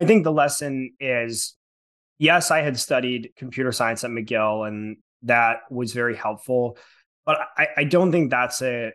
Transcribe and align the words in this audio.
I 0.00 0.06
think 0.06 0.24
the 0.24 0.32
lesson 0.32 0.92
is 1.00 1.54
yes, 2.18 2.50
I 2.50 2.62
had 2.62 2.78
studied 2.78 3.30
computer 3.36 3.72
science 3.72 4.04
at 4.04 4.10
McGill 4.10 4.66
and 4.66 4.96
that 5.22 5.60
was 5.70 5.92
very 5.92 6.16
helpful. 6.16 6.76
But 7.24 7.38
I, 7.56 7.68
I 7.78 7.84
don't 7.84 8.12
think 8.12 8.30
that's 8.30 8.62
a 8.62 8.92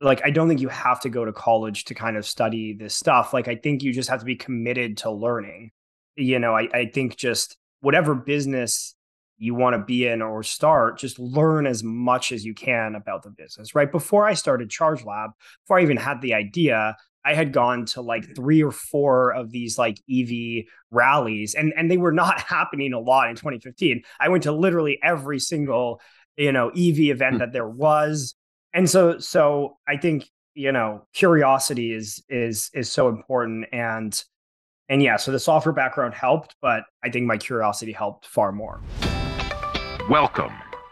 like 0.00 0.22
I 0.24 0.30
don't 0.30 0.48
think 0.48 0.60
you 0.60 0.68
have 0.68 1.00
to 1.00 1.08
go 1.10 1.24
to 1.24 1.32
college 1.32 1.84
to 1.86 1.94
kind 1.94 2.16
of 2.16 2.26
study 2.26 2.72
this 2.72 2.94
stuff. 2.94 3.32
Like 3.32 3.48
I 3.48 3.56
think 3.56 3.82
you 3.82 3.92
just 3.92 4.08
have 4.08 4.20
to 4.20 4.24
be 4.24 4.36
committed 4.36 4.98
to 4.98 5.10
learning. 5.10 5.72
You 6.16 6.38
know, 6.38 6.54
I, 6.54 6.68
I 6.72 6.86
think 6.86 7.16
just 7.16 7.56
whatever 7.80 8.14
business 8.14 8.94
you 9.38 9.54
want 9.54 9.74
to 9.74 9.82
be 9.82 10.06
in 10.06 10.20
or 10.20 10.42
start, 10.42 10.98
just 10.98 11.18
learn 11.18 11.66
as 11.66 11.82
much 11.82 12.30
as 12.30 12.44
you 12.44 12.54
can 12.54 12.94
about 12.94 13.22
the 13.22 13.30
business. 13.30 13.74
Right. 13.74 13.90
Before 13.90 14.26
I 14.26 14.34
started 14.34 14.70
Charge 14.70 15.04
Lab, 15.04 15.30
before 15.64 15.78
I 15.78 15.82
even 15.82 15.96
had 15.96 16.20
the 16.20 16.34
idea, 16.34 16.96
I 17.24 17.34
had 17.34 17.52
gone 17.52 17.84
to 17.86 18.00
like 18.00 18.34
three 18.34 18.62
or 18.62 18.70
four 18.70 19.32
of 19.32 19.50
these 19.50 19.78
like 19.78 19.98
EV 20.10 20.64
rallies 20.90 21.54
and 21.54 21.72
and 21.76 21.90
they 21.90 21.98
were 21.98 22.12
not 22.12 22.40
happening 22.48 22.92
a 22.92 23.00
lot 23.00 23.30
in 23.30 23.36
2015. 23.36 24.02
I 24.18 24.28
went 24.28 24.44
to 24.44 24.52
literally 24.52 24.98
every 25.02 25.38
single, 25.38 26.00
you 26.36 26.52
know, 26.52 26.68
EV 26.70 26.98
event 27.10 27.34
hmm. 27.34 27.38
that 27.38 27.52
there 27.52 27.68
was. 27.68 28.34
And 28.72 28.88
so 28.88 29.18
so 29.18 29.78
I 29.86 29.96
think, 29.96 30.28
you 30.54 30.72
know, 30.72 31.06
curiosity 31.12 31.92
is 31.92 32.22
is 32.28 32.70
is 32.74 32.90
so 32.90 33.08
important 33.08 33.66
and 33.72 34.22
and 34.88 35.00
yeah, 35.00 35.16
so 35.16 35.30
the 35.30 35.38
software 35.38 35.72
background 35.72 36.14
helped, 36.14 36.56
but 36.60 36.82
I 37.04 37.10
think 37.10 37.24
my 37.24 37.38
curiosity 37.38 37.92
helped 37.92 38.26
far 38.26 38.50
more. 38.50 38.80
Welcome 40.08 40.50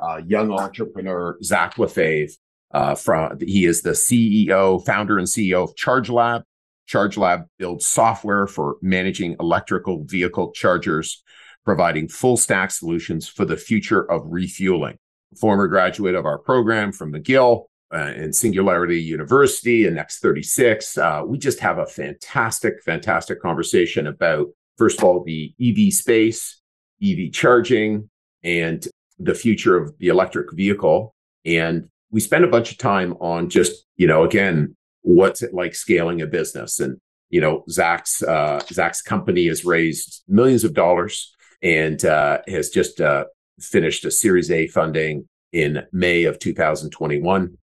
uh, 0.00 0.20
young 0.26 0.52
entrepreneur, 0.52 1.38
Zach 1.42 1.78
Lefevre. 1.78 2.32
Uh, 2.72 2.94
from 2.94 3.38
he 3.38 3.66
is 3.66 3.82
the 3.82 3.90
CEO, 3.90 4.82
founder, 4.86 5.18
and 5.18 5.26
CEO 5.26 5.64
of 5.64 5.76
Charge 5.76 6.08
Lab. 6.08 6.42
Charge 6.86 7.16
Lab 7.16 7.44
builds 7.58 7.86
software 7.86 8.46
for 8.46 8.76
managing 8.80 9.36
electrical 9.40 10.04
vehicle 10.04 10.52
chargers, 10.52 11.22
providing 11.64 12.08
full 12.08 12.36
stack 12.36 12.70
solutions 12.70 13.28
for 13.28 13.44
the 13.44 13.56
future 13.56 14.10
of 14.10 14.22
refueling. 14.26 14.96
Former 15.38 15.68
graduate 15.68 16.14
of 16.14 16.26
our 16.26 16.38
program 16.38 16.92
from 16.92 17.12
McGill 17.12 17.66
uh, 17.92 17.96
and 17.96 18.34
Singularity 18.34 19.00
University 19.00 19.86
and 19.86 19.96
Next 19.96 20.20
36. 20.20 20.98
Uh, 20.98 21.22
we 21.26 21.38
just 21.38 21.60
have 21.60 21.78
a 21.78 21.86
fantastic, 21.86 22.82
fantastic 22.82 23.40
conversation 23.40 24.06
about, 24.06 24.48
first 24.76 24.98
of 24.98 25.04
all, 25.04 25.22
the 25.24 25.54
EV 25.60 25.92
space, 25.92 26.60
EV 27.02 27.32
charging, 27.32 28.08
and 28.42 28.86
the 29.24 29.34
future 29.34 29.76
of 29.76 29.96
the 29.98 30.08
electric 30.08 30.52
vehicle. 30.52 31.14
And 31.44 31.88
we 32.10 32.20
spent 32.20 32.44
a 32.44 32.48
bunch 32.48 32.72
of 32.72 32.78
time 32.78 33.14
on 33.20 33.48
just, 33.48 33.86
you 33.96 34.06
know, 34.06 34.24
again, 34.24 34.76
what's 35.02 35.42
it 35.42 35.54
like 35.54 35.74
scaling 35.74 36.20
a 36.20 36.26
business? 36.26 36.80
And, 36.80 36.98
you 37.30 37.40
know, 37.40 37.64
Zach's, 37.70 38.22
uh, 38.22 38.60
Zach's 38.70 39.02
company 39.02 39.48
has 39.48 39.64
raised 39.64 40.22
millions 40.28 40.64
of 40.64 40.74
dollars 40.74 41.34
and 41.62 42.04
uh, 42.04 42.38
has 42.48 42.70
just 42.70 43.00
uh, 43.00 43.24
finished 43.60 44.04
a 44.04 44.10
Series 44.10 44.50
A 44.50 44.66
funding 44.68 45.28
in 45.52 45.84
May 45.92 46.24
of 46.24 46.38
2021. 46.38 47.56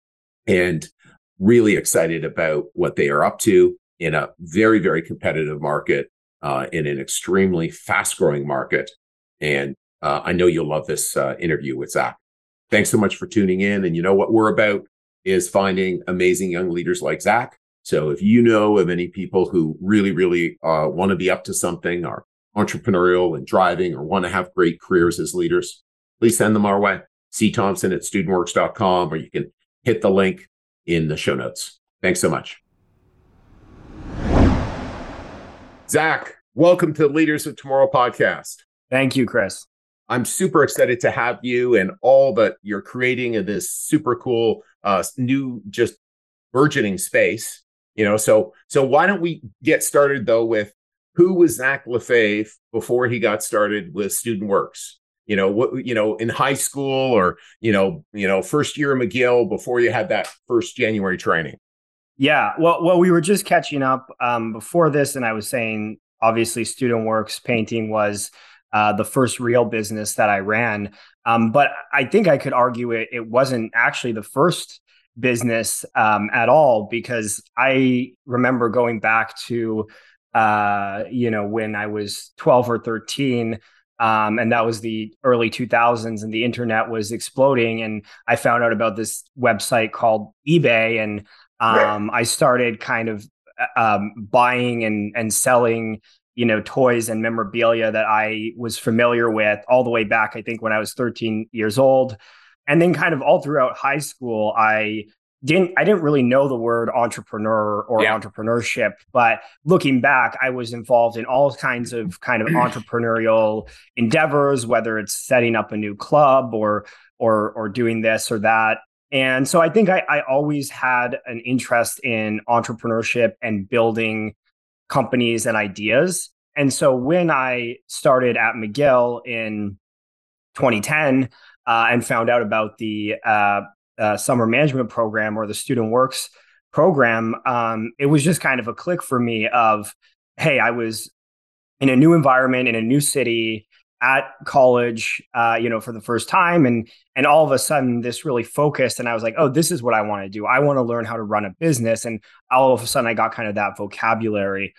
And 0.47 0.89
really 1.39 1.77
excited 1.77 2.25
about 2.25 2.65
what 2.73 2.97
they 2.97 3.09
are 3.09 3.23
up 3.23 3.39
to 3.41 3.77
in 3.99 4.15
a 4.15 4.31
very, 4.39 4.79
very 4.79 5.03
competitive 5.03 5.61
market, 5.61 6.11
uh, 6.43 6.67
in 6.73 6.87
an 6.87 6.99
extremely 6.99 7.71
fast 7.71 8.17
growing 8.17 8.47
market. 8.47 8.91
And 9.41 9.75
uh, 10.03 10.21
I 10.25 10.33
know 10.33 10.47
you'll 10.47 10.69
love 10.69 10.87
this 10.87 11.17
uh, 11.17 11.35
interview 11.39 11.77
with 11.77 11.91
Zach. 11.91 12.17
Thanks 12.71 12.91
so 12.91 12.99
much 12.99 13.17
for 13.17 13.27
tuning 13.27 13.61
in. 13.61 13.85
And 13.85 13.97
you 13.97 14.03
know 14.03 14.15
what 14.15 14.33
we're 14.33 14.53
about 14.53 14.83
is 15.25 15.49
finding 15.49 16.03
amazing 16.07 16.51
young 16.51 16.71
leaders 16.71 17.03
like 17.03 17.23
Zach. 17.23 17.59
So 17.83 18.11
if 18.11 18.21
you 18.21 18.43
know 18.43 18.79
of 18.79 18.91
any 18.91 19.09
people 19.09 19.49
who 19.49 19.77
really, 19.81 20.13
really 20.13 20.59
uh, 20.63 20.89
want 20.89 21.11
to 21.11 21.17
be 21.17 21.31
up 21.31 21.45
to 21.45 21.55
something, 21.55 22.05
are 22.05 22.25
entrepreneurial 22.57 23.37
and 23.37 23.47
driving, 23.47 23.95
or 23.95 24.03
want 24.03 24.25
to 24.25 24.31
have 24.31 24.53
great 24.55 24.81
careers 24.81 25.19
as 25.19 25.35
leaders, 25.35 25.83
please 26.21 26.37
send 26.37 26.55
them 26.55 26.67
our 26.67 26.79
way. 26.79 27.01
C 27.31 27.51
Thompson 27.51 27.93
at 27.93 28.03
studentworks.com, 28.03 29.13
or 29.13 29.17
you 29.17 29.31
can 29.31 29.53
hit 29.85 30.03
the 30.03 30.11
link 30.11 30.49
in 30.87 31.09
the 31.09 31.17
show 31.17 31.35
notes. 31.35 31.81
Thanks 32.03 32.21
so 32.21 32.29
much. 32.29 32.63
Zach, 35.89 36.35
welcome 36.55 36.93
to 36.95 37.09
the 37.09 37.15
Leaders 37.15 37.47
of 37.47 37.57
Tomorrow 37.57 37.89
podcast. 37.93 38.65
Thank 38.91 39.17
you, 39.17 39.25
Chris. 39.25 39.67
I'm 40.09 40.25
super 40.25 40.63
excited 40.63 41.01
to 41.01 41.11
have 41.11 41.41
you 41.43 41.77
and 41.77 41.93
all 42.01 42.35
that 42.35 42.57
you're 42.63 42.83
creating 42.83 43.35
in 43.35 43.45
this 43.45 43.71
super 43.71 44.17
cool 44.17 44.63
uh, 44.83 45.05
new 45.17 45.63
just 45.69 45.95
burgeoning 46.53 46.99
space. 46.99 47.63
You 47.95 48.05
know, 48.05 48.17
so 48.17 48.55
so 48.69 48.85
why 48.85 49.07
don't 49.07 49.21
we 49.21 49.43
get 49.63 49.83
started 49.83 50.25
though 50.25 50.45
with 50.45 50.73
who 51.15 51.35
was 51.35 51.57
Zach 51.57 51.85
Lefevre 51.87 52.49
before 52.73 53.09
he 53.09 53.19
got 53.19 53.43
started 53.43 53.93
with 53.93 54.13
Student 54.13 54.49
Works? 54.49 54.99
You 55.27 55.37
know, 55.37 55.51
what 55.51 55.85
you 55.85 55.95
know 55.95 56.17
in 56.17 56.29
high 56.29 56.55
school 56.55 57.13
or 57.13 57.39
you 57.61 57.73
know 57.73 58.05
you 58.13 58.29
know 58.29 58.41
first 58.41 58.79
year 58.79 58.95
McGill 58.97 59.49
before 59.49 59.81
you 59.81 59.91
had 59.93 60.09
that 60.11 60.29
first 60.47 60.77
January 60.77 61.19
training. 61.19 61.57
Yeah, 62.17 62.55
well, 62.59 62.83
well, 62.83 62.99
we 62.99 63.13
were 63.13 63.21
just 63.21 63.45
catching 63.45 63.83
up 63.83 64.09
um, 64.21 64.53
before 64.53 64.91
this, 64.91 65.15
and 65.15 65.25
I 65.25 65.33
was 65.33 65.49
saying 65.49 65.99
obviously 66.21 66.65
Student 66.65 67.05
Works 67.05 67.39
painting 67.39 67.91
was 67.91 68.31
uh, 68.73 68.93
the 68.93 69.05
first 69.05 69.41
real 69.41 69.65
business 69.65 70.15
that 70.15 70.29
I 70.29 70.39
ran. 70.39 70.93
Um, 71.25 71.53
but 71.53 71.71
I 71.93 72.05
think 72.05 72.29
I 72.29 72.39
could 72.39 72.53
argue 72.53 72.93
it, 72.93 73.09
it 73.13 73.27
wasn't 73.27 73.73
actually 73.75 74.13
the 74.13 74.23
first 74.23 74.81
business 75.19 75.85
um, 75.95 76.31
at 76.33 76.49
all 76.49 76.87
because 76.91 77.43
I 77.57 78.13
remember 78.27 78.69
going 78.69 79.01
back 79.01 79.37
to, 79.47 79.89
uh, 80.35 81.05
you 81.11 81.31
know, 81.31 81.47
when 81.47 81.75
I 81.75 81.87
was 81.87 82.31
12 82.37 82.71
or 82.71 82.79
13. 82.79 83.59
Um, 84.01 84.39
and 84.39 84.53
that 84.53 84.65
was 84.65 84.81
the 84.81 85.13
early 85.25 85.51
2000s 85.51 86.23
and 86.23 86.33
the 86.33 86.45
internet 86.45 86.89
was 86.89 87.11
exploding 87.11 87.83
and 87.83 88.05
i 88.29 88.37
found 88.37 88.63
out 88.63 88.73
about 88.73 88.95
this 88.95 89.25
website 89.37 89.91
called 89.91 90.33
ebay 90.49 91.03
and 91.03 91.27
um, 91.59 92.09
i 92.13 92.23
started 92.23 92.79
kind 92.79 93.09
of 93.09 93.27
uh, 93.59 93.97
um, 93.97 94.13
buying 94.17 94.85
and 94.85 95.15
and 95.17 95.35
selling 95.35 96.01
you 96.39 96.45
know 96.45 96.63
toys 96.65 97.09
and 97.09 97.21
memorabilia 97.21 97.91
that 97.91 98.05
I 98.05 98.53
was 98.57 98.79
familiar 98.79 99.29
with 99.29 99.59
all 99.69 99.83
the 99.83 99.91
way 99.91 100.05
back 100.05 100.37
I 100.37 100.43
think 100.43 100.63
when 100.63 100.73
I 100.73 100.79
was 100.79 100.95
13 100.95 101.49
years 101.51 101.81
old 101.81 102.17
and 102.69 102.81
then 102.81 102.95
kind 102.95 103.13
of 103.13 103.21
all 103.23 103.43
throughout 103.43 103.77
high 103.77 103.99
school 103.99 104.55
I 104.57 105.07
didn't 105.43 105.73
I 105.77 105.83
didn't 105.83 106.03
really 106.03 106.23
know 106.23 106.47
the 106.47 106.55
word 106.55 106.91
entrepreneur 106.91 107.83
or 107.83 108.05
yeah. 108.05 108.17
entrepreneurship 108.17 108.93
but 109.13 109.41
looking 109.65 110.01
back 110.01 110.39
I 110.41 110.51
was 110.51 110.73
involved 110.73 111.17
in 111.17 111.25
all 111.25 111.53
kinds 111.53 111.93
of 111.93 112.21
kind 112.21 112.41
of 112.41 112.49
entrepreneurial 112.65 113.69
endeavors 113.97 114.65
whether 114.65 114.97
it's 114.97 115.15
setting 115.15 115.57
up 115.57 115.73
a 115.73 115.77
new 115.77 115.97
club 115.97 116.55
or 116.55 116.87
or 117.19 117.51
or 117.51 117.69
doing 117.69 118.01
this 118.01 118.31
or 118.31 118.39
that 118.39 118.79
and 119.11 119.49
so 119.49 119.61
I 119.61 119.71
think 119.71 119.89
I, 119.89 120.05
I 120.09 120.21
always 120.21 120.71
had 120.71 121.19
an 121.27 121.41
interest 121.41 121.99
in 122.05 122.43
entrepreneurship 122.49 123.33
and 123.43 123.69
building 123.69 124.35
companies 124.89 125.47
and 125.47 125.57
ideas. 125.57 126.31
And 126.57 126.73
so 126.73 126.95
when 126.97 127.31
I 127.31 127.77
started 127.87 128.37
at 128.37 128.55
McGill 128.55 129.25
in 129.27 129.79
2010 130.57 131.29
uh, 131.67 131.87
and 131.91 132.05
found 132.05 132.31
out 132.31 132.43
about 132.43 132.79
the 132.79 133.15
uh, 133.25 133.61
uh, 133.97 134.17
summer 134.17 134.47
management 134.47 134.91
program 134.91 135.39
or 135.39 135.47
the 135.47 135.55
Student 135.55 135.91
Works 135.91 136.31
program, 136.73 137.37
um, 137.47 137.93
it 137.99 138.07
was 138.07 138.25
just 138.25 138.41
kind 138.41 138.59
of 138.59 138.67
a 138.67 138.75
click 138.75 139.03
for 139.03 139.21
me 139.21 139.47
of, 139.47 139.95
hey, 140.37 140.59
I 140.59 140.73
was 140.73 141.11
in 141.81 141.89
a 141.89 141.97
new 141.97 142.15
environment 142.15 142.69
in 142.69 142.75
a 142.75 142.83
new 142.83 143.01
city 143.01 143.68
at 144.01 144.25
college 144.45 145.23
uh, 145.35 145.59
you 145.61 145.69
know 145.69 145.81
for 145.81 145.93
the 145.93 146.01
first 146.01 146.29
time 146.29 146.67
and 146.67 146.89
and 147.17 147.27
all 147.27 147.45
of 147.45 147.53
a 147.53 147.59
sudden 147.59 148.01
this 148.01 148.25
really 148.25 148.45
focused 148.45 149.01
and 149.01 149.09
i 149.09 149.15
was 149.15 149.23
like 149.23 149.35
oh 149.39 149.49
this 149.49 149.71
is 149.71 149.83
what 149.83 149.95
i 149.95 150.03
want 150.03 150.25
to 150.25 150.29
do. 150.29 150.47
I 150.47 150.61
want 150.61 150.77
to 150.77 150.83
learn 150.83 151.05
how 151.05 151.17
to 151.17 151.23
run 151.23 151.45
a 151.45 151.51
business 151.59 152.05
and 152.05 152.23
all 152.51 152.73
of 152.73 152.83
a 152.83 152.87
sudden 152.87 153.09
i 153.09 153.15
got 153.15 153.33
kind 153.33 153.49
of 153.49 153.57
that 153.57 153.77
vocabulary. 153.77 154.75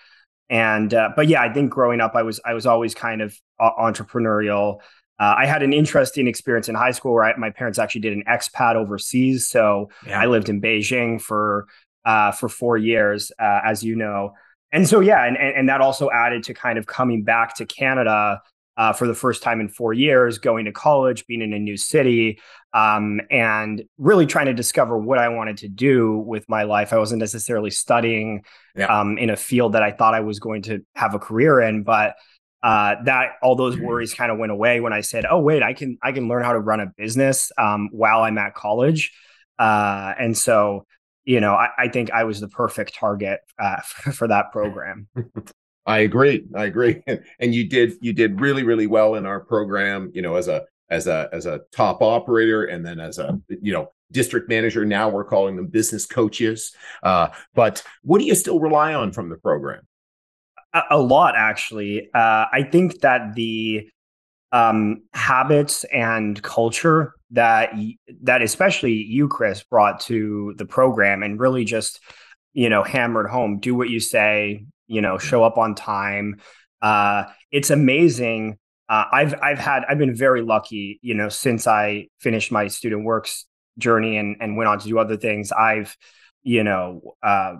And 0.49 0.93
uh, 0.93 1.09
but 1.15 1.27
yeah 1.27 1.41
i 1.41 1.51
think 1.51 1.71
growing 1.71 2.01
up 2.01 2.15
i 2.15 2.23
was 2.23 2.39
i 2.45 2.53
was 2.53 2.65
always 2.65 2.95
kind 2.95 3.21
of 3.21 3.35
uh, 3.59 3.71
entrepreneurial. 3.79 4.79
Uh, 5.19 5.35
i 5.37 5.45
had 5.45 5.63
an 5.63 5.73
interesting 5.73 6.27
experience 6.27 6.69
in 6.69 6.75
high 6.75 6.91
school 6.91 7.13
where 7.13 7.25
I, 7.25 7.35
my 7.37 7.49
parents 7.49 7.77
actually 7.77 8.01
did 8.01 8.13
an 8.13 8.23
expat 8.27 8.75
overseas 8.75 9.49
so 9.49 9.89
yeah. 10.07 10.19
i 10.19 10.25
lived 10.25 10.49
in 10.49 10.61
beijing 10.61 11.21
for 11.21 11.67
uh, 12.05 12.31
for 12.31 12.49
four 12.49 12.77
years 12.77 13.31
uh, 13.39 13.61
as 13.63 13.83
you 13.83 13.95
know. 13.95 14.33
And 14.71 14.87
so 14.87 14.99
yeah, 14.99 15.25
and, 15.25 15.37
and 15.37 15.55
and 15.55 15.69
that 15.69 15.81
also 15.81 16.09
added 16.11 16.43
to 16.43 16.53
kind 16.53 16.77
of 16.77 16.85
coming 16.85 17.23
back 17.23 17.55
to 17.55 17.65
Canada 17.65 18.41
uh, 18.79 18.93
for 18.93 19.07
the 19.07 19.13
first 19.13 19.43
time 19.43 19.59
in 19.59 19.67
four 19.67 19.91
years, 19.91 20.37
going 20.37 20.63
to 20.63 20.71
college, 20.71 21.27
being 21.27 21.41
in 21.41 21.51
a 21.51 21.59
new 21.59 21.75
city, 21.75 22.39
um, 22.73 23.19
and 23.29 23.83
really 23.97 24.25
trying 24.25 24.45
to 24.45 24.53
discover 24.53 24.97
what 24.97 25.19
I 25.19 25.27
wanted 25.27 25.57
to 25.57 25.67
do 25.67 26.17
with 26.17 26.47
my 26.47 26.63
life. 26.63 26.93
I 26.93 26.97
wasn't 26.97 27.19
necessarily 27.19 27.71
studying 27.71 28.45
yeah. 28.77 28.85
um, 28.85 29.17
in 29.17 29.29
a 29.29 29.35
field 29.35 29.73
that 29.73 29.83
I 29.83 29.91
thought 29.91 30.15
I 30.15 30.21
was 30.21 30.39
going 30.39 30.61
to 30.63 30.79
have 30.95 31.13
a 31.13 31.19
career 31.19 31.59
in, 31.59 31.83
but 31.83 32.15
uh, 32.63 32.95
that 33.03 33.31
all 33.43 33.57
those 33.57 33.75
mm-hmm. 33.75 33.85
worries 33.85 34.13
kind 34.13 34.31
of 34.31 34.37
went 34.37 34.53
away 34.53 34.79
when 34.79 34.93
I 34.93 35.01
said, 35.01 35.25
"Oh, 35.29 35.39
wait, 35.39 35.61
I 35.61 35.73
can 35.73 35.97
I 36.01 36.13
can 36.13 36.29
learn 36.29 36.45
how 36.45 36.53
to 36.53 36.59
run 36.59 36.79
a 36.79 36.87
business 36.97 37.51
um, 37.57 37.89
while 37.91 38.21
I'm 38.21 38.37
at 38.37 38.53
college," 38.53 39.11
uh, 39.59 40.13
and 40.17 40.37
so 40.37 40.85
you 41.25 41.41
know, 41.41 41.53
I, 41.53 41.67
I, 41.77 41.87
think 41.89 42.09
I 42.11 42.23
was 42.23 42.39
the 42.39 42.47
perfect 42.47 42.95
target 42.95 43.41
uh, 43.59 43.81
for 44.13 44.27
that 44.29 44.51
program. 44.51 45.09
I 45.89 45.99
agree. 45.99 46.45
I 46.55 46.65
agree. 46.65 47.03
And 47.39 47.55
you 47.55 47.67
did 47.67 47.93
you 48.01 48.13
did 48.13 48.39
really 48.39 48.63
really 48.63 48.87
well 48.87 49.15
in 49.15 49.25
our 49.25 49.39
program. 49.39 50.11
You 50.13 50.21
know, 50.21 50.35
as 50.35 50.47
a 50.47 50.65
as 50.89 51.07
a 51.07 51.29
as 51.33 51.45
a 51.45 51.61
top 51.71 52.01
operator, 52.01 52.65
and 52.65 52.85
then 52.85 52.99
as 52.99 53.17
a 53.17 53.39
you 53.49 53.73
know 53.73 53.91
district 54.11 54.49
manager. 54.49 54.85
Now 54.85 55.09
we're 55.09 55.23
calling 55.23 55.55
them 55.55 55.67
business 55.67 56.05
coaches. 56.05 56.75
Uh, 57.03 57.29
but 57.53 57.83
what 58.03 58.19
do 58.19 58.25
you 58.25 58.35
still 58.35 58.59
rely 58.59 58.93
on 58.93 59.11
from 59.11 59.29
the 59.29 59.37
program? 59.37 59.87
A, 60.73 60.81
a 60.91 60.97
lot, 60.97 61.35
actually. 61.37 62.09
Uh, 62.13 62.45
I 62.51 62.67
think 62.71 63.01
that 63.01 63.35
the 63.35 63.89
um, 64.51 65.03
habits 65.13 65.83
and 65.85 66.41
culture 66.41 67.13
that 67.31 67.73
that 68.23 68.41
especially 68.41 68.93
you, 68.93 69.27
Chris, 69.27 69.63
brought 69.63 70.01
to 70.01 70.53
the 70.57 70.65
program, 70.65 71.23
and 71.23 71.39
really 71.39 71.65
just 71.65 71.99
you 72.53 72.69
know 72.69 72.83
hammered 72.83 73.29
home: 73.29 73.59
do 73.59 73.75
what 73.75 73.89
you 73.89 73.99
say, 73.99 74.65
you 74.89 75.01
know 75.01 75.17
show 75.17 75.43
up 75.43 75.57
on 75.57 75.75
time. 75.75 76.41
Uh 76.81 77.25
it's 77.51 77.69
amazing. 77.69 78.57
Uh, 78.89 79.05
i've 79.13 79.35
i've 79.43 79.59
had 79.59 79.83
i've 79.87 79.99
been 79.99 80.15
very 80.15 80.41
lucky 80.41 80.99
you 81.03 81.13
know 81.13 81.29
since 81.29 81.67
i 81.67 82.07
finished 82.19 82.51
my 82.51 82.67
student 82.67 83.05
works 83.05 83.45
journey 83.79 84.17
and 84.17 84.35
and 84.39 84.57
went 84.57 84.67
on 84.67 84.79
to 84.79 84.87
do 84.87 84.99
other 84.99 85.17
things. 85.17 85.51
I've 85.51 85.97
you 86.43 86.63
know 86.63 87.15
uh 87.23 87.55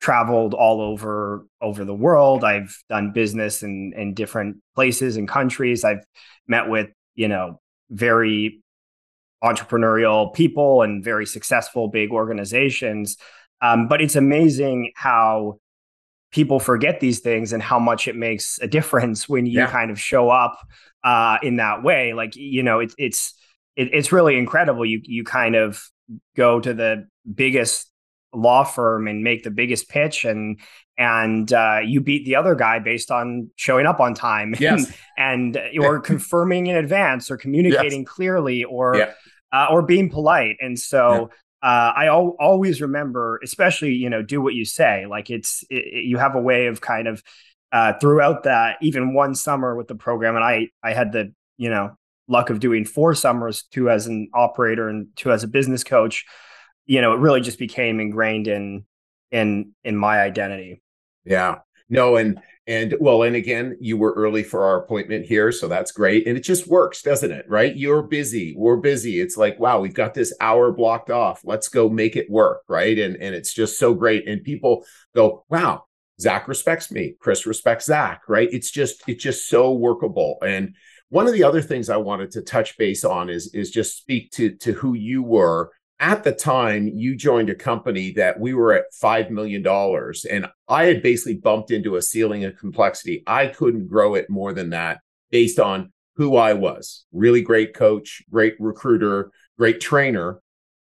traveled 0.00 0.52
all 0.52 0.80
over 0.80 1.46
over 1.60 1.84
the 1.84 1.94
world. 1.94 2.44
I've 2.44 2.76
done 2.88 3.12
business 3.12 3.62
in 3.62 3.94
in 3.96 4.14
different 4.14 4.58
places 4.74 5.16
and 5.16 5.26
countries. 5.26 5.84
I've 5.84 6.04
met 6.46 6.68
with 6.68 6.90
you 7.14 7.28
know 7.28 7.60
very 7.90 8.62
entrepreneurial 9.42 10.32
people 10.34 10.82
and 10.82 11.02
very 11.02 11.26
successful 11.26 11.88
big 11.88 12.10
organizations. 12.10 13.16
Um, 13.60 13.88
but 13.88 14.00
it's 14.00 14.16
amazing 14.16 14.92
how 14.96 15.58
people 16.32 16.58
forget 16.58 17.00
these 17.00 17.20
things 17.20 17.52
and 17.52 17.62
how 17.62 17.78
much 17.78 18.08
it 18.08 18.16
makes 18.16 18.58
a 18.60 18.66
difference 18.66 19.28
when 19.28 19.46
you 19.46 19.60
yeah. 19.60 19.70
kind 19.70 19.90
of 19.90 20.00
show 20.00 20.30
up 20.30 20.58
uh, 21.04 21.38
in 21.42 21.56
that 21.56 21.82
way. 21.82 22.12
Like 22.14 22.34
you 22.36 22.62
know, 22.62 22.80
it, 22.80 22.92
it's 22.98 23.34
it, 23.76 23.90
it's 23.92 24.12
really 24.12 24.36
incredible. 24.36 24.84
You 24.84 25.00
you 25.04 25.24
kind 25.24 25.54
of 25.54 25.82
go 26.36 26.60
to 26.60 26.74
the 26.74 27.06
biggest 27.32 27.90
law 28.34 28.64
firm 28.64 29.08
and 29.08 29.22
make 29.22 29.42
the 29.42 29.50
biggest 29.50 29.88
pitch 29.88 30.24
and 30.24 30.58
and 30.98 31.52
uh, 31.52 31.80
you 31.84 32.00
beat 32.00 32.24
the 32.24 32.36
other 32.36 32.54
guy 32.54 32.78
based 32.78 33.10
on 33.10 33.50
showing 33.56 33.86
up 33.86 34.00
on 34.00 34.14
time 34.14 34.54
yes. 34.60 34.92
and, 35.16 35.56
and 35.56 35.78
or 35.78 36.00
confirming 36.12 36.66
in 36.66 36.76
advance 36.76 37.30
or 37.30 37.36
communicating 37.36 38.00
yes. 38.00 38.08
clearly 38.08 38.64
or 38.64 38.96
yeah. 38.96 39.12
uh, 39.52 39.68
or 39.70 39.82
being 39.82 40.10
polite 40.10 40.56
and 40.60 40.78
so 40.78 41.30
uh, 41.62 41.92
I 41.94 42.06
al- 42.06 42.36
always 42.40 42.80
remember, 42.80 43.38
especially 43.42 43.94
you 43.94 44.10
know, 44.10 44.22
do 44.22 44.40
what 44.40 44.54
you 44.54 44.64
say. 44.64 45.06
Like 45.06 45.30
it's 45.30 45.64
it, 45.70 45.84
it, 45.86 46.04
you 46.04 46.18
have 46.18 46.34
a 46.34 46.40
way 46.40 46.66
of 46.66 46.80
kind 46.80 47.06
of 47.06 47.22
uh, 47.70 47.94
throughout 47.94 48.44
that. 48.44 48.78
Even 48.82 49.14
one 49.14 49.34
summer 49.34 49.76
with 49.76 49.88
the 49.88 49.94
program, 49.94 50.34
and 50.34 50.44
I 50.44 50.68
I 50.82 50.92
had 50.92 51.12
the 51.12 51.32
you 51.56 51.70
know 51.70 51.96
luck 52.28 52.50
of 52.50 52.60
doing 52.60 52.84
four 52.84 53.14
summers, 53.14 53.64
two 53.70 53.90
as 53.90 54.06
an 54.06 54.28
operator 54.34 54.88
and 54.88 55.08
two 55.16 55.30
as 55.30 55.44
a 55.44 55.48
business 55.48 55.84
coach. 55.84 56.24
You 56.86 57.00
know, 57.00 57.12
it 57.12 57.20
really 57.20 57.40
just 57.40 57.58
became 57.58 58.00
ingrained 58.00 58.48
in 58.48 58.84
in 59.30 59.72
in 59.84 59.96
my 59.96 60.20
identity. 60.20 60.82
Yeah. 61.24 61.58
No, 61.88 62.16
and 62.16 62.40
and 62.66 62.94
well, 63.00 63.22
and 63.22 63.34
again, 63.34 63.76
you 63.80 63.96
were 63.96 64.12
early 64.12 64.44
for 64.44 64.64
our 64.64 64.82
appointment 64.82 65.26
here, 65.26 65.50
so 65.50 65.66
that's 65.66 65.90
great. 65.90 66.26
And 66.28 66.36
it 66.36 66.42
just 66.42 66.68
works, 66.68 67.02
doesn't 67.02 67.32
it? 67.32 67.44
Right? 67.48 67.74
You're 67.74 68.02
busy. 68.02 68.54
We're 68.56 68.76
busy. 68.76 69.20
It's 69.20 69.36
like, 69.36 69.58
wow, 69.58 69.80
we've 69.80 69.94
got 69.94 70.14
this 70.14 70.32
hour 70.40 70.70
blocked 70.70 71.10
off. 71.10 71.40
Let's 71.44 71.68
go 71.68 71.88
make 71.88 72.14
it 72.14 72.30
work. 72.30 72.62
Right. 72.68 72.98
And 72.98 73.16
and 73.16 73.34
it's 73.34 73.52
just 73.52 73.78
so 73.78 73.94
great. 73.94 74.28
And 74.28 74.44
people 74.44 74.84
go, 75.14 75.44
wow, 75.48 75.84
Zach 76.20 76.46
respects 76.46 76.92
me. 76.92 77.16
Chris 77.18 77.46
respects 77.46 77.86
Zach. 77.86 78.22
Right. 78.28 78.48
It's 78.52 78.70
just, 78.70 79.02
it's 79.08 79.22
just 79.22 79.48
so 79.48 79.72
workable. 79.72 80.38
And 80.46 80.76
one 81.12 81.26
of 81.26 81.34
the 81.34 81.44
other 81.44 81.60
things 81.60 81.90
I 81.90 81.98
wanted 81.98 82.30
to 82.30 82.42
touch 82.42 82.78
base 82.78 83.04
on 83.04 83.28
is 83.28 83.52
is 83.52 83.70
just 83.70 83.98
speak 83.98 84.30
to 84.32 84.54
to 84.56 84.72
who 84.72 84.94
you 84.94 85.22
were 85.22 85.70
at 86.02 86.24
the 86.24 86.32
time 86.32 86.88
you 86.88 87.14
joined 87.14 87.48
a 87.48 87.54
company 87.54 88.12
that 88.14 88.38
we 88.38 88.54
were 88.54 88.72
at 88.72 88.92
$5 88.92 89.30
million 89.30 89.64
and 89.64 90.46
I 90.68 90.84
had 90.86 91.00
basically 91.00 91.36
bumped 91.36 91.70
into 91.70 91.94
a 91.94 92.02
ceiling 92.02 92.44
of 92.44 92.58
complexity. 92.58 93.22
I 93.24 93.46
couldn't 93.46 93.86
grow 93.86 94.16
it 94.16 94.28
more 94.28 94.52
than 94.52 94.70
that 94.70 94.98
based 95.30 95.60
on 95.60 95.92
who 96.16 96.36
I 96.36 96.54
was. 96.54 97.06
Really 97.12 97.40
great 97.40 97.72
coach, 97.72 98.24
great 98.30 98.56
recruiter, 98.58 99.30
great 99.56 99.80
trainer, 99.80 100.42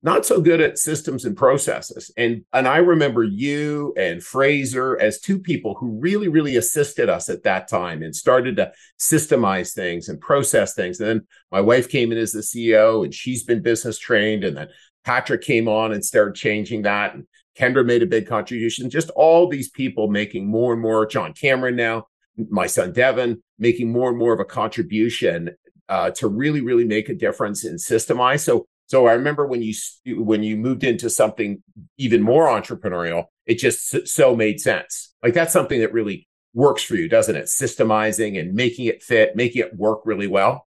not 0.04 0.25
so 0.25 0.39
good 0.39 0.62
at 0.62 0.77
systems 0.77 1.25
and 1.25 1.36
processes. 1.36 2.12
And 2.18 2.44
and 2.54 2.68
I 2.68 2.77
remember 2.77 3.24
you 3.24 3.94
and 3.98 4.24
Fraser 4.24 4.98
as 5.00 5.19
two 5.19 5.39
people 5.39 5.75
who 5.75 6.00
really 6.00 6.27
really 6.27 6.56
assisted 6.56 7.09
us 7.09 7.30
at 7.30 7.44
that 7.44 7.68
time 7.68 8.04
and 8.04 8.15
started 8.15 8.57
to 8.57 8.71
systemize 9.00 9.74
things 9.74 10.07
and 10.07 10.21
process 10.21 10.75
things. 10.75 11.00
And 11.00 11.09
then 11.09 11.27
my 11.51 11.62
wife 11.62 11.89
came 11.89 12.12
in 12.12 12.18
as 12.18 12.31
the 12.31 12.39
CEO 12.39 13.04
and 13.04 13.13
she's 13.13 13.44
been 13.44 13.63
business 13.63 13.98
trained 13.98 14.44
and 14.44 14.56
then 14.56 14.68
Patrick 15.07 15.42
came 15.42 15.69
on 15.69 15.94
and 15.94 16.04
started 16.04 16.36
changing 16.36 16.81
that. 16.81 17.15
And 17.15 17.25
Kendra 17.57 17.86
made 17.86 18.04
a 18.04 18.06
big 18.06 18.27
contribution. 18.27 18.89
Just 18.89 19.09
all 19.12 19.48
these 19.48 19.69
people 19.69 20.09
making 20.09 20.45
more 20.45 20.74
and 20.74 20.81
more. 20.81 21.06
John 21.06 21.31
Cameron 21.31 21.77
now, 21.77 22.07
my 22.50 22.68
son 22.68 22.92
Devin, 22.92 23.42
making 23.57 23.89
more 23.89 24.09
and 24.09 24.18
more 24.18 24.33
of 24.33 24.42
a 24.42 24.45
contribution 24.45 25.51
uh, 25.88 26.12
to 26.12 26.27
really, 26.27 26.59
really 26.59 26.83
make 26.83 27.07
a 27.07 27.15
difference 27.15 27.63
in 27.63 27.75
systemize. 27.75 28.42
So, 28.42 28.68
so 28.88 29.07
I 29.07 29.13
remember 29.13 29.48
when 29.48 29.62
you 29.62 29.74
when 30.25 30.44
you 30.44 30.57
moved 30.57 30.83
into 30.83 31.09
something 31.09 31.63
even 31.98 32.21
more 32.21 32.48
entrepreneurial, 32.48 33.27
it 33.45 33.59
just 33.59 34.09
so 34.09 34.36
made 34.36 34.59
sense. 34.59 35.15
Like 35.24 35.33
that's 35.33 35.54
something 35.54 35.80
that 35.80 35.94
really 35.94 36.27
works 36.54 36.83
for 36.83 36.95
you, 36.95 37.07
doesn't 37.07 37.36
it? 37.38 37.45
Systemizing 37.45 38.38
and 38.38 38.54
making 38.54 38.88
it 38.88 39.01
fit, 39.01 39.38
making 39.38 39.61
it 39.61 39.73
work 39.73 40.02
really 40.04 40.28
well. 40.28 40.68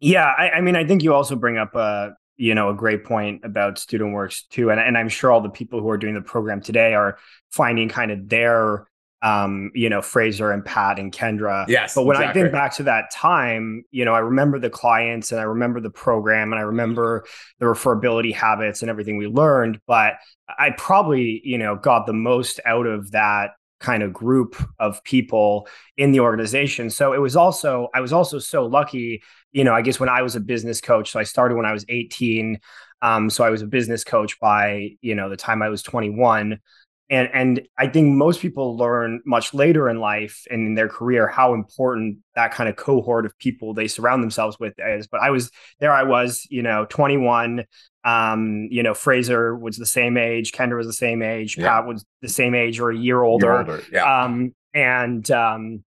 Yeah, 0.00 0.26
I, 0.26 0.50
I 0.50 0.60
mean, 0.60 0.74
I 0.74 0.84
think 0.84 1.04
you 1.04 1.14
also 1.14 1.36
bring 1.36 1.56
up 1.56 1.76
a 1.76 2.16
you 2.36 2.54
know 2.54 2.68
a 2.68 2.74
great 2.74 3.04
point 3.04 3.44
about 3.44 3.78
student 3.78 4.12
works 4.12 4.44
too 4.44 4.70
and, 4.70 4.80
and 4.80 4.96
i'm 4.96 5.08
sure 5.08 5.30
all 5.30 5.40
the 5.40 5.48
people 5.48 5.80
who 5.80 5.88
are 5.88 5.98
doing 5.98 6.14
the 6.14 6.20
program 6.20 6.60
today 6.60 6.94
are 6.94 7.18
finding 7.50 7.88
kind 7.88 8.10
of 8.10 8.28
their 8.28 8.86
um 9.22 9.70
you 9.74 9.88
know 9.88 10.02
fraser 10.02 10.52
and 10.52 10.64
pat 10.64 10.98
and 10.98 11.12
kendra 11.12 11.64
yes 11.68 11.94
but 11.94 12.04
when 12.04 12.16
exactly. 12.16 12.40
i 12.40 12.44
think 12.44 12.52
back 12.52 12.74
to 12.74 12.82
that 12.82 13.10
time 13.10 13.82
you 13.90 14.04
know 14.04 14.12
i 14.12 14.18
remember 14.18 14.58
the 14.58 14.68
clients 14.68 15.32
and 15.32 15.40
i 15.40 15.44
remember 15.44 15.80
the 15.80 15.90
program 15.90 16.52
and 16.52 16.60
i 16.60 16.62
remember 16.62 17.24
the 17.58 17.66
referability 17.66 18.34
habits 18.34 18.82
and 18.82 18.90
everything 18.90 19.16
we 19.16 19.26
learned 19.26 19.80
but 19.86 20.14
i 20.58 20.70
probably 20.76 21.40
you 21.44 21.56
know 21.56 21.76
got 21.76 22.06
the 22.06 22.12
most 22.12 22.60
out 22.66 22.86
of 22.86 23.10
that 23.12 23.52
kind 23.80 24.02
of 24.02 24.12
group 24.12 24.56
of 24.78 25.02
people 25.04 25.68
in 25.96 26.12
the 26.12 26.20
organization. 26.20 26.90
So 26.90 27.12
it 27.12 27.18
was 27.18 27.36
also, 27.36 27.88
I 27.94 28.00
was 28.00 28.12
also 28.12 28.38
so 28.38 28.66
lucky, 28.66 29.22
you 29.56 29.64
know, 29.64 29.72
I 29.72 29.80
guess 29.80 29.98
when 29.98 30.10
I 30.10 30.20
was 30.20 30.36
a 30.36 30.40
business 30.40 30.82
coach, 30.82 31.10
so 31.10 31.18
I 31.18 31.22
started 31.22 31.54
when 31.54 31.64
I 31.64 31.72
was 31.72 31.86
18. 31.88 32.60
Um, 33.00 33.30
so 33.30 33.42
I 33.42 33.48
was 33.48 33.62
a 33.62 33.66
business 33.66 34.04
coach 34.04 34.38
by, 34.38 34.90
you 35.00 35.14
know, 35.14 35.30
the 35.30 35.36
time 35.36 35.62
I 35.62 35.70
was 35.70 35.82
21 35.82 36.60
and 37.08 37.28
and 37.32 37.62
i 37.78 37.86
think 37.86 38.16
most 38.16 38.40
people 38.40 38.76
learn 38.76 39.20
much 39.24 39.54
later 39.54 39.88
in 39.88 40.00
life 40.00 40.44
and 40.50 40.66
in 40.66 40.74
their 40.74 40.88
career 40.88 41.28
how 41.28 41.54
important 41.54 42.18
that 42.34 42.52
kind 42.52 42.68
of 42.68 42.74
cohort 42.74 43.24
of 43.24 43.38
people 43.38 43.74
they 43.74 43.86
surround 43.86 44.24
themselves 44.24 44.58
with 44.58 44.74
is 44.78 45.06
but 45.06 45.20
i 45.20 45.30
was 45.30 45.52
there 45.78 45.92
i 45.92 46.02
was 46.02 46.44
you 46.50 46.62
know 46.62 46.84
21 46.90 47.64
um 48.02 48.66
you 48.72 48.82
know 48.82 48.92
fraser 48.92 49.56
was 49.56 49.76
the 49.76 49.86
same 49.86 50.16
age 50.16 50.50
kendra 50.50 50.76
was 50.76 50.88
the 50.88 50.92
same 50.92 51.22
age 51.22 51.56
yeah. 51.56 51.68
pat 51.68 51.86
was 51.86 52.04
the 52.22 52.28
same 52.28 52.56
age 52.56 52.80
or 52.80 52.90
a 52.90 52.98
year 52.98 53.22
older, 53.22 53.46
year 53.46 53.58
older 53.58 53.84
yeah. 53.92 54.24
um 54.24 54.52
and 54.74 55.30
um 55.30 55.84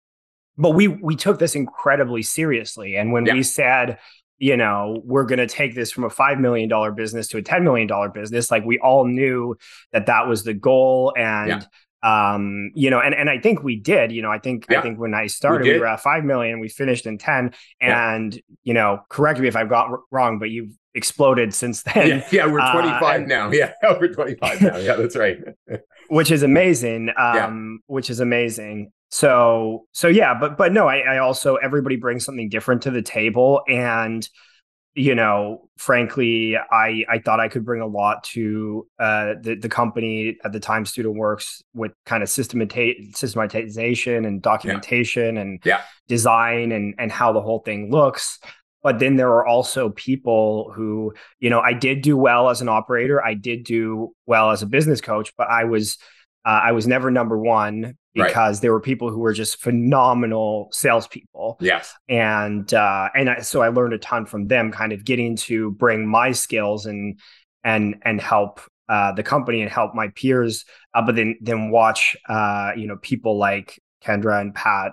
but 0.57 0.71
we 0.71 0.89
we 0.89 1.17
took 1.17 1.39
this 1.39 1.55
incredibly 1.55 2.23
seriously 2.23 2.97
and 2.97 3.13
when 3.13 3.27
yeah. 3.27 3.35
we 3.35 3.43
said 3.43 3.99
you 4.39 4.57
know, 4.57 5.01
we're 5.05 5.25
going 5.25 5.39
to 5.39 5.47
take 5.47 5.75
this 5.75 5.93
from 5.93 6.05
a 6.05 6.09
$5 6.09 6.41
million 6.41 6.69
business 6.95 7.29
to 7.29 7.39
a 7.39 7.43
$10 7.43 7.63
million 7.63 7.89
business. 8.13 8.51
Like 8.51 8.65
we 8.65 8.79
all 8.79 9.07
knew 9.07 9.57
that 9.93 10.07
that 10.07 10.27
was 10.27 10.45
the 10.45 10.55
goal. 10.55 11.15
And, 11.17 11.67
yeah. 12.03 12.35
um, 12.35 12.71
you 12.75 12.91
know, 12.91 13.01
and, 13.01 13.15
and 13.15 13.31
I 13.31 13.39
think 13.39 13.63
we 13.63 13.77
did, 13.77 14.13
you 14.13 14.23
know, 14.23 14.31
I 14.31 14.39
think, 14.39 14.67
yeah. 14.69 14.81
I 14.81 14.83
think 14.83 14.99
when 14.99 15.15
I 15.15 15.29
started, 15.29 15.65
we, 15.65 15.73
we, 15.75 15.79
were 15.79 15.87
at 15.87 16.01
5 16.01 16.25
million, 16.25 16.61
we 16.61 16.69
finished 16.69 17.07
in 17.07 17.17
10 17.17 17.55
and, 17.81 18.35
yeah. 18.35 18.41
you 18.65 18.75
know, 18.75 19.01
correct 19.09 19.39
me 19.39 19.49
if 19.49 19.57
I've 19.57 19.69
got 19.69 19.89
wrong, 20.11 20.39
but 20.39 20.51
you've 20.51 20.73
exploded 20.95 21.55
since 21.55 21.83
then. 21.95 22.09
Yeah, 22.09 22.29
yeah 22.33 22.47
we're 22.47 22.71
25 22.73 23.03
uh, 23.03 23.27
now. 23.27 23.51
Yeah, 23.53 23.73
we're 23.83 24.13
25 24.13 24.63
now. 24.63 24.77
Yeah, 24.79 24.97
that's 24.97 25.17
right. 25.17 25.39
which 26.09 26.31
is 26.31 26.43
amazing. 26.43 27.11
Um, 27.17 27.35
yeah. 27.35 27.77
which 27.87 28.11
is 28.11 28.21
amazing. 28.21 28.93
So 29.15 29.87
so 29.93 30.09
yeah, 30.09 30.35
but 30.35 30.59
but 30.59 30.73
no, 30.73 30.89
I, 30.89 30.99
I 30.99 31.19
also 31.19 31.55
everybody 31.55 31.95
brings 31.95 32.25
something 32.25 32.49
different 32.49 32.83
to 32.83 32.91
the 32.91 33.01
table, 33.01 33.63
and 33.69 34.29
you 34.97 35.15
know, 35.15 35.69
frankly, 35.77 36.57
I 36.57 37.05
I 37.09 37.21
thought 37.25 37.39
I 37.39 37.47
could 37.47 37.65
bring 37.65 37.81
a 37.81 37.87
lot 37.87 38.25
to 38.33 38.89
uh, 38.99 39.35
the 39.41 39.55
the 39.55 39.69
company 39.69 40.37
at 40.45 40.51
the 40.51 40.59
time, 40.59 40.85
Student 40.85 41.15
Works, 41.15 41.63
with 41.75 41.93
kind 42.05 42.25
of 42.25 42.29
systemata- 42.29 43.17
systematization 43.17 44.25
and 44.25 44.43
documentation 44.43 45.37
yeah. 45.37 45.41
and 45.41 45.63
yeah. 45.65 45.83
design 46.09 46.73
and 46.73 46.97
and 46.99 47.13
how 47.13 47.33
the 47.33 47.41
whole 47.41 47.61
thing 47.61 47.93
looks. 47.93 48.41
But 48.83 48.99
then 48.99 49.15
there 49.15 49.29
are 49.29 49.47
also 49.47 49.91
people 49.91 50.73
who, 50.75 51.15
you 51.39 51.51
know, 51.51 51.61
I 51.61 51.73
did 51.73 52.03
do 52.03 52.17
well 52.17 52.51
as 52.51 52.61
an 52.61 52.69
operator, 52.69 53.25
I 53.25 53.35
did 53.35 53.63
do 53.63 54.13
well 54.27 54.51
as 54.51 54.63
a 54.63 54.67
business 54.67 55.01
coach, 55.01 55.33
but 55.39 55.49
I 55.49 55.63
was 55.63 55.99
uh, 56.45 56.61
I 56.65 56.73
was 56.73 56.87
never 56.87 57.11
number 57.11 57.39
one 57.39 57.97
because 58.15 58.57
right. 58.57 58.63
there 58.63 58.73
were 58.73 58.81
people 58.81 59.11
who 59.11 59.19
were 59.19 59.33
just 59.33 59.61
phenomenal 59.61 60.69
salespeople. 60.73 61.59
Yes, 61.61 61.93
and 62.09 62.73
uh, 62.73 63.09
and 63.15 63.31
I, 63.31 63.41
so 63.41 63.63
I 63.63 63.69
learned 63.69 63.95
a 63.95 63.99
ton 63.99 64.27
from 64.27 64.47
them, 64.47 64.71
kind 64.71 64.93
of 64.93 65.05
getting 65.05 65.37
to 65.37 65.73
bring 65.73 66.07
my 66.07 66.33
skills 66.33 66.87
and 66.87 67.19
and 67.65 67.97
and 68.03 68.21
help 68.21 68.61
uh, 68.89 69.13
the 69.13 69.23
company 69.23 69.63
and 69.63 69.71
help 69.71 69.95
my 69.95 70.09
peers. 70.09 70.65
Uh, 70.93 71.03
but 71.03 71.17
then 71.17 71.37
then 71.41 71.71
watch 71.71 72.17
uh, 72.29 72.73
you 72.77 72.87
know 72.87 72.97
people 72.97 73.39
like 73.39 73.81
Kendra 74.05 74.41
and 74.41 74.55
Pat 74.55 74.93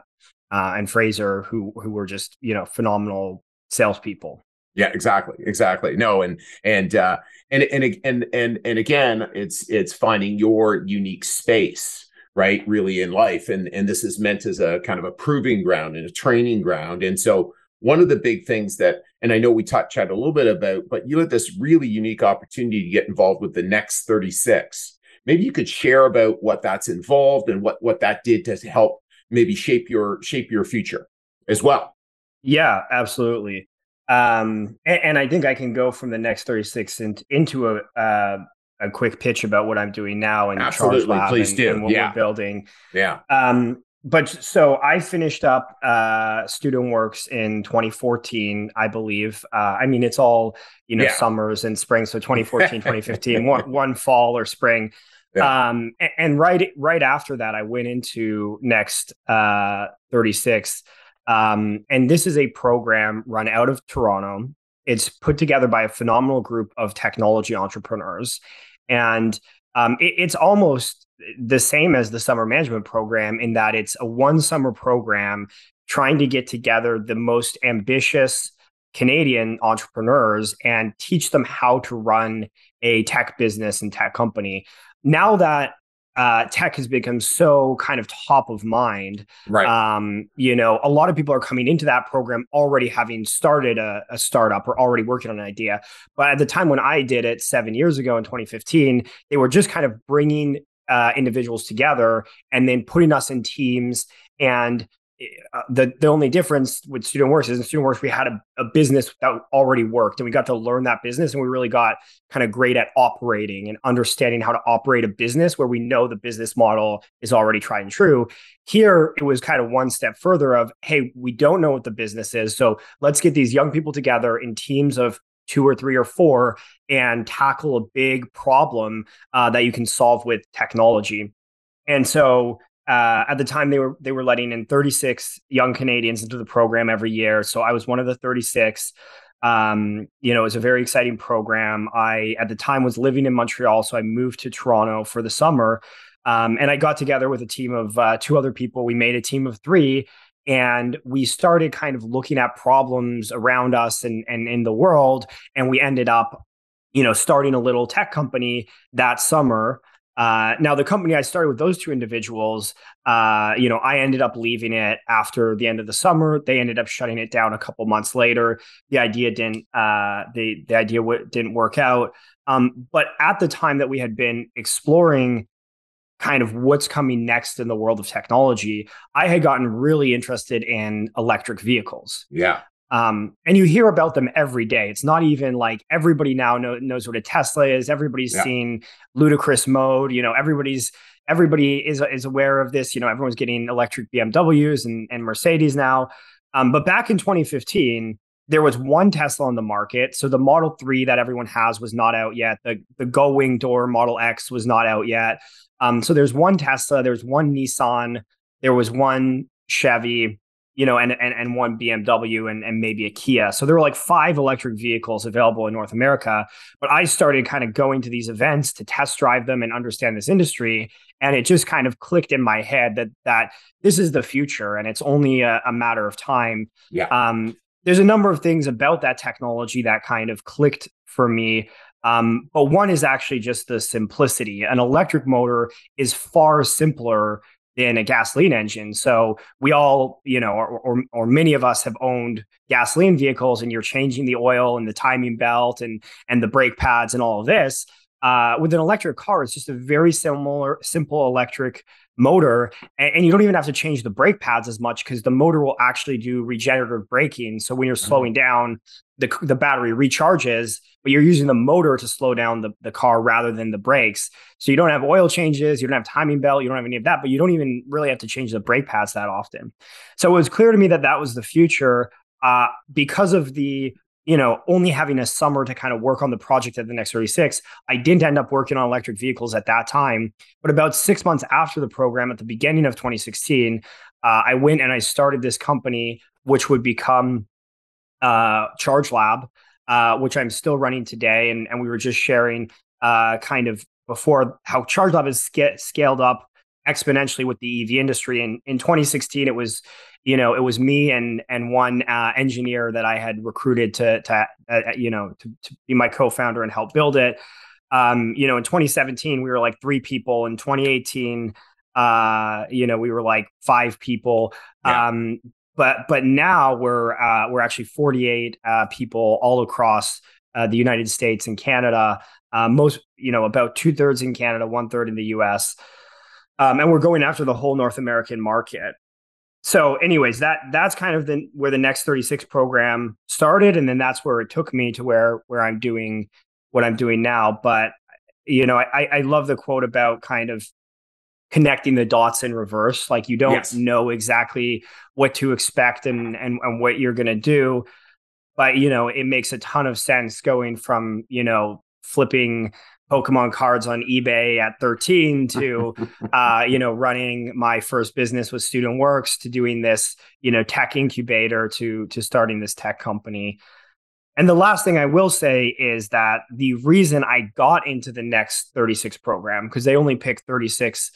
uh, 0.51 0.74
and 0.77 0.89
Fraser 0.89 1.43
who 1.43 1.74
who 1.75 1.91
were 1.91 2.05
just 2.05 2.38
you 2.41 2.53
know 2.53 2.65
phenomenal 2.65 3.43
salespeople. 3.70 4.46
Yeah, 4.73 4.89
exactly, 4.93 5.35
exactly. 5.39 5.97
No, 5.97 6.21
and 6.21 6.39
and 6.63 6.95
uh, 6.95 7.17
and 7.49 7.63
and 7.63 7.97
and 8.03 8.25
and 8.33 8.59
and 8.63 8.79
again, 8.79 9.27
it's 9.33 9.69
it's 9.69 9.93
finding 9.93 10.37
your 10.37 10.85
unique 10.85 11.25
space 11.25 12.07
right 12.35 12.65
really 12.65 13.01
in 13.01 13.11
life 13.11 13.49
and 13.49 13.67
and 13.73 13.89
this 13.89 14.03
is 14.05 14.19
meant 14.19 14.45
as 14.45 14.59
a 14.61 14.79
kind 14.85 14.99
of 14.99 15.05
a 15.05 15.11
proving 15.11 15.63
ground 15.63 15.97
and 15.97 16.05
a 16.05 16.11
training 16.11 16.61
ground 16.61 17.03
and 17.03 17.19
so 17.19 17.53
one 17.79 17.99
of 17.99 18.07
the 18.07 18.15
big 18.15 18.45
things 18.45 18.77
that 18.77 19.01
and 19.21 19.33
i 19.33 19.37
know 19.37 19.51
we 19.51 19.63
touched 19.63 19.91
chat 19.91 20.09
a 20.09 20.15
little 20.15 20.31
bit 20.31 20.47
about 20.47 20.83
but 20.89 21.07
you 21.09 21.19
had 21.19 21.29
this 21.29 21.57
really 21.59 21.89
unique 21.89 22.23
opportunity 22.23 22.83
to 22.83 22.89
get 22.89 23.07
involved 23.09 23.41
with 23.41 23.53
the 23.53 23.61
next 23.61 24.05
36 24.05 24.97
maybe 25.25 25.43
you 25.43 25.51
could 25.51 25.67
share 25.67 26.05
about 26.05 26.41
what 26.41 26.61
that's 26.61 26.87
involved 26.87 27.49
and 27.49 27.61
what 27.61 27.81
what 27.81 27.99
that 27.99 28.23
did 28.23 28.45
to 28.45 28.55
help 28.69 29.01
maybe 29.29 29.55
shape 29.55 29.89
your 29.89 30.21
shape 30.21 30.51
your 30.51 30.63
future 30.63 31.07
as 31.47 31.61
well. 31.61 31.95
Yeah 32.43 32.81
absolutely 32.91 33.67
um 34.12 34.77
and, 34.86 35.00
and 35.03 35.18
i 35.18 35.27
think 35.27 35.46
i 35.46 35.56
can 35.56 35.74
go 35.74 35.91
from 35.91 36.10
the 36.10 36.18
next 36.18 36.44
36 36.44 37.00
in, 37.00 37.15
into 37.30 37.70
a 37.70 37.82
uh, 38.00 38.38
a 38.82 38.89
quick 38.89 39.20
pitch 39.20 39.44
about 39.44 39.68
what 39.68 39.77
I'm 39.77 39.91
doing 39.91 40.20
now 40.20 40.50
and 40.50 40.60
Absolutely, 40.60 41.20
please 41.27 41.50
and, 41.50 41.58
do. 41.58 41.70
and 41.70 41.84
what 41.84 41.91
yeah. 41.91 42.10
we're 42.10 42.15
building. 42.15 42.68
Yeah. 42.94 43.20
Um, 43.30 43.84
but 44.03 44.27
so 44.27 44.80
I 44.82 45.00
finished 45.00 45.44
up 45.44 45.77
uh, 45.84 46.48
Student 46.48 46.89
Works 46.89 47.27
in 47.27 47.62
2014, 47.62 48.72
I 48.75 48.88
believe. 48.88 49.46
Uh, 49.53 49.77
I 49.80 49.86
mean, 49.86 50.03
it's 50.03 50.18
all 50.18 50.58
you 50.88 50.96
know, 50.96 51.03
yeah. 51.03 51.13
summers 51.13 51.63
and 51.63 51.77
spring. 51.77 52.08
So 52.08 52.18
2014, 52.18 52.70
2015, 52.82 53.46
one, 53.46 53.72
one 53.72 53.94
fall 53.94 54.36
or 54.38 54.46
spring. 54.46 54.91
Yeah. 55.36 55.70
Um, 55.70 55.94
and, 56.00 56.10
and, 56.18 56.39
right 56.39 56.72
right 56.75 57.01
after 57.01 57.38
that, 57.38 57.56
I 57.56 57.62
went 57.62 57.88
into 57.88 58.60
Next 58.62 59.13
uh, 59.27 59.88
36. 60.12 60.84
Um, 61.27 61.85
and 61.89 62.09
this 62.09 62.27
is 62.27 62.37
a 62.37 62.47
program 62.47 63.23
run 63.25 63.47
out 63.47 63.69
of 63.69 63.85
Toronto. 63.87 64.53
It's 64.85 65.09
put 65.09 65.37
together 65.37 65.67
by 65.67 65.83
a 65.83 65.89
phenomenal 65.89 66.41
group 66.41 66.73
of 66.77 66.93
technology 66.93 67.55
entrepreneurs. 67.55 68.39
And 68.89 69.39
um, 69.75 69.97
it, 69.99 70.13
it's 70.17 70.35
almost 70.35 71.05
the 71.39 71.59
same 71.59 71.95
as 71.95 72.11
the 72.11 72.19
summer 72.19 72.45
management 72.45 72.85
program 72.85 73.39
in 73.39 73.53
that 73.53 73.75
it's 73.75 73.95
a 73.99 74.05
one 74.05 74.41
summer 74.41 74.71
program 74.71 75.47
trying 75.87 76.17
to 76.19 76.27
get 76.27 76.47
together 76.47 76.99
the 76.99 77.15
most 77.15 77.57
ambitious 77.63 78.51
Canadian 78.93 79.57
entrepreneurs 79.61 80.55
and 80.63 80.93
teach 80.97 81.31
them 81.31 81.45
how 81.45 81.79
to 81.79 81.95
run 81.95 82.47
a 82.81 83.03
tech 83.03 83.37
business 83.37 83.81
and 83.81 83.93
tech 83.93 84.13
company. 84.13 84.65
Now 85.03 85.37
that 85.37 85.73
uh, 86.15 86.46
tech 86.51 86.75
has 86.75 86.88
become 86.88 87.20
so 87.20 87.77
kind 87.80 88.00
of 88.00 88.08
top 88.08 88.50
of 88.50 88.63
mind. 88.63 89.25
Right. 89.48 89.68
Um, 89.68 90.30
you 90.36 90.56
know, 90.56 90.80
a 90.84 90.89
lot 90.89 91.10
of 91.10 91.15
people 91.15 91.34
are 91.34 91.39
coming 91.39 91.68
into 91.68 91.86
that 91.86 92.08
program 92.08 92.46
already 92.51 92.89
having 92.89 93.25
started 93.25 93.77
a, 93.77 94.03
a, 94.10 94.18
startup 94.18 94.68
or 94.68 94.77
already 94.80 95.03
working 95.03 95.32
on 95.32 95.39
an 95.39 95.46
idea. 95.46 95.82
But 96.18 96.32
at 96.32 96.38
the 96.38 96.46
time 96.46 96.68
when 96.68 96.80
I 96.80 97.01
did 97.01 97.24
it 97.24 97.41
seven 97.41 97.74
years 97.74 97.98
ago 97.98 98.18
in 98.18 98.24
2015, 98.25 99.06
they 99.30 99.38
were 99.38 99.48
just 99.48 99.70
kind 99.70 99.86
of 99.86 100.06
bringing 100.06 100.60
uh, 100.89 101.13
individuals 101.15 101.63
together 101.63 102.25
and 102.51 102.68
then 102.68 102.84
putting 102.84 103.13
us 103.13 103.32
in 103.32 103.44
teams 103.44 104.06
and 104.39 104.86
uh, 105.53 105.61
the 105.69 105.93
the 105.99 106.07
only 106.07 106.29
difference 106.29 106.81
with 106.87 107.03
Student 107.03 107.31
Works 107.31 107.49
is 107.49 107.57
in 107.57 107.63
Student 107.63 107.85
Works 107.85 108.01
we 108.01 108.09
had 108.09 108.27
a, 108.27 108.41
a, 108.57 108.65
business 108.73 109.13
that 109.21 109.39
already 109.53 109.83
worked 109.83 110.19
and 110.19 110.25
we 110.25 110.31
got 110.31 110.45
to 110.47 110.55
learn 110.55 110.83
that 110.83 110.99
business 111.03 111.33
and 111.33 111.41
we 111.41 111.47
really 111.47 111.69
got 111.69 111.97
kind 112.29 112.43
of 112.43 112.51
great 112.51 112.77
at 112.77 112.87
operating 112.95 113.69
and 113.69 113.77
understanding 113.83 114.41
how 114.41 114.51
to 114.51 114.59
operate 114.65 115.03
a 115.03 115.07
business 115.07 115.57
where 115.57 115.67
we 115.67 115.79
know 115.79 116.07
the 116.07 116.15
business 116.15 116.55
model 116.57 117.03
is 117.21 117.33
already 117.33 117.59
tried 117.59 117.81
and 117.81 117.91
true. 117.91 118.27
Here 118.65 119.13
it 119.17 119.23
was 119.23 119.41
kind 119.41 119.61
of 119.61 119.69
one 119.69 119.89
step 119.89 120.17
further 120.17 120.53
of 120.53 120.71
hey 120.81 121.11
we 121.15 121.31
don't 121.31 121.61
know 121.61 121.71
what 121.71 121.83
the 121.83 121.91
business 121.91 122.33
is 122.33 122.55
so 122.55 122.79
let's 122.99 123.21
get 123.21 123.33
these 123.33 123.53
young 123.53 123.71
people 123.71 123.91
together 123.91 124.37
in 124.37 124.55
teams 124.55 124.97
of 124.97 125.19
two 125.47 125.67
or 125.67 125.75
three 125.75 125.95
or 125.95 126.05
four 126.05 126.57
and 126.89 127.27
tackle 127.27 127.75
a 127.77 127.81
big 127.93 128.31
problem 128.33 129.05
uh, 129.33 129.49
that 129.49 129.65
you 129.65 129.71
can 129.71 129.85
solve 129.85 130.23
with 130.25 130.41
technology. 130.53 131.33
And 131.87 132.07
so 132.07 132.59
uh, 132.88 133.25
at 133.27 133.38
the 133.38 133.43
time 133.43 133.69
they 133.69 133.79
were 133.79 133.97
they 134.01 134.11
were 134.11 134.23
letting 134.23 134.51
in 134.51 134.65
36 134.65 135.39
young 135.50 135.73
Canadians 135.73 136.23
into 136.23 136.38
the 136.38 136.45
program 136.45 136.89
every 136.89 137.11
year. 137.11 137.43
So 137.43 137.61
I 137.61 137.71
was 137.71 137.88
one 137.88 138.00
of 138.00 138.05
the 138.05 138.15
36. 138.15 138.93
Um, 139.43 140.07
you 140.19 140.33
know, 140.33 140.41
it 140.41 140.43
was 140.43 140.55
a 140.55 140.59
very 140.59 140.81
exciting 140.81 141.17
program. 141.17 141.89
I 141.93 142.35
at 142.39 142.50
the 142.50 142.55
time 142.55 142.83
was 142.83 142.97
living 142.97 143.25
in 143.25 143.33
Montreal, 143.33 143.83
so 143.83 143.97
I 143.97 144.01
moved 144.01 144.41
to 144.41 144.50
Toronto 144.50 145.03
for 145.03 145.21
the 145.21 145.29
summer. 145.29 145.81
Um, 146.25 146.57
and 146.59 146.69
I 146.69 146.75
got 146.75 146.97
together 146.97 147.29
with 147.29 147.41
a 147.41 147.47
team 147.47 147.73
of 147.73 147.97
uh, 147.97 148.17
two 148.17 148.38
other 148.38 148.51
people. 148.51 148.85
We 148.85 148.93
made 148.93 149.15
a 149.15 149.21
team 149.21 149.47
of 149.47 149.59
three, 149.61 150.07
and 150.45 150.97
we 151.03 151.25
started 151.25 151.71
kind 151.71 151.95
of 151.95 152.03
looking 152.03 152.38
at 152.38 152.55
problems 152.55 153.31
around 153.31 153.73
us 153.73 154.03
and 154.03 154.25
and 154.27 154.47
in 154.47 154.63
the 154.63 154.73
world. 154.73 155.25
And 155.55 155.69
we 155.69 155.79
ended 155.79 156.09
up, 156.09 156.43
you 156.93 157.03
know, 157.03 157.13
starting 157.13 157.53
a 157.53 157.59
little 157.59 157.88
tech 157.88 158.11
company 158.11 158.69
that 158.93 159.19
summer. 159.19 159.81
Uh, 160.18 160.56
now, 160.60 160.75
the 160.75 160.84
company 160.84 161.15
I 161.15 161.22
started 161.22 161.50
with 161.50 161.58
those 161.58 161.77
two 161.77 161.91
individuals, 161.91 162.74
uh, 163.06 163.53
you 163.58 163.70
know, 163.70 163.77
I 163.77 164.00
ended 164.00 164.22
up 164.22 164.36
leaving 164.36 164.74
it 164.74 165.00
after 165.08 165.56
the 165.56 165.68
end 165.68 165.80
of 165.80 165.88
the 165.88 165.94
summer. 165.94 166.41
They 166.46 166.60
ended 166.60 166.77
up 166.77 166.88
shutting 166.88 167.18
it 167.18 167.32
down 167.32 167.53
a 167.53 167.58
couple 167.58 167.86
months 167.86 168.13
later. 168.13 168.60
The 168.89 169.00
idea 169.00 169.32
didn't, 169.32 169.68
uh, 169.74 170.25
the 170.36 170.65
the 170.68 170.75
idea 170.75 171.00
w- 171.00 171.25
didn't 171.25 171.53
work 171.53 171.77
out. 171.77 172.13
Um, 172.46 172.88
but 172.91 173.08
at 173.20 173.39
the 173.39 173.48
time 173.48 173.77
that 173.77 173.89
we 173.89 174.00
had 174.00 174.15
been 174.15 174.50
exploring 174.56 175.48
kind 176.20 176.44
of 176.44 176.53
what's 176.53 176.88
coming 176.88 177.25
next 177.25 177.60
in 177.60 177.68
the 177.68 177.75
world 177.75 178.00
of 178.00 178.08
technology, 178.08 178.89
I 179.15 179.27
had 179.27 179.41
gotten 179.41 179.68
really 179.68 180.13
interested 180.13 180.63
in 180.63 181.10
electric 181.18 181.62
vehicles. 181.62 182.25
Yeah. 182.30 182.62
Um, 182.91 183.38
and 183.45 183.55
you 183.55 183.63
hear 183.63 183.88
about 183.88 184.15
them 184.15 184.29
every 184.36 184.65
day. 184.65 184.89
It's 184.89 185.03
not 185.03 185.24
even 185.24 185.53
like 185.53 185.83
everybody 185.89 186.33
now 186.33 186.57
know, 186.57 186.77
knows 186.77 187.07
what 187.07 187.15
a 187.15 187.21
Tesla 187.21 187.65
is. 187.67 187.89
Everybody's 187.89 188.36
yeah. 188.36 188.43
seen 188.43 188.83
ludicrous 189.15 189.65
mode. 189.65 190.12
You 190.12 190.21
know, 190.21 190.33
everybody's 190.33 190.91
everybody 191.27 191.77
is 191.77 192.03
is 192.12 192.25
aware 192.25 192.60
of 192.60 192.74
this. 192.74 192.93
You 192.93 193.00
know, 193.00 193.07
everyone's 193.07 193.36
getting 193.36 193.69
electric 193.69 194.12
BMWs 194.12 194.86
and, 194.86 195.07
and 195.10 195.24
Mercedes 195.24 195.75
now. 195.75 196.10
Um, 196.53 196.74
but 196.74 196.86
back 196.86 197.10
in 197.10 197.17
2015, 197.17 198.19
there 198.50 198.62
was 198.62 198.77
one 198.77 199.10
Tesla 199.10 199.45
on 199.48 199.55
the 199.55 199.62
market. 199.62 200.13
So 200.13 200.27
the 200.27 200.38
Model 200.38 200.71
3 200.71 201.05
that 201.05 201.17
everyone 201.17 201.45
has 201.45 201.79
was 201.79 201.93
not 201.93 202.13
out 202.13 202.36
yet. 202.36 202.57
The 202.65 202.83
the 202.98 203.05
Gull 203.05 203.33
Wing 203.33 203.57
Door 203.57 203.88
Model 203.88 204.19
X 204.19 204.51
was 204.51 204.67
not 204.67 204.86
out 204.86 205.07
yet. 205.07 205.39
Um, 205.79 206.03
so 206.03 206.13
there's 206.13 206.33
one 206.33 206.57
Tesla, 206.57 207.01
there's 207.01 207.24
one 207.24 207.53
Nissan, 207.55 208.21
there 208.62 208.74
was 208.74 208.91
one 208.91 209.45
Chevy, 209.67 210.40
you 210.75 210.85
know, 210.85 210.97
and 210.97 211.11
and, 211.11 211.33
and 211.33 211.55
one 211.55 211.77
BMW 211.77 212.49
and, 212.49 212.63
and 212.63 212.79
maybe 212.79 213.05
a 213.05 213.09
Kia. 213.09 213.51
So 213.51 213.65
there 213.65 213.75
were 213.75 213.81
like 213.81 213.95
five 213.95 214.37
electric 214.37 214.79
vehicles 214.79 215.25
available 215.25 215.67
in 215.67 215.73
North 215.73 215.91
America. 215.91 216.47
But 216.79 216.91
I 216.91 217.03
started 217.05 217.45
kind 217.45 217.63
of 217.63 217.73
going 217.73 218.01
to 218.03 218.09
these 218.09 218.29
events 218.29 218.73
to 218.73 218.85
test 218.85 219.17
drive 219.17 219.45
them 219.45 219.63
and 219.63 219.73
understand 219.73 220.15
this 220.15 220.29
industry. 220.29 220.91
And 221.19 221.35
it 221.35 221.45
just 221.45 221.67
kind 221.67 221.87
of 221.87 221.99
clicked 221.99 222.31
in 222.31 222.41
my 222.41 222.61
head 222.61 222.95
that 222.95 223.09
that 223.25 223.51
this 223.81 223.99
is 223.99 224.11
the 224.11 224.23
future 224.23 224.75
and 224.75 224.87
it's 224.87 225.01
only 225.01 225.41
a, 225.41 225.61
a 225.65 225.71
matter 225.71 226.07
of 226.07 226.15
time. 226.15 226.69
Yeah. 226.89 227.07
Um, 227.07 227.55
there's 227.83 227.99
a 227.99 228.03
number 228.03 228.29
of 228.29 228.41
things 228.41 228.67
about 228.67 229.01
that 229.01 229.17
technology 229.17 229.83
that 229.83 230.03
kind 230.03 230.29
of 230.29 230.43
clicked 230.43 230.87
for 231.05 231.27
me. 231.27 231.69
Um, 232.03 232.49
but 232.53 232.65
one 232.65 232.89
is 232.89 233.03
actually 233.03 233.39
just 233.39 233.67
the 233.67 233.79
simplicity. 233.79 234.63
An 234.63 234.79
electric 234.79 235.27
motor 235.27 235.71
is 235.97 236.13
far 236.13 236.63
simpler 236.63 237.41
in 237.75 237.97
a 237.97 238.03
gasoline 238.03 238.53
engine. 238.53 238.93
So 238.93 239.39
we 239.59 239.71
all, 239.71 240.21
you 240.25 240.39
know, 240.39 240.51
or, 240.51 240.79
or, 240.79 241.03
or 241.13 241.25
many 241.25 241.53
of 241.53 241.63
us 241.63 241.83
have 241.83 241.95
owned 242.01 242.43
gasoline 242.69 243.17
vehicles, 243.17 243.61
and 243.61 243.71
you're 243.71 243.81
changing 243.81 244.25
the 244.25 244.35
oil 244.35 244.77
and 244.77 244.87
the 244.87 244.93
timing 244.93 245.37
belt 245.37 245.81
and 245.81 246.03
and 246.27 246.43
the 246.43 246.47
brake 246.47 246.77
pads 246.77 247.13
and 247.13 247.23
all 247.23 247.41
of 247.41 247.45
this. 247.45 247.85
Uh, 248.21 248.55
with 248.59 248.73
an 248.73 248.79
electric 248.79 249.17
car, 249.17 249.43
it's 249.43 249.53
just 249.53 249.69
a 249.69 249.73
very 249.73 250.11
similar, 250.11 250.77
simple 250.81 251.27
electric 251.27 251.83
motor, 252.17 252.71
and, 252.97 253.15
and 253.15 253.25
you 253.25 253.31
don't 253.31 253.41
even 253.41 253.55
have 253.55 253.65
to 253.65 253.71
change 253.71 254.03
the 254.03 254.09
brake 254.09 254.39
pads 254.39 254.67
as 254.67 254.79
much 254.79 255.03
because 255.03 255.23
the 255.23 255.31
motor 255.31 255.63
will 255.63 255.75
actually 255.79 256.17
do 256.17 256.43
regenerative 256.43 257.09
braking. 257.09 257.59
So 257.59 257.73
when 257.73 257.87
you're 257.87 257.95
mm-hmm. 257.95 258.07
slowing 258.07 258.33
down, 258.33 258.79
the 259.17 259.35
the 259.41 259.55
battery 259.55 259.91
recharges, 259.91 260.79
but 261.03 261.11
you're 261.11 261.21
using 261.21 261.47
the 261.47 261.53
motor 261.53 261.97
to 261.97 262.07
slow 262.07 262.33
down 262.33 262.61
the, 262.61 262.71
the 262.81 262.91
car 262.91 263.21
rather 263.21 263.51
than 263.51 263.71
the 263.71 263.77
brakes. 263.77 264.29
So 264.59 264.71
you 264.71 264.75
don't 264.75 264.89
have 264.89 265.03
oil 265.03 265.29
changes, 265.29 265.81
you 265.81 265.87
don't 265.87 265.95
have 265.95 266.05
timing 266.05 266.41
belt, 266.41 266.63
you 266.63 266.69
don't 266.69 266.77
have 266.77 266.85
any 266.85 266.97
of 266.97 267.05
that, 267.05 267.19
but 267.21 267.29
you 267.29 267.37
don't 267.37 267.51
even 267.51 267.83
really 267.87 268.09
have 268.09 268.19
to 268.19 268.27
change 268.27 268.51
the 268.51 268.59
brake 268.59 268.87
pads 268.87 269.13
that 269.13 269.29
often. 269.29 269.73
So 270.17 270.29
it 270.29 270.33
was 270.33 270.49
clear 270.49 270.71
to 270.71 270.77
me 270.77 270.87
that 270.87 271.01
that 271.03 271.19
was 271.19 271.33
the 271.33 271.43
future 271.43 272.11
uh, 272.43 272.67
because 272.91 273.33
of 273.33 273.53
the 273.53 273.95
you 274.31 274.38
know, 274.38 274.61
only 274.65 274.89
having 274.89 275.19
a 275.19 275.25
summer 275.25 275.65
to 275.65 275.75
kind 275.75 275.93
of 275.93 276.00
work 276.00 276.21
on 276.21 276.29
the 276.29 276.38
project 276.38 276.77
at 276.77 276.88
the 276.88 276.93
next 276.93 277.11
36, 277.11 277.61
I 277.89 277.97
didn't 277.97 278.23
end 278.23 278.38
up 278.38 278.50
working 278.50 278.77
on 278.77 278.88
electric 278.88 279.19
vehicles 279.19 279.53
at 279.53 279.65
that 279.65 279.88
time. 279.88 280.33
But 280.61 280.71
about 280.71 280.95
six 280.95 281.25
months 281.25 281.43
after 281.51 281.81
the 281.81 281.89
program, 281.89 282.31
at 282.31 282.38
the 282.38 282.45
beginning 282.45 282.85
of 282.85 282.95
2016, 282.95 283.81
uh, 284.23 284.41
I 284.45 284.53
went 284.53 284.79
and 284.79 284.89
I 284.89 285.00
started 285.00 285.41
this 285.41 285.57
company, 285.57 286.21
which 286.43 286.69
would 286.69 286.81
become 286.81 287.45
uh, 288.21 288.67
Charge 288.79 289.11
Lab, 289.11 289.50
uh, 289.89 290.17
which 290.19 290.38
I'm 290.38 290.50
still 290.50 290.77
running 290.77 291.03
today. 291.03 291.50
And, 291.50 291.67
and 291.67 291.81
we 291.81 291.89
were 291.89 291.97
just 291.97 292.17
sharing 292.17 292.71
uh, 293.01 293.38
kind 293.39 293.67
of 293.67 293.85
before 294.07 294.61
how 294.63 294.85
Charge 294.85 295.11
Lab 295.11 295.25
has 295.25 295.43
sc- 295.43 295.75
scaled 295.75 296.21
up 296.21 296.50
exponentially 296.88 297.45
with 297.45 297.59
the 297.59 297.83
EV 297.83 297.91
industry. 298.00 298.43
And 298.43 298.61
in 298.65 298.77
2016, 298.77 299.47
it 299.47 299.55
was 299.55 299.81
you 300.23 300.38
know, 300.38 300.53
it 300.53 300.59
was 300.59 300.79
me 300.79 301.11
and 301.11 301.41
and 301.50 301.71
one 301.71 302.03
uh, 302.03 302.31
engineer 302.35 302.91
that 302.91 303.05
I 303.05 303.17
had 303.17 303.43
recruited 303.43 303.95
to 303.95 304.21
to 304.21 304.33
uh, 304.33 304.45
uh, 304.71 304.91
you 304.95 305.09
know 305.09 305.33
to, 305.39 305.51
to 305.63 305.77
be 305.88 305.93
my 305.93 306.09
co-founder 306.09 306.61
and 306.61 306.71
help 306.71 306.93
build 306.93 307.15
it. 307.15 307.39
Um, 307.91 308.33
you 308.38 308.47
know, 308.47 308.57
in 308.57 308.63
2017 308.63 309.41
we 309.41 309.50
were 309.50 309.59
like 309.59 309.81
three 309.81 310.00
people. 310.00 310.45
In 310.45 310.57
2018, 310.57 311.55
uh, 311.95 312.65
you 312.69 312.88
know, 312.88 312.97
we 312.97 313.11
were 313.11 313.23
like 313.23 313.47
five 313.61 314.00
people. 314.00 314.53
Yeah. 314.85 315.07
Um, 315.07 315.39
but 315.75 316.07
but 316.07 316.23
now 316.23 316.75
we're 316.75 317.13
uh, 317.13 317.50
we're 317.50 317.61
actually 317.61 317.85
48 317.85 318.57
uh, 318.63 318.85
people 318.91 319.39
all 319.41 319.63
across 319.63 320.21
uh, 320.53 320.67
the 320.67 320.77
United 320.77 321.09
States 321.09 321.47
and 321.47 321.57
Canada. 321.57 322.19
Uh, 322.53 322.69
most, 322.69 323.00
you 323.17 323.31
know, 323.31 323.45
about 323.45 323.75
two 323.75 323.93
thirds 323.93 324.21
in 324.21 324.33
Canada, 324.33 324.67
one 324.67 324.89
third 324.89 325.09
in 325.09 325.15
the 325.15 325.23
U.S. 325.25 325.75
Um, 326.62 326.80
and 326.80 326.91
we're 326.91 327.00
going 327.00 327.24
after 327.24 327.44
the 327.44 327.56
whole 327.56 327.75
North 327.75 327.98
American 327.98 328.39
market. 328.39 328.94
So 329.63 329.96
anyways 329.96 330.39
that 330.39 330.60
that's 330.72 330.94
kind 330.94 331.15
of 331.15 331.25
the 331.25 331.50
where 331.53 331.72
the 331.72 331.80
next 331.80 332.03
36 332.03 332.46
program 332.46 333.18
started. 333.25 333.77
And 333.77 333.89
then 333.89 333.98
that's 333.98 334.24
where 334.24 334.41
it 334.41 334.51
took 334.51 334.72
me 334.72 334.91
to 334.91 335.03
where 335.03 335.41
where 335.48 335.62
i'm 335.62 335.80
doing 335.80 336.30
what 336.70 336.84
i'm 336.84 336.96
doing 336.96 337.24
now. 337.24 337.60
But 337.63 337.94
you 338.46 338.68
know 338.68 338.77
i 338.77 339.08
i 339.12 339.22
love 339.22 339.48
the 339.48 339.56
quote 339.56 339.84
about 339.84 340.22
kind 340.22 340.51
of 340.51 340.63
connecting 341.50 341.96
the 341.96 342.06
dots 342.06 342.44
in 342.44 342.53
reverse. 342.53 343.10
Like 343.10 343.27
you 343.27 343.38
don't 343.38 343.53
yes. 343.53 343.74
know 343.74 344.10
exactly 344.10 344.84
what 345.15 345.34
to 345.36 345.53
expect 345.53 346.06
and 346.06 346.36
and, 346.36 346.60
and 346.62 346.80
what 346.80 347.00
you're 347.00 347.13
going 347.13 347.25
to 347.25 347.36
do. 347.36 347.86
But 348.56 348.77
you 348.77 348.91
know 348.91 349.08
it 349.08 349.25
makes 349.25 349.51
a 349.51 349.58
ton 349.58 349.88
of 349.88 349.98
sense 349.98 350.41
going 350.41 350.77
from 350.77 351.24
you 351.27 351.44
know 351.44 351.84
flipping 352.03 352.74
Pokemon 353.12 353.51
cards 353.51 353.88
on 353.88 354.03
eBay 354.03 354.60
at 354.60 354.80
13 354.80 355.48
to, 355.50 355.94
uh, 356.32 356.63
you 356.68 356.80
know, 356.80 356.94
running 356.94 357.53
my 357.56 357.80
first 357.80 358.15
business 358.15 358.51
with 358.51 358.63
Student 358.63 359.00
Works 359.00 359.38
to 359.39 359.50
doing 359.50 359.82
this, 359.82 360.15
you 360.41 360.51
know, 360.51 360.63
tech 360.63 360.96
incubator 360.96 361.68
to 361.70 362.08
to 362.08 362.22
starting 362.22 362.60
this 362.60 362.74
tech 362.74 363.00
company. 363.00 363.60
And 364.38 364.48
the 364.48 364.53
last 364.53 364.86
thing 364.86 364.98
I 364.98 365.08
will 365.08 365.30
say 365.30 365.68
is 365.68 366.10
that 366.10 366.41
the 366.56 366.75
reason 366.75 367.24
I 367.24 367.51
got 367.56 367.86
into 367.86 368.13
the 368.13 368.24
next 368.24 368.72
36 368.74 369.18
program, 369.18 369.68
because 369.68 369.84
they 369.84 369.98
only 369.98 370.15
pick 370.15 370.41
36 370.44 371.12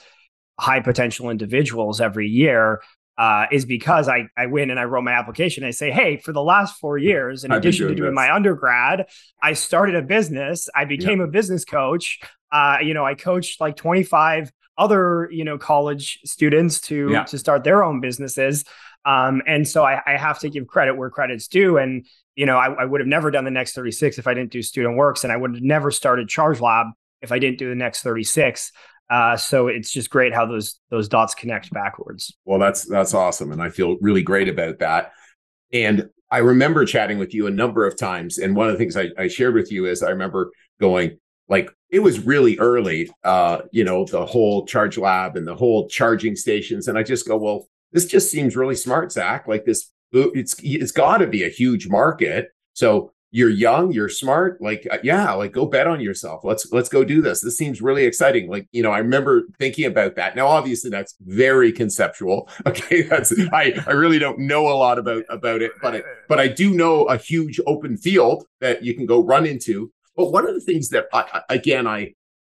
high 0.60 0.82
potential 0.82 1.30
individuals 1.30 2.02
every 2.02 2.28
year, 2.28 2.82
uh, 3.17 3.45
is 3.51 3.65
because 3.65 4.10
I, 4.10 4.27
I 4.38 4.48
went 4.48 4.72
and 4.72 4.79
I 4.79 4.84
wrote 4.84 5.03
my 5.03 5.13
application. 5.13 5.63
I 5.63 5.72
say, 5.72 5.91
hey, 5.91 6.17
for 6.17 6.34
the 6.34 6.41
last 6.41 6.79
four 6.79 6.98
years, 6.98 7.43
in 7.43 7.51
addition 7.51 7.88
to 7.88 7.95
doing 7.95 8.12
this. 8.12 8.15
my 8.15 8.33
undergrad, 8.33 9.07
I 9.42 9.53
started 9.53 9.96
a 9.96 10.01
business. 10.01 10.68
I 10.75 10.85
became 10.85 11.22
a 11.22 11.27
business 11.27 11.66
coach. 11.66 12.20
Uh, 12.51 12.77
you 12.81 12.94
know, 12.94 13.05
I 13.05 13.16
coached 13.16 13.61
like 13.61 13.75
25 13.75 14.51
other, 14.77 15.29
you 15.31 15.46
know, 15.46 15.57
college 15.57 16.20
students 16.25 16.81
to 16.81 17.09
yeah. 17.11 17.24
to 17.24 17.37
start 17.37 17.63
their 17.63 17.83
own 17.83 18.01
businesses. 18.01 18.66
Um, 19.05 19.42
and 19.46 19.68
so 19.68 19.83
I, 19.83 20.01
I, 20.05 20.18
have 20.18 20.40
to 20.40 20.50
give 20.50 20.66
credit 20.66 20.98
where 20.98 21.11
credit's 21.11 21.48
due. 21.48 21.77
And, 21.77 22.07
you 22.35 22.48
know, 22.48 22.57
I, 22.57 22.74
I 22.74 22.85
would 22.85 23.01
have 23.01 23.07
never 23.07 23.29
done 23.29 23.46
the 23.46 23.51
next 23.51 23.74
36 23.74 24.18
if 24.18 24.25
I 24.25 24.33
didn't 24.33 24.51
do 24.51 24.63
student 24.63 24.98
works. 24.98 25.24
And 25.24 25.31
I 25.31 25.37
would 25.37 25.53
have 25.53 25.63
never 25.63 25.92
started 25.92 26.27
Charge 26.27 26.59
Lab 26.59 26.87
if 27.22 27.31
I 27.31 27.37
didn't 27.37 27.59
do 27.59 27.70
the 27.70 27.75
next 27.75 28.01
36. 28.01 28.72
Uh, 29.09 29.37
so 29.37 29.68
it's 29.68 29.91
just 29.91 30.09
great 30.09 30.33
how 30.33 30.46
those 30.46 30.79
those 30.89 31.07
dots 31.07 31.35
connect 31.35 31.72
backwards. 31.72 32.35
Well, 32.46 32.59
that's 32.59 32.85
that's 32.85 33.13
awesome, 33.13 33.51
and 33.51 33.61
I 33.61 33.70
feel 33.70 33.98
really 34.01 34.24
great 34.24 34.50
about 34.50 34.79
that. 34.79 35.11
And 35.72 36.09
I 36.31 36.39
remember 36.39 36.85
chatting 36.85 37.20
with 37.20 37.33
you 37.33 37.48
a 37.48 37.51
number 37.51 37.85
of 37.85 37.98
times, 37.98 38.37
and 38.39 38.55
one 38.55 38.68
of 38.68 38.74
the 38.74 38.79
things 38.79 38.98
I, 38.98 39.09
I 39.18 39.27
shared 39.27 39.53
with 39.53 39.72
you 39.72 39.85
is 39.85 40.01
I 40.01 40.09
remember 40.09 40.51
going 40.79 41.18
like 41.48 41.70
it 41.91 42.00
was 42.00 42.25
really 42.25 42.57
early, 42.57 43.09
uh, 43.24 43.61
you 43.72 43.83
know, 43.83 44.05
the 44.05 44.25
whole 44.25 44.65
charge 44.65 44.98
lab 44.98 45.37
and 45.37 45.48
the 45.48 45.55
whole 45.55 45.87
charging 45.87 46.35
stations, 46.35 46.87
and 46.87 46.98
I 46.98 47.03
just 47.03 47.27
go, 47.27 47.37
well, 47.37 47.68
this 47.91 48.05
just 48.05 48.31
seems 48.31 48.55
really 48.55 48.75
smart, 48.75 49.11
Zach. 49.11 49.48
Like 49.48 49.65
this, 49.65 49.91
it's 50.11 50.55
it's 50.63 50.91
got 50.91 51.18
to 51.18 51.27
be 51.27 51.44
a 51.44 51.50
huge 51.50 51.87
market. 51.87 52.50
So 52.74 53.13
you're 53.35 53.50
young 53.50 53.91
you're 53.91 54.07
smart 54.07 54.61
like 54.61 54.87
uh, 54.89 54.98
yeah 55.03 55.33
like 55.33 55.51
go 55.51 55.65
bet 55.65 55.87
on 55.87 56.00
yourself. 56.00 56.45
Let's 56.45 56.71
let's 56.71 56.87
go 56.87 57.03
do 57.03 57.21
this. 57.21 57.41
This 57.41 57.57
seems 57.57 57.81
really 57.81 58.05
exciting. 58.05 58.50
Like 58.50 58.65
you 58.71 58.81
know 58.81 58.91
i 58.91 59.00
remember 59.00 59.43
thinking 59.59 59.83
about 59.87 60.15
that. 60.15 60.37
Now 60.37 60.48
obviously 60.48 60.89
that's 60.89 61.15
very 61.19 61.74
conceptual 61.74 62.50
okay? 62.65 63.01
That's 63.01 63.33
i 63.51 63.74
i 63.87 63.91
really 63.91 64.19
don't 64.19 64.39
know 64.39 64.69
a 64.69 64.75
lot 64.75 64.98
about 64.98 65.25
about 65.27 65.61
it 65.61 65.74
but 65.81 65.95
I, 65.95 66.03
but 66.29 66.39
i 66.39 66.48
do 66.48 66.74
know 66.74 67.03
a 67.07 67.17
huge 67.17 67.59
open 67.67 67.98
field 67.98 68.45
that 68.61 68.85
you 68.85 68.93
can 68.93 69.05
go 69.05 69.21
run 69.21 69.45
into. 69.45 69.91
But 70.15 70.31
one 70.31 70.48
of 70.48 70.53
the 70.53 70.61
things 70.61 70.87
that 70.89 71.07
i 71.11 71.41
again 71.50 71.87
i 71.87 72.13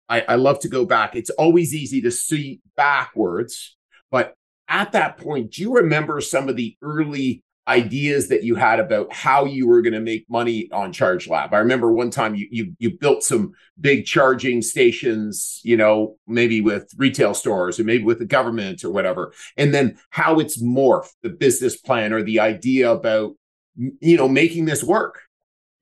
i, 0.09 0.23
I 0.23 0.35
love 0.37 0.61
to 0.61 0.71
go 0.71 0.87
back. 0.87 1.15
It's 1.15 1.31
always 1.31 1.75
easy 1.75 2.01
to 2.01 2.11
see 2.11 2.63
backwards 2.75 3.77
but 4.11 4.33
at 4.67 4.93
that 4.93 5.19
point 5.19 5.51
do 5.51 5.61
you 5.61 5.75
remember 5.75 6.23
some 6.23 6.49
of 6.49 6.57
the 6.57 6.75
early 6.81 7.45
ideas 7.71 8.29
that 8.29 8.43
you 8.43 8.57
had 8.57 8.81
about 8.81 9.13
how 9.13 9.45
you 9.45 9.69
were 9.69 9.81
going 9.81 9.93
to 9.95 10.01
make 10.01 10.29
money 10.29 10.69
on 10.73 10.93
Charge 10.93 11.29
Lab. 11.29 11.55
I 11.55 11.59
remember 11.59 11.93
one 11.93 12.11
time 12.11 12.35
you, 12.35 12.49
you 12.51 12.75
you 12.81 12.91
built 12.99 13.23
some 13.23 13.53
big 13.81 14.05
charging 14.05 14.61
stations, 14.61 15.61
you 15.63 15.77
know, 15.77 16.17
maybe 16.27 16.61
with 16.61 16.93
retail 16.97 17.33
stores 17.33 17.79
or 17.79 17.85
maybe 17.85 18.03
with 18.03 18.19
the 18.19 18.25
government 18.25 18.83
or 18.83 18.91
whatever. 18.91 19.33
And 19.57 19.73
then 19.73 19.97
how 20.11 20.41
it's 20.41 20.61
morphed 20.61 21.13
the 21.23 21.31
business 21.31 21.77
plan 21.77 22.13
or 22.13 22.23
the 22.25 22.41
idea 22.41 22.91
about 22.91 23.35
you 23.77 24.17
know 24.17 24.29
making 24.29 24.65
this 24.65 24.83
work. 24.83 25.21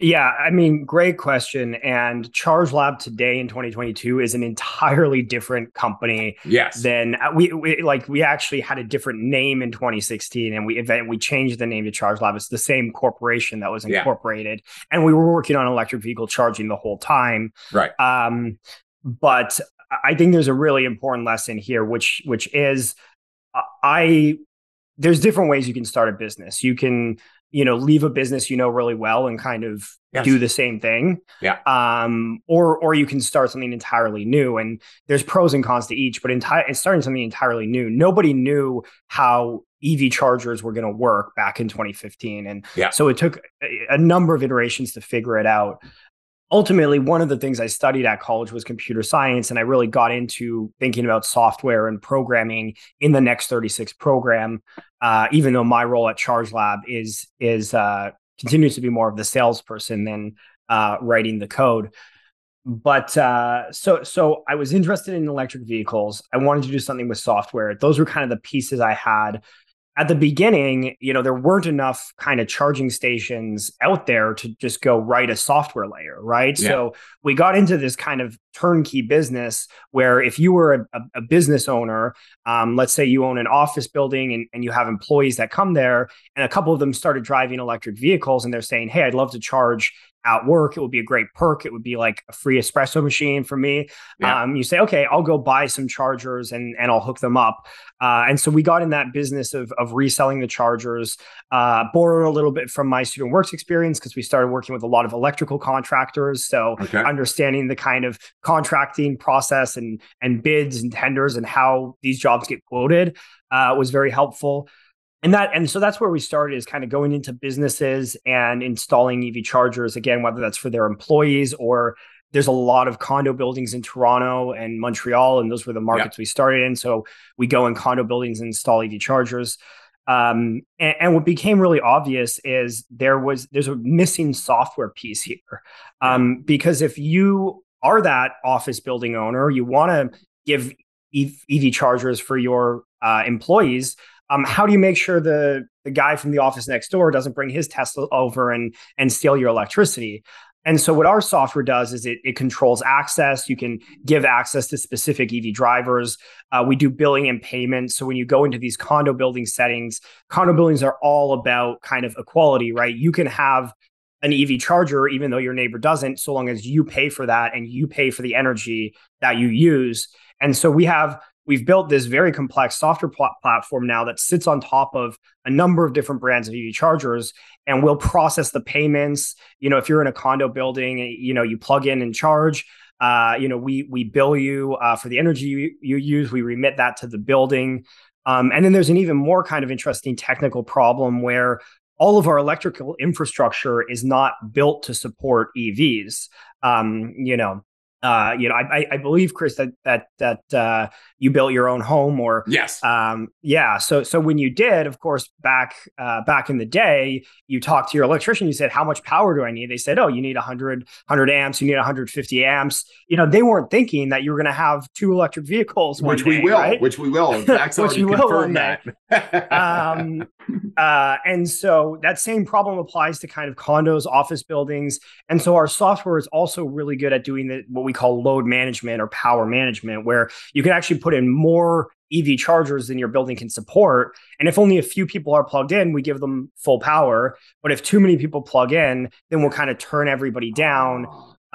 Yeah, 0.00 0.30
I 0.38 0.50
mean, 0.50 0.84
great 0.84 1.18
question. 1.18 1.74
And 1.76 2.32
Charge 2.32 2.72
Lab 2.72 3.00
today 3.00 3.40
in 3.40 3.48
2022 3.48 4.20
is 4.20 4.32
an 4.32 4.44
entirely 4.44 5.22
different 5.22 5.74
company. 5.74 6.36
Yes. 6.44 6.82
Than 6.82 7.16
uh, 7.16 7.32
we, 7.34 7.52
we 7.52 7.82
like 7.82 8.08
we 8.08 8.22
actually 8.22 8.60
had 8.60 8.78
a 8.78 8.84
different 8.84 9.20
name 9.20 9.60
in 9.60 9.72
2016, 9.72 10.54
and 10.54 10.66
we 10.66 10.78
event 10.78 11.08
we 11.08 11.18
changed 11.18 11.58
the 11.58 11.66
name 11.66 11.84
to 11.84 11.90
Charge 11.90 12.20
Lab. 12.20 12.36
It's 12.36 12.48
the 12.48 12.58
same 12.58 12.92
corporation 12.92 13.60
that 13.60 13.72
was 13.72 13.84
incorporated, 13.84 14.62
yeah. 14.64 14.82
and 14.92 15.04
we 15.04 15.12
were 15.12 15.32
working 15.32 15.56
on 15.56 15.66
electric 15.66 16.02
vehicle 16.02 16.28
charging 16.28 16.68
the 16.68 16.76
whole 16.76 16.98
time. 16.98 17.52
Right. 17.72 17.90
Um, 17.98 18.60
but 19.02 19.58
I 20.04 20.14
think 20.14 20.32
there's 20.32 20.48
a 20.48 20.54
really 20.54 20.84
important 20.84 21.26
lesson 21.26 21.58
here, 21.58 21.84
which 21.84 22.22
which 22.24 22.52
is 22.54 22.94
uh, 23.52 23.62
I 23.82 24.38
there's 24.96 25.20
different 25.20 25.50
ways 25.50 25.66
you 25.66 25.74
can 25.74 25.84
start 25.84 26.08
a 26.08 26.12
business. 26.12 26.62
You 26.62 26.74
can 26.74 27.18
you 27.50 27.64
know 27.64 27.76
leave 27.76 28.04
a 28.04 28.10
business 28.10 28.50
you 28.50 28.56
know 28.56 28.68
really 28.68 28.94
well 28.94 29.26
and 29.26 29.38
kind 29.38 29.64
of 29.64 29.88
yes. 30.12 30.24
do 30.24 30.38
the 30.38 30.48
same 30.48 30.80
thing. 30.80 31.20
Yeah. 31.40 31.58
Um 31.66 32.40
or 32.46 32.78
or 32.78 32.94
you 32.94 33.06
can 33.06 33.20
start 33.20 33.50
something 33.50 33.72
entirely 33.72 34.24
new 34.24 34.58
and 34.58 34.80
there's 35.06 35.22
pros 35.22 35.54
and 35.54 35.64
cons 35.64 35.86
to 35.88 35.94
each 35.94 36.22
but 36.22 36.30
entire 36.30 36.72
starting 36.74 37.02
something 37.02 37.22
entirely 37.22 37.66
new. 37.66 37.88
Nobody 37.90 38.32
knew 38.32 38.82
how 39.06 39.62
EV 39.84 40.10
chargers 40.10 40.62
were 40.62 40.72
going 40.72 40.86
to 40.86 40.92
work 40.92 41.34
back 41.36 41.60
in 41.60 41.68
2015 41.68 42.46
and 42.46 42.66
yeah. 42.74 42.90
so 42.90 43.08
it 43.08 43.16
took 43.16 43.40
a, 43.62 43.86
a 43.90 43.98
number 43.98 44.34
of 44.34 44.42
iterations 44.42 44.92
to 44.92 45.00
figure 45.00 45.38
it 45.38 45.46
out. 45.46 45.82
Ultimately 46.50 46.98
one 46.98 47.20
of 47.20 47.28
the 47.28 47.36
things 47.36 47.60
i 47.60 47.66
studied 47.66 48.06
at 48.06 48.20
college 48.20 48.52
was 48.52 48.64
computer 48.64 49.02
science 49.02 49.50
and 49.50 49.58
i 49.58 49.62
really 49.62 49.86
got 49.86 50.10
into 50.10 50.72
thinking 50.80 51.04
about 51.04 51.26
software 51.26 51.86
and 51.86 52.00
programming 52.00 52.74
in 53.00 53.12
the 53.12 53.20
next 53.20 53.48
36 53.48 53.92
program 53.92 54.62
uh, 55.00 55.28
even 55.32 55.52
though 55.52 55.64
my 55.64 55.84
role 55.84 56.08
at 56.08 56.16
charge 56.16 56.52
lab 56.52 56.80
is 56.86 57.26
is 57.40 57.74
uh, 57.74 58.10
continues 58.38 58.74
to 58.76 58.80
be 58.80 58.88
more 58.88 59.08
of 59.08 59.16
the 59.16 59.24
salesperson 59.24 60.04
than 60.04 60.34
uh, 60.68 60.96
writing 61.00 61.38
the 61.38 61.48
code. 61.48 61.94
But 62.64 63.16
uh, 63.16 63.72
so 63.72 64.02
so 64.02 64.44
i 64.46 64.54
was 64.54 64.72
interested 64.72 65.14
in 65.14 65.28
electric 65.28 65.64
vehicles. 65.64 66.22
I 66.32 66.38
wanted 66.38 66.64
to 66.64 66.70
do 66.70 66.78
something 66.78 67.08
with 67.08 67.18
software. 67.18 67.74
Those 67.74 67.98
were 67.98 68.04
kind 68.04 68.24
of 68.24 68.30
the 68.30 68.42
pieces 68.42 68.80
i 68.80 68.92
had 68.92 69.42
at 69.98 70.06
the 70.06 70.14
beginning, 70.14 70.94
you 71.00 71.12
know, 71.12 71.22
there 71.22 71.34
weren't 71.34 71.66
enough 71.66 72.12
kind 72.18 72.40
of 72.40 72.46
charging 72.46 72.88
stations 72.88 73.72
out 73.80 74.06
there 74.06 74.32
to 74.32 74.48
just 74.56 74.80
go 74.80 74.96
write 74.96 75.28
a 75.28 75.34
software 75.34 75.88
layer, 75.88 76.22
right? 76.22 76.56
Yeah. 76.56 76.68
So 76.68 76.94
we 77.24 77.34
got 77.34 77.56
into 77.56 77.76
this 77.76 77.96
kind 77.96 78.20
of 78.20 78.38
turnkey 78.54 79.02
business 79.02 79.66
where 79.90 80.22
if 80.22 80.38
you 80.38 80.52
were 80.52 80.86
a, 80.92 81.00
a 81.16 81.20
business 81.20 81.68
owner, 81.68 82.14
um, 82.46 82.76
let's 82.76 82.92
say 82.92 83.04
you 83.04 83.24
own 83.24 83.38
an 83.38 83.48
office 83.48 83.88
building 83.88 84.32
and, 84.32 84.46
and 84.52 84.62
you 84.62 84.70
have 84.70 84.86
employees 84.86 85.36
that 85.38 85.50
come 85.50 85.74
there, 85.74 86.08
and 86.36 86.44
a 86.44 86.48
couple 86.48 86.72
of 86.72 86.78
them 86.78 86.94
started 86.94 87.24
driving 87.24 87.58
electric 87.58 87.98
vehicles 87.98 88.44
and 88.44 88.54
they're 88.54 88.62
saying, 88.62 88.88
Hey, 88.90 89.02
I'd 89.02 89.14
love 89.14 89.32
to 89.32 89.40
charge 89.40 89.92
at 90.28 90.46
work. 90.46 90.76
It 90.76 90.80
would 90.80 90.90
be 90.90 90.98
a 90.98 91.04
great 91.04 91.26
perk. 91.34 91.64
It 91.64 91.72
would 91.72 91.82
be 91.82 91.96
like 91.96 92.22
a 92.28 92.32
free 92.32 92.58
espresso 92.58 93.02
machine 93.02 93.44
for 93.44 93.56
me. 93.56 93.88
Yeah. 94.20 94.42
Um, 94.42 94.54
you 94.54 94.62
say, 94.62 94.78
okay, 94.80 95.06
I'll 95.10 95.22
go 95.22 95.38
buy 95.38 95.66
some 95.66 95.88
chargers 95.88 96.52
and 96.52 96.76
and 96.78 96.90
I'll 96.90 97.00
hook 97.00 97.18
them 97.18 97.36
up. 97.36 97.66
Uh, 98.00 98.26
and 98.28 98.38
so 98.38 98.50
we 98.50 98.62
got 98.62 98.82
in 98.82 98.90
that 98.90 99.12
business 99.12 99.54
of 99.54 99.72
of 99.72 99.92
reselling 99.92 100.40
the 100.40 100.46
chargers. 100.46 101.16
Uh, 101.50 101.84
borrowed 101.94 102.26
a 102.26 102.30
little 102.30 102.52
bit 102.52 102.68
from 102.68 102.86
my 102.86 103.02
student 103.02 103.32
works 103.32 103.52
experience 103.52 103.98
because 103.98 104.14
we 104.14 104.22
started 104.22 104.48
working 104.48 104.74
with 104.74 104.82
a 104.82 104.86
lot 104.86 105.06
of 105.06 105.12
electrical 105.12 105.58
contractors. 105.58 106.44
So 106.44 106.76
okay. 106.80 107.02
understanding 107.02 107.68
the 107.68 107.76
kind 107.76 108.04
of 108.04 108.18
contracting 108.42 109.16
process 109.16 109.76
and 109.76 110.00
and 110.20 110.42
bids 110.42 110.82
and 110.82 110.92
tenders 110.92 111.36
and 111.36 111.46
how 111.46 111.96
these 112.02 112.18
jobs 112.18 112.46
get 112.46 112.64
quoted 112.66 113.16
uh, 113.50 113.74
was 113.78 113.90
very 113.90 114.10
helpful 114.10 114.68
and 115.22 115.34
that 115.34 115.50
and 115.54 115.68
so 115.68 115.80
that's 115.80 116.00
where 116.00 116.10
we 116.10 116.20
started 116.20 116.56
is 116.56 116.64
kind 116.64 116.84
of 116.84 116.90
going 116.90 117.12
into 117.12 117.32
businesses 117.32 118.16
and 118.24 118.62
installing 118.62 119.24
ev 119.24 119.42
chargers 119.44 119.96
again 119.96 120.22
whether 120.22 120.40
that's 120.40 120.56
for 120.56 120.70
their 120.70 120.86
employees 120.86 121.54
or 121.54 121.96
there's 122.32 122.46
a 122.46 122.52
lot 122.52 122.88
of 122.88 122.98
condo 122.98 123.32
buildings 123.32 123.74
in 123.74 123.82
toronto 123.82 124.52
and 124.52 124.80
montreal 124.80 125.40
and 125.40 125.50
those 125.50 125.66
were 125.66 125.72
the 125.72 125.80
markets 125.80 126.18
yeah. 126.18 126.22
we 126.22 126.24
started 126.24 126.62
in. 126.62 126.76
So 126.76 127.06
we 127.36 127.46
go 127.46 127.66
in 127.66 127.74
condo 127.74 128.04
buildings 128.04 128.40
and 128.40 128.48
install 128.48 128.82
ev 128.82 128.98
chargers. 129.00 129.58
Um, 130.06 130.62
and, 130.78 130.94
and, 131.00 131.14
what 131.14 131.26
became 131.26 131.60
really 131.60 131.80
obvious 131.80 132.40
is 132.42 132.86
there 132.90 133.18
was 133.18 133.46
there's 133.52 133.68
a 133.68 133.76
missing 133.76 134.32
software 134.32 134.88
piece 134.88 135.22
here. 135.22 135.62
Um, 136.00 136.42
because 136.42 136.80
if 136.80 136.96
you 136.96 137.62
are 137.82 138.00
that 138.00 138.32
office 138.44 138.80
building 138.80 139.14
owner 139.16 139.50
you 139.50 139.64
want 139.64 140.12
to 140.12 140.18
give 140.46 140.72
ev 141.14 141.72
chargers 141.72 142.20
for 142.20 142.36
your 142.38 142.84
uh, 143.02 143.22
employees 143.26 143.96
um, 144.30 144.44
how 144.44 144.66
do 144.66 144.72
you 144.72 144.78
make 144.78 144.96
sure 144.96 145.20
the 145.20 145.66
the 145.84 145.90
guy 145.90 146.16
from 146.16 146.30
the 146.30 146.38
office 146.38 146.68
next 146.68 146.90
door 146.90 147.10
doesn't 147.10 147.34
bring 147.34 147.48
his 147.48 147.68
Tesla 147.68 148.06
over 148.12 148.50
and 148.50 148.74
and 148.96 149.12
steal 149.12 149.36
your 149.36 149.48
electricity? 149.48 150.22
And 150.64 150.78
so 150.78 150.92
what 150.92 151.06
our 151.06 151.22
software 151.22 151.62
does 151.62 151.94
is 151.94 152.04
it, 152.04 152.18
it 152.24 152.36
controls 152.36 152.82
access. 152.82 153.48
You 153.48 153.56
can 153.56 153.78
give 154.04 154.26
access 154.26 154.66
to 154.66 154.76
specific 154.76 155.32
EV 155.32 155.54
drivers. 155.54 156.18
Uh, 156.52 156.64
we 156.66 156.76
do 156.76 156.90
billing 156.90 157.26
and 157.26 157.40
payments. 157.40 157.96
So 157.96 158.04
when 158.04 158.16
you 158.16 158.26
go 158.26 158.44
into 158.44 158.58
these 158.58 158.76
condo 158.76 159.14
building 159.14 159.46
settings, 159.46 160.00
condo 160.28 160.52
buildings 160.52 160.82
are 160.82 160.98
all 161.00 161.32
about 161.32 161.80
kind 161.80 162.04
of 162.04 162.14
equality, 162.18 162.72
right? 162.72 162.94
You 162.94 163.12
can 163.12 163.26
have 163.28 163.72
an 164.20 164.32
EV 164.32 164.58
charger, 164.58 165.08
even 165.08 165.30
though 165.30 165.38
your 165.38 165.54
neighbor 165.54 165.78
doesn't, 165.78 166.18
so 166.18 166.34
long 166.34 166.48
as 166.48 166.66
you 166.66 166.84
pay 166.84 167.08
for 167.08 167.24
that 167.24 167.54
and 167.54 167.66
you 167.66 167.86
pay 167.86 168.10
for 168.10 168.22
the 168.22 168.34
energy 168.34 168.94
that 169.20 169.38
you 169.38 169.48
use. 169.48 170.08
And 170.40 170.56
so 170.56 170.70
we 170.70 170.84
have 170.84 171.18
we've 171.48 171.66
built 171.66 171.88
this 171.88 172.04
very 172.04 172.30
complex 172.30 172.76
software 172.76 173.08
pl- 173.08 173.34
platform 173.42 173.86
now 173.86 174.04
that 174.04 174.20
sits 174.20 174.46
on 174.46 174.60
top 174.60 174.94
of 174.94 175.18
a 175.44 175.50
number 175.50 175.84
of 175.84 175.94
different 175.94 176.20
brands 176.20 176.46
of 176.46 176.54
EV 176.54 176.72
chargers 176.72 177.32
and 177.66 177.82
we'll 177.82 177.96
process 177.96 178.50
the 178.50 178.60
payments. 178.60 179.34
You 179.58 179.70
know, 179.70 179.78
if 179.78 179.88
you're 179.88 180.00
in 180.00 180.06
a 180.06 180.12
condo 180.12 180.48
building, 180.48 180.98
you 180.98 181.34
know, 181.34 181.42
you 181.42 181.58
plug 181.58 181.86
in 181.86 182.02
and 182.02 182.14
charge. 182.14 182.64
Uh, 183.00 183.36
you 183.38 183.48
know, 183.48 183.56
we 183.56 183.88
we 183.90 184.04
bill 184.04 184.36
you 184.36 184.74
uh, 184.74 184.96
for 184.96 185.08
the 185.08 185.18
energy 185.18 185.46
you, 185.46 185.70
you, 185.80 185.96
use. 185.96 186.30
We 186.30 186.42
remit 186.42 186.76
that 186.76 186.98
to 186.98 187.06
the 187.06 187.18
building. 187.18 187.84
Um, 188.26 188.50
and 188.52 188.64
then 188.64 188.72
there's 188.72 188.90
an 188.90 188.96
even 188.96 189.16
more 189.16 189.42
kind 189.42 189.64
of 189.64 189.70
interesting 189.70 190.16
technical 190.16 190.62
problem 190.62 191.22
where 191.22 191.60
all 191.96 192.18
of 192.18 192.26
our 192.28 192.38
electrical 192.38 192.94
infrastructure 193.00 193.82
is 193.82 194.04
not 194.04 194.34
built 194.52 194.84
to 194.84 194.94
support 194.94 195.48
EVs. 195.56 196.28
Um, 196.62 197.14
you 197.16 197.36
know, 197.36 197.64
uh, 198.02 198.36
you 198.38 198.48
know, 198.48 198.54
I, 198.54 198.86
I 198.92 198.96
believe 198.96 199.34
Chris 199.34 199.56
that 199.56 199.70
that 199.84 200.06
that 200.18 200.54
uh, 200.54 200.88
you 201.18 201.32
built 201.32 201.52
your 201.52 201.68
own 201.68 201.80
home, 201.80 202.20
or 202.20 202.44
yes, 202.46 202.82
um, 202.84 203.28
yeah. 203.42 203.78
So 203.78 204.04
so 204.04 204.20
when 204.20 204.38
you 204.38 204.50
did, 204.50 204.86
of 204.86 205.00
course, 205.00 205.28
back 205.40 205.74
uh, 205.98 206.22
back 206.22 206.48
in 206.48 206.58
the 206.58 206.64
day, 206.64 207.24
you 207.48 207.60
talked 207.60 207.90
to 207.90 207.98
your 207.98 208.04
electrician. 208.04 208.46
You 208.46 208.52
said, 208.52 208.70
"How 208.70 208.84
much 208.84 209.02
power 209.02 209.34
do 209.34 209.42
I 209.42 209.50
need?" 209.50 209.68
They 209.68 209.76
said, 209.76 209.98
"Oh, 209.98 210.06
you 210.06 210.22
need 210.22 210.36
100 210.36 210.86
100 211.06 211.30
amps. 211.30 211.60
You 211.60 211.66
need 211.66 211.76
150 211.76 212.44
amps." 212.44 212.84
You 213.08 213.16
know, 213.16 213.26
they 213.28 213.42
weren't 213.42 213.70
thinking 213.70 214.10
that 214.10 214.22
you 214.22 214.30
were 214.30 214.36
going 214.36 214.46
to 214.46 214.52
have 214.52 214.88
two 214.92 215.12
electric 215.12 215.46
vehicles, 215.46 216.00
which 216.00 216.22
day, 216.22 216.30
we 216.30 216.40
will, 216.40 216.58
right? 216.58 216.80
which 216.80 216.98
we 216.98 217.08
will. 217.08 217.32
Which 217.78 217.96
we 217.96 218.04
will 218.04 218.28
one 218.30 218.52
that. 218.54 218.82
um, 219.52 220.28
uh, 220.76 221.16
and 221.24 221.48
so 221.48 221.98
that 222.02 222.18
same 222.18 222.44
problem 222.44 222.78
applies 222.78 223.18
to 223.20 223.26
kind 223.26 223.50
of 223.50 223.56
condos, 223.56 224.06
office 224.06 224.42
buildings, 224.42 225.00
and 225.28 225.42
so 225.42 225.56
our 225.56 225.66
software 225.66 226.18
is 226.18 226.26
also 226.28 226.64
really 226.64 226.96
good 226.96 227.12
at 227.12 227.24
doing 227.24 227.48
the 227.48 227.64
what 227.68 227.87
we 227.88 227.94
call 227.94 228.22
load 228.22 228.44
management 228.44 229.00
or 229.00 229.08
power 229.08 229.46
management, 229.46 230.04
where 230.04 230.28
you 230.52 230.62
can 230.62 230.72
actually 230.72 230.98
put 230.98 231.14
in 231.14 231.26
more 231.26 231.88
EV 232.12 232.36
chargers 232.36 232.88
than 232.88 232.98
your 232.98 233.08
building 233.08 233.34
can 233.34 233.48
support. 233.48 234.14
And 234.38 234.46
if 234.46 234.58
only 234.58 234.76
a 234.76 234.82
few 234.82 235.06
people 235.06 235.32
are 235.32 235.42
plugged 235.42 235.72
in, 235.72 235.94
we 235.94 236.02
give 236.02 236.20
them 236.20 236.50
full 236.56 236.80
power. 236.80 237.38
But 237.62 237.72
if 237.72 237.82
too 237.82 237.98
many 237.98 238.18
people 238.18 238.42
plug 238.42 238.72
in, 238.72 239.10
then 239.30 239.40
we'll 239.40 239.50
kind 239.50 239.70
of 239.70 239.78
turn 239.78 240.06
everybody 240.06 240.52
down 240.52 241.06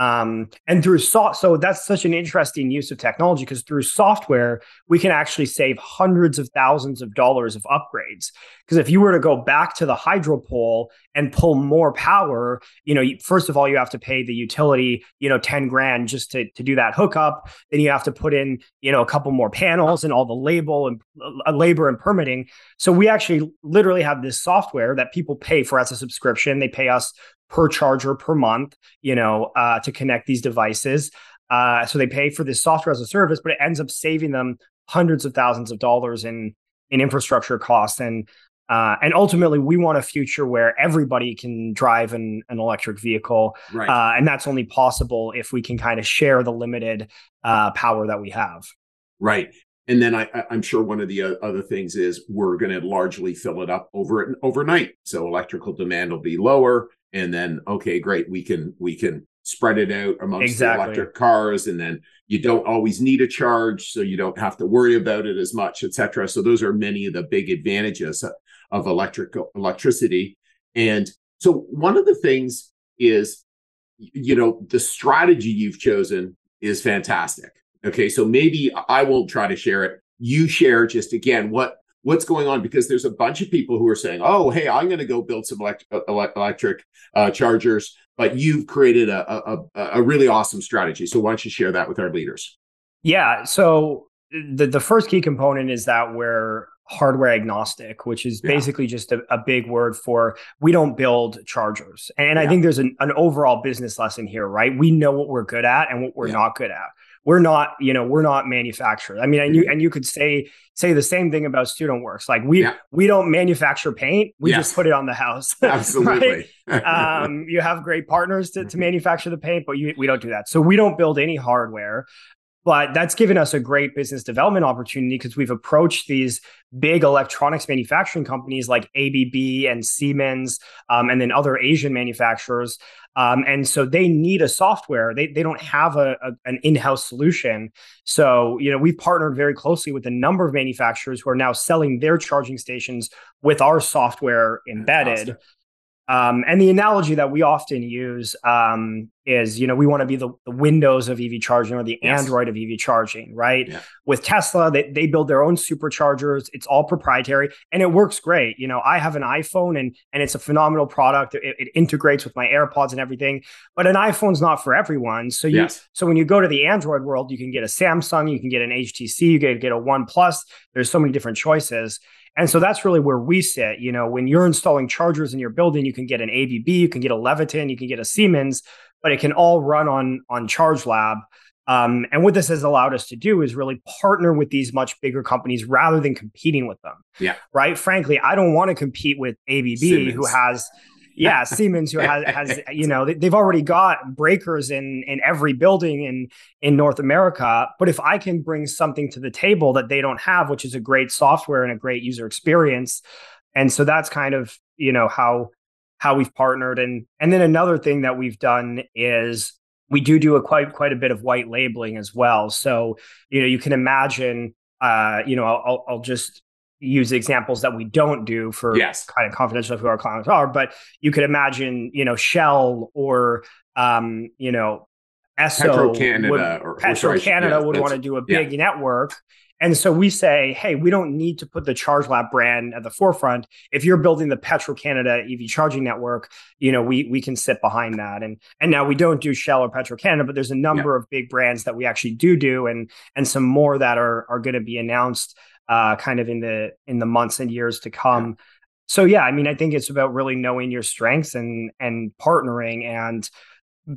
um, 0.04 0.50
and 0.68 0.84
through 0.84 1.00
so, 1.00 1.58
that's 1.58 1.86
such 1.86 2.04
an 2.04 2.14
interesting 2.14 2.70
use 2.70 2.92
of 2.92 2.98
technology 2.98 3.44
because 3.44 3.64
through 3.64 3.84
software 3.84 4.62
we 4.90 5.00
can 5.00 5.12
actually 5.12 5.46
save 5.46 5.78
hundreds 5.78 6.38
of 6.40 6.50
thousands 6.50 7.02
of 7.02 7.14
dollars 7.14 7.56
of 7.56 7.64
upgrades. 7.64 8.32
Because 8.66 8.78
if 8.78 8.90
you 8.90 9.00
were 9.00 9.14
to 9.14 9.20
go 9.20 9.38
back 9.38 9.76
to 9.78 9.86
the 9.86 9.96
hydro 9.96 10.40
pole 10.40 10.92
and 11.16 11.32
pull 11.32 11.56
more 11.56 11.94
power 11.94 12.62
you 12.86 12.96
know 12.96 13.04
first 13.22 13.48
of 13.50 13.56
all 13.56 13.70
you 13.70 13.78
have 13.78 13.90
to 13.92 14.00
pay 14.00 14.24
the 14.24 14.34
utility 14.34 15.06
you 15.20 15.30
know 15.30 15.38
10 15.38 15.68
grand 15.68 16.08
just 16.08 16.32
to, 16.32 16.50
to 16.52 16.64
do 16.64 16.76
that 16.76 16.96
hookup. 16.96 17.50
Then 17.72 17.80
you 17.80 17.90
have 17.90 18.04
to 18.04 18.12
put 18.12 18.34
in 18.34 18.60
you 18.82 18.92
know 18.92 19.02
a 19.02 19.06
couple 19.06 19.32
more 19.32 19.50
panels 19.50 20.04
and 20.04 20.12
all 20.12 20.26
the 20.26 20.34
label 20.34 20.88
and 20.88 21.02
uh, 21.48 21.52
labor 21.52 21.88
and 21.88 21.98
permitting. 21.98 22.50
So 22.78 22.92
we 22.92 23.08
actually 23.08 23.50
literally 23.64 24.02
have 24.02 24.22
this 24.22 24.42
software 24.42 24.96
that 24.96 25.14
people 25.14 25.36
pay 25.36 25.64
for 25.64 25.80
as 25.80 25.92
a 25.92 25.96
subscription. 25.96 26.60
They 26.60 26.68
pay 26.68 26.90
us 26.90 27.14
per 27.54 27.70
charger 27.70 28.16
per 28.16 28.34
month, 28.34 28.76
you 29.02 29.14
know, 29.16 29.52
uh, 29.56 29.80
to 29.80 29.92
connect 29.92 30.26
these 30.26 30.42
devices. 30.42 31.12
Uh, 31.50 31.86
so 31.86 32.00
they 32.00 32.08
pay 32.08 32.32
for 32.32 32.44
this 32.44 32.62
software 32.62 32.92
as 32.92 33.00
a 33.00 33.06
service, 33.06 33.40
but 33.42 33.52
it 33.52 33.60
ends 33.62 33.80
up 33.80 33.92
saving 33.92 34.32
them 34.32 34.58
hundreds 34.90 35.24
of 35.24 35.34
thousands 35.34 35.72
of 35.72 35.80
dollars 35.80 36.26
in 36.26 36.56
in 36.90 37.00
infrastructure 37.00 37.60
costs. 37.60 38.00
And 38.00 38.28
uh, 38.70 38.96
and 39.02 39.14
ultimately, 39.14 39.60
we 39.60 39.78
want 39.78 39.98
a 39.98 40.02
future 40.02 40.48
where 40.48 40.78
everybody 40.80 41.36
can 41.36 41.74
drive 41.74 42.14
an, 42.14 42.42
an 42.50 42.60
electric 42.60 43.00
vehicle, 43.00 43.56
right. 43.72 43.90
uh, 43.90 44.18
and 44.18 44.26
that's 44.26 44.48
only 44.48 44.64
possible 44.64 45.34
if 45.36 45.52
we 45.52 45.62
can 45.62 45.78
kind 45.78 46.00
of 46.00 46.08
share 46.08 46.44
the 46.44 46.52
limited 46.52 47.12
uh, 47.44 47.72
power 47.72 48.08
that 48.08 48.20
we 48.22 48.32
have. 48.32 48.64
Right, 49.20 49.50
and 49.88 50.02
then 50.02 50.16
I, 50.16 50.28
am 50.50 50.62
sure 50.62 50.82
one 50.82 51.02
of 51.02 51.10
the 51.10 51.22
uh, 51.22 51.34
other 51.44 51.62
things 51.62 51.96
is 51.96 52.24
we're 52.30 52.56
going 52.56 52.72
to 52.72 52.88
largely 52.88 53.36
fill 53.36 53.62
it 53.62 53.70
up 53.70 53.90
over 53.94 54.38
overnight, 54.42 54.94
so 55.04 55.28
electrical 55.28 55.74
demand 55.74 56.12
will 56.12 56.22
be 56.22 56.38
lower 56.38 56.88
and 57.14 57.34
then 57.34 57.60
okay 57.68 58.00
great 58.00 58.30
we 58.30 58.44
can 58.44 58.74
we 58.80 58.96
can 58.96 59.26
spread 59.44 59.78
it 59.78 59.92
out 59.92 60.16
amongst 60.22 60.54
exactly. 60.54 60.78
the 60.78 60.84
electric 60.86 61.14
cars 61.14 61.68
and 61.68 61.80
then 61.80 62.00
you 62.28 62.42
don't 62.42 62.66
always 62.66 63.02
need 63.02 63.22
a 63.22 63.28
charge 63.28 63.92
so 63.92 64.00
you 64.02 64.16
don't 64.16 64.38
have 64.38 64.56
to 64.56 64.66
worry 64.66 64.96
about 64.96 65.26
it 65.26 65.38
as 65.38 65.54
much 65.54 65.84
etc 65.84 66.28
so 66.28 66.42
those 66.42 66.64
are 66.64 66.74
many 66.74 67.06
of 67.06 67.14
the 67.14 67.24
big 67.24 67.50
advantages 67.50 68.24
of 68.74 68.88
electric 68.88 69.36
electricity. 69.56 70.36
And 70.76 71.10
so 71.38 71.66
one 71.70 71.96
of 71.96 72.06
the 72.06 72.16
things 72.16 72.72
is 72.98 73.46
you 74.00 74.36
know 74.36 74.66
the 74.70 74.80
strategy 74.80 75.50
you've 75.50 75.80
chosen 75.80 76.36
is 76.60 76.82
fantastic. 76.82 77.52
Okay 77.86 78.10
so 78.10 78.26
maybe 78.26 78.72
i 78.90 79.04
won't 79.04 79.30
try 79.30 79.48
to 79.48 79.56
share 79.56 79.84
it. 79.84 80.02
You 80.20 80.48
share 80.48 80.88
just 80.88 81.14
again 81.14 81.52
what 81.52 81.76
what's 82.04 82.26
going 82.26 82.48
on 82.48 82.62
because 82.62 82.88
there's 82.88 83.06
a 83.06 83.10
bunch 83.10 83.42
of 83.42 83.50
people 83.50 83.80
who 83.80 83.88
are 83.88 83.96
saying, 83.96 84.22
"Oh, 84.24 84.50
hey, 84.50 84.70
I'm 84.70 84.88
going 84.88 85.00
to 85.00 85.06
go 85.06 85.22
build 85.22 85.46
some 85.46 85.60
elect- 85.60 85.86
uh, 85.92 86.02
electric 86.08 86.86
uh, 87.16 87.32
chargers," 87.32 87.98
but 88.18 88.38
you've 88.38 88.68
created 88.68 89.10
a, 89.10 89.52
a, 89.52 89.66
a 89.76 90.02
really 90.02 90.28
awesome 90.28 90.62
strategy. 90.62 91.06
So 91.06 91.20
why 91.20 91.32
don't 91.32 91.44
you 91.44 91.52
share 91.52 91.72
that 91.72 91.90
with 91.90 92.00
our 92.00 92.14
leaders? 92.14 92.58
Yeah. 93.02 93.44
So 93.44 94.08
the 94.32 94.68
the 94.68 94.80
first 94.80 95.10
key 95.10 95.22
component 95.22 95.72
is 95.72 95.86
that 95.86 96.14
we're 96.14 96.68
hardware 96.86 97.32
agnostic, 97.32 98.06
which 98.06 98.26
is 98.26 98.42
yeah. 98.44 98.52
basically 98.52 98.88
just 98.88 99.12
a, 99.12 99.22
a, 99.30 99.38
big 99.38 99.68
word 99.68 99.96
for 99.96 100.38
we 100.60 100.72
don't 100.72 100.98
build 100.98 101.40
chargers. 101.46 102.12
And 102.18 102.38
yeah. 102.38 102.44
I 102.44 102.48
think 102.48 102.62
there's 102.62 102.78
an, 102.78 102.96
an 103.00 103.14
overall 103.14 103.62
business 103.62 103.98
lesson 103.98 104.28
here, 104.28 104.46
right? 104.46 104.78
We 104.78 104.92
know 104.92 105.12
what 105.12 105.30
we're 105.30 105.46
good 105.46 105.66
at 105.66 105.90
and 105.90 106.04
what 106.04 106.16
we're 106.16 106.28
yeah. 106.28 106.34
not 106.34 106.56
good 106.56 106.72
at 106.72 106.90
we're 107.26 107.40
not 107.40 107.70
you 107.80 107.94
know 107.94 108.06
we're 108.06 108.22
not 108.22 108.48
manufacturers 108.48 109.20
i 109.22 109.26
mean 109.26 109.42
and 109.42 109.56
you 109.56 109.66
and 109.70 109.82
you 109.82 109.90
could 109.90 110.06
say 110.06 110.50
say 110.76 110.94
the 110.94 111.02
same 111.02 111.32
thing 111.32 111.46
about 111.46 111.68
student 111.68 112.02
works 112.02 112.28
like 112.28 112.44
we 112.44 112.62
yeah. 112.62 112.74
we 112.92 113.08
don't 113.08 113.30
manufacture 113.30 113.92
paint. 113.92 114.34
We 114.40 114.52
yes. 114.52 114.60
just 114.60 114.76
put 114.76 114.88
it 114.88 114.94
on 114.94 115.06
the 115.06 115.14
house. 115.14 115.56
Absolutely. 115.62 116.50
Um, 116.68 117.46
you 117.48 117.62
have 117.62 117.84
great 117.84 118.08
partners 118.08 118.52
to, 118.52 118.66
to 118.66 118.78
manufacture 118.78 119.30
the 119.30 119.38
paint 119.38 119.66
but 119.68 119.78
you, 119.78 119.94
we 119.98 120.08
don't 120.08 120.22
do 120.22 120.30
that. 120.30 120.50
So 120.50 120.62
we 120.62 120.76
don't 120.76 120.98
build 120.98 121.20
any 121.20 121.36
hardware 121.36 122.06
but 122.66 122.94
that's 122.94 123.16
given 123.16 123.38
us 123.38 123.54
a 123.54 123.60
great 123.60 123.96
business 123.96 124.24
development 124.24 124.66
opportunity 124.66 125.16
because 125.16 125.36
we've 125.36 125.52
approached 125.52 126.08
these 126.08 126.42
big 126.78 127.04
electronics 127.04 127.68
manufacturing 127.68 128.26
companies 128.26 128.68
like 128.68 128.90
ABB 128.96 129.66
and 129.70 129.86
Siemens, 129.86 130.60
um, 130.90 131.10
and 131.10 131.20
then 131.20 131.32
other 131.32 131.58
Asian 131.58 131.94
manufacturers. 131.94 132.78
Um, 133.16 133.44
and 133.46 133.68
so 133.68 133.86
they 133.86 134.08
need 134.08 134.42
a 134.42 134.50
software. 134.50 135.14
They, 135.14 135.28
they 135.28 135.44
don't 135.44 135.62
have 135.62 135.98
a, 135.98 136.14
a, 136.24 136.32
an 136.46 136.60
in-house 136.64 137.08
solution. 137.08 137.72
So, 138.06 138.58
you 138.60 138.72
know, 138.72 138.78
we've 138.80 138.98
partnered 138.98 139.36
very 139.36 139.54
closely 139.54 139.92
with 139.92 140.08
a 140.08 140.12
number 140.12 140.48
of 140.48 140.54
manufacturers 140.54 141.22
who 141.22 141.30
are 141.30 141.36
now 141.36 141.54
selling 141.54 142.00
their 142.00 142.18
charging 142.18 142.58
stations 142.58 143.12
with 143.44 143.62
our 143.62 143.80
software 143.80 144.62
embedded. 144.68 145.38
Um, 146.10 146.44
and 146.46 146.60
the 146.60 146.70
analogy 146.70 147.16
that 147.16 147.32
we 147.32 147.44
often 147.44 147.82
use 147.82 148.36
um, 148.44 149.10
is, 149.26 149.58
you 149.58 149.68
know, 149.68 149.76
we 149.76 149.88
want 149.88 150.02
to 150.02 150.06
be 150.06 150.18
the, 150.18 150.30
the, 150.46 150.52
Windows 150.52 151.08
of 151.08 151.22
EV 151.22 151.40
charging 151.40 151.78
or 151.78 151.84
the 151.84 151.98
yes. 152.02 152.20
Android 152.20 152.50
of 152.50 152.58
EV 152.58 152.78
charging, 152.78 153.34
right? 153.34 153.70
Yeah. 153.70 153.82
With 154.06 154.22
Tesla, 154.22 154.70
they, 154.70 154.92
they 154.92 155.08
build 155.08 155.30
their 155.30 155.42
own 155.42 155.56
superchargers. 155.56 156.50
It's 156.52 156.68
all 156.68 156.84
proprietary 156.84 157.52
and 157.72 157.82
it 157.82 157.94
works 157.94 158.20
great. 158.20 158.60
You 158.60 158.68
know, 158.68 158.82
I 158.84 159.00
have 159.00 159.16
an 159.16 159.22
iPhone 159.22 159.80
and 159.80 159.96
and 160.12 160.22
it's 160.22 160.36
a 160.36 160.40
phenomenal 160.40 160.88
product. 160.88 161.36
It, 161.36 161.56
it 161.58 161.70
integrates 161.74 162.26
with 162.26 162.36
my 162.36 162.48
AirPods 162.48 162.92
and 162.92 163.00
everything. 163.00 163.44
But 163.74 163.88
an 163.88 163.96
iPhone's 163.96 164.42
not 164.42 164.58
for 164.62 164.76
everyone. 164.76 165.32
So 165.32 165.48
you 165.48 165.62
yes. 165.62 165.88
so 165.94 166.06
when 166.06 166.18
you 166.18 166.26
go 166.26 166.42
to 166.42 166.50
the 166.50 166.66
Android 166.66 167.04
world, 167.04 167.32
you 167.32 167.38
can 167.38 167.52
get 167.52 167.64
a 167.64 167.68
Samsung, 167.68 168.30
you 168.30 168.42
can 168.42 168.50
get 168.50 168.62
an 168.62 168.72
HTC, 168.72 169.22
you 169.22 169.40
can 169.40 169.58
get 169.60 169.72
a 169.72 169.78
OnePlus. 169.78 170.40
There's 170.74 170.92
so 170.92 171.00
many 171.00 171.14
different 171.14 171.38
choices. 171.38 172.02
And 172.36 172.50
so 172.50 172.60
that's 172.60 172.84
really 172.84 173.00
where 173.00 173.20
we 173.20 173.42
sit. 173.42 173.80
You 173.80 173.92
know, 173.92 174.08
when 174.08 174.28
you're 174.28 174.46
installing 174.46 174.88
chargers 174.88 175.34
in 175.34 175.40
your 175.40 175.52
building, 175.52 175.86
you 175.86 175.94
can 175.94 176.06
get 176.06 176.22
an 176.22 176.30
ABB, 176.30 176.68
you 176.68 176.90
can 176.90 177.02
get 177.02 177.12
a 177.12 177.16
Leviton, 177.16 177.70
you 177.70 177.78
can 177.78 177.88
get 177.88 178.00
a 178.00 178.06
Siemens, 178.06 178.64
but 179.02 179.12
it 179.12 179.20
can 179.20 179.32
all 179.32 179.62
run 179.62 179.88
on 179.88 180.22
on 180.30 180.48
Charge 180.48 180.86
Lab. 180.86 181.20
Um, 181.66 182.06
and 182.12 182.24
what 182.24 182.34
this 182.34 182.50
has 182.50 182.64
allowed 182.64 182.94
us 182.94 183.08
to 183.08 183.16
do 183.16 183.42
is 183.42 183.56
really 183.56 183.82
partner 184.02 184.34
with 184.34 184.50
these 184.50 184.74
much 184.74 185.00
bigger 185.00 185.24
companies 185.24 185.64
rather 185.64 186.00
than 186.00 186.14
competing 186.14 186.68
with 186.68 186.82
them. 186.82 186.96
Yeah. 187.20 187.36
Right. 187.54 187.78
Frankly, 187.78 188.20
I 188.20 188.36
don't 188.36 188.54
want 188.54 188.70
to 188.70 188.76
compete 188.76 189.18
with 189.18 189.38
ABB, 189.48 189.78
Siemens. 189.78 190.14
who 190.14 190.26
has 190.26 190.68
yeah, 191.16 191.44
Siemens, 191.44 191.92
who 191.92 192.00
has, 192.00 192.24
has 192.26 192.60
you 192.72 192.88
know, 192.88 193.06
they've 193.06 193.34
already 193.34 193.62
got 193.62 194.16
breakers 194.16 194.72
in 194.72 195.04
in 195.08 195.22
every 195.26 195.54
building 195.54 196.04
in 196.04 196.28
in 196.62 196.76
North 196.76 197.00
America. 197.00 197.70
But 197.80 197.90
if 197.90 198.00
I 198.00 198.18
can 198.18 198.42
bring 198.42 198.68
something 198.68 199.12
to 199.12 199.20
the 199.20 199.32
table 199.32 199.74
that 199.74 199.90
they 199.90 200.02
don't 200.02 200.20
have, 200.22 200.50
which 200.50 200.66
is 200.66 200.76
a 200.76 200.80
great 200.80 201.12
software 201.12 201.64
and 201.64 201.72
a 201.72 201.76
great 201.76 202.04
user 202.04 202.26
experience, 202.26 203.02
and 203.56 203.72
so 203.72 203.84
that's 203.84 204.10
kind 204.10 204.34
of 204.34 204.58
you 204.78 204.92
know 204.92 205.08
how 205.08 205.50
how 205.98 206.16
we've 206.16 206.34
partnered. 206.34 206.80
And 206.80 207.06
and 207.20 207.32
then 207.32 207.42
another 207.42 207.78
thing 207.78 208.02
that 208.02 208.18
we've 208.18 208.40
done 208.40 208.84
is 208.96 209.54
we 209.90 210.02
do 210.02 210.20
do 210.20 210.36
a 210.36 210.42
quite 210.42 210.74
quite 210.74 210.94
a 210.94 210.98
bit 210.98 211.12
of 211.12 211.22
white 211.22 211.48
labeling 211.48 211.98
as 211.98 212.14
well. 212.14 212.50
So 212.50 212.98
you 213.30 213.42
know, 213.42 213.48
you 213.48 213.60
can 213.60 213.74
imagine. 213.74 214.56
Uh, 214.82 215.22
you 215.26 215.38
know, 215.38 215.46
I'll, 215.46 215.86
I'll 215.88 216.02
just 216.02 216.42
use 216.84 217.12
examples 217.12 217.62
that 217.62 217.76
we 217.76 217.86
don't 217.86 218.26
do 218.26 218.52
for 218.52 218.78
yes. 218.78 219.06
kind 219.06 219.28
of 219.28 219.36
confidential 219.36 219.76
of 219.76 219.82
who 219.82 219.88
our 219.88 219.98
clients 219.98 220.28
are. 220.28 220.48
But 220.48 220.74
you 221.02 221.12
could 221.12 221.24
imagine, 221.24 221.92
you 221.94 222.06
know, 222.06 222.16
Shell 222.16 222.92
or 222.94 223.44
um, 223.76 224.30
you 224.38 224.52
know, 224.52 224.88
Esso 225.40 225.62
Petro 225.62 225.96
Canada 225.96 226.60
or 226.62 226.76
Petro 226.76 227.20
Canada 227.20 227.58
yeah, 227.60 227.66
would 227.66 227.80
want 227.80 227.94
to 227.94 227.98
do 227.98 228.18
a 228.18 228.22
big 228.22 228.52
yeah. 228.52 228.58
network. 228.58 229.14
And 229.60 229.78
so 229.78 229.94
we 229.94 230.10
say, 230.10 230.52
hey, 230.60 230.76
we 230.76 230.90
don't 230.90 231.16
need 231.16 231.40
to 231.40 231.46
put 231.46 231.64
the 231.64 231.74
Charge 231.74 232.10
Lab 232.10 232.32
brand 232.32 232.74
at 232.74 232.84
the 232.84 232.90
forefront. 232.90 233.48
If 233.72 233.86
you're 233.86 233.98
building 233.98 234.28
the 234.28 234.36
Petro 234.36 234.76
Canada 234.76 235.24
EV 235.24 235.48
charging 235.48 235.86
network, 235.86 236.30
you 236.60 236.74
know, 236.74 236.82
we 236.82 237.08
we 237.10 237.22
can 237.22 237.38
sit 237.38 237.62
behind 237.62 237.98
that. 237.98 238.24
And 238.24 238.42
and 238.60 238.70
now 238.70 238.86
we 238.86 238.94
don't 238.94 239.22
do 239.22 239.34
Shell 239.34 239.62
or 239.62 239.70
Petro 239.70 239.96
Canada, 239.96 240.26
but 240.26 240.36
there's 240.36 240.52
a 240.52 240.56
number 240.56 240.92
yeah. 240.92 240.98
of 240.98 241.10
big 241.10 241.30
brands 241.30 241.64
that 241.64 241.78
we 241.78 241.86
actually 241.86 242.16
do 242.16 242.36
do, 242.36 242.68
and 242.68 242.92
and 243.16 243.26
some 243.26 243.44
more 243.44 243.78
that 243.78 243.98
are 243.98 244.26
are 244.30 244.40
going 244.40 244.56
to 244.56 244.60
be 244.60 244.78
announced 244.78 245.38
uh, 245.70 245.96
kind 245.96 246.20
of 246.20 246.30
in 246.30 246.40
the 246.40 246.72
in 246.88 247.00
the 247.00 247.06
months 247.06 247.40
and 247.40 247.52
years 247.52 247.80
to 247.82 247.90
come. 247.90 248.30
Yeah. 248.30 248.44
So 248.88 249.06
yeah, 249.06 249.22
I 249.22 249.32
mean, 249.32 249.48
I 249.48 249.56
think 249.56 249.74
it's 249.74 249.90
about 249.90 250.14
really 250.14 250.36
knowing 250.36 250.72
your 250.72 250.84
strengths 250.84 251.36
and 251.36 251.72
and 251.80 252.12
partnering 252.22 252.86
and 252.86 253.30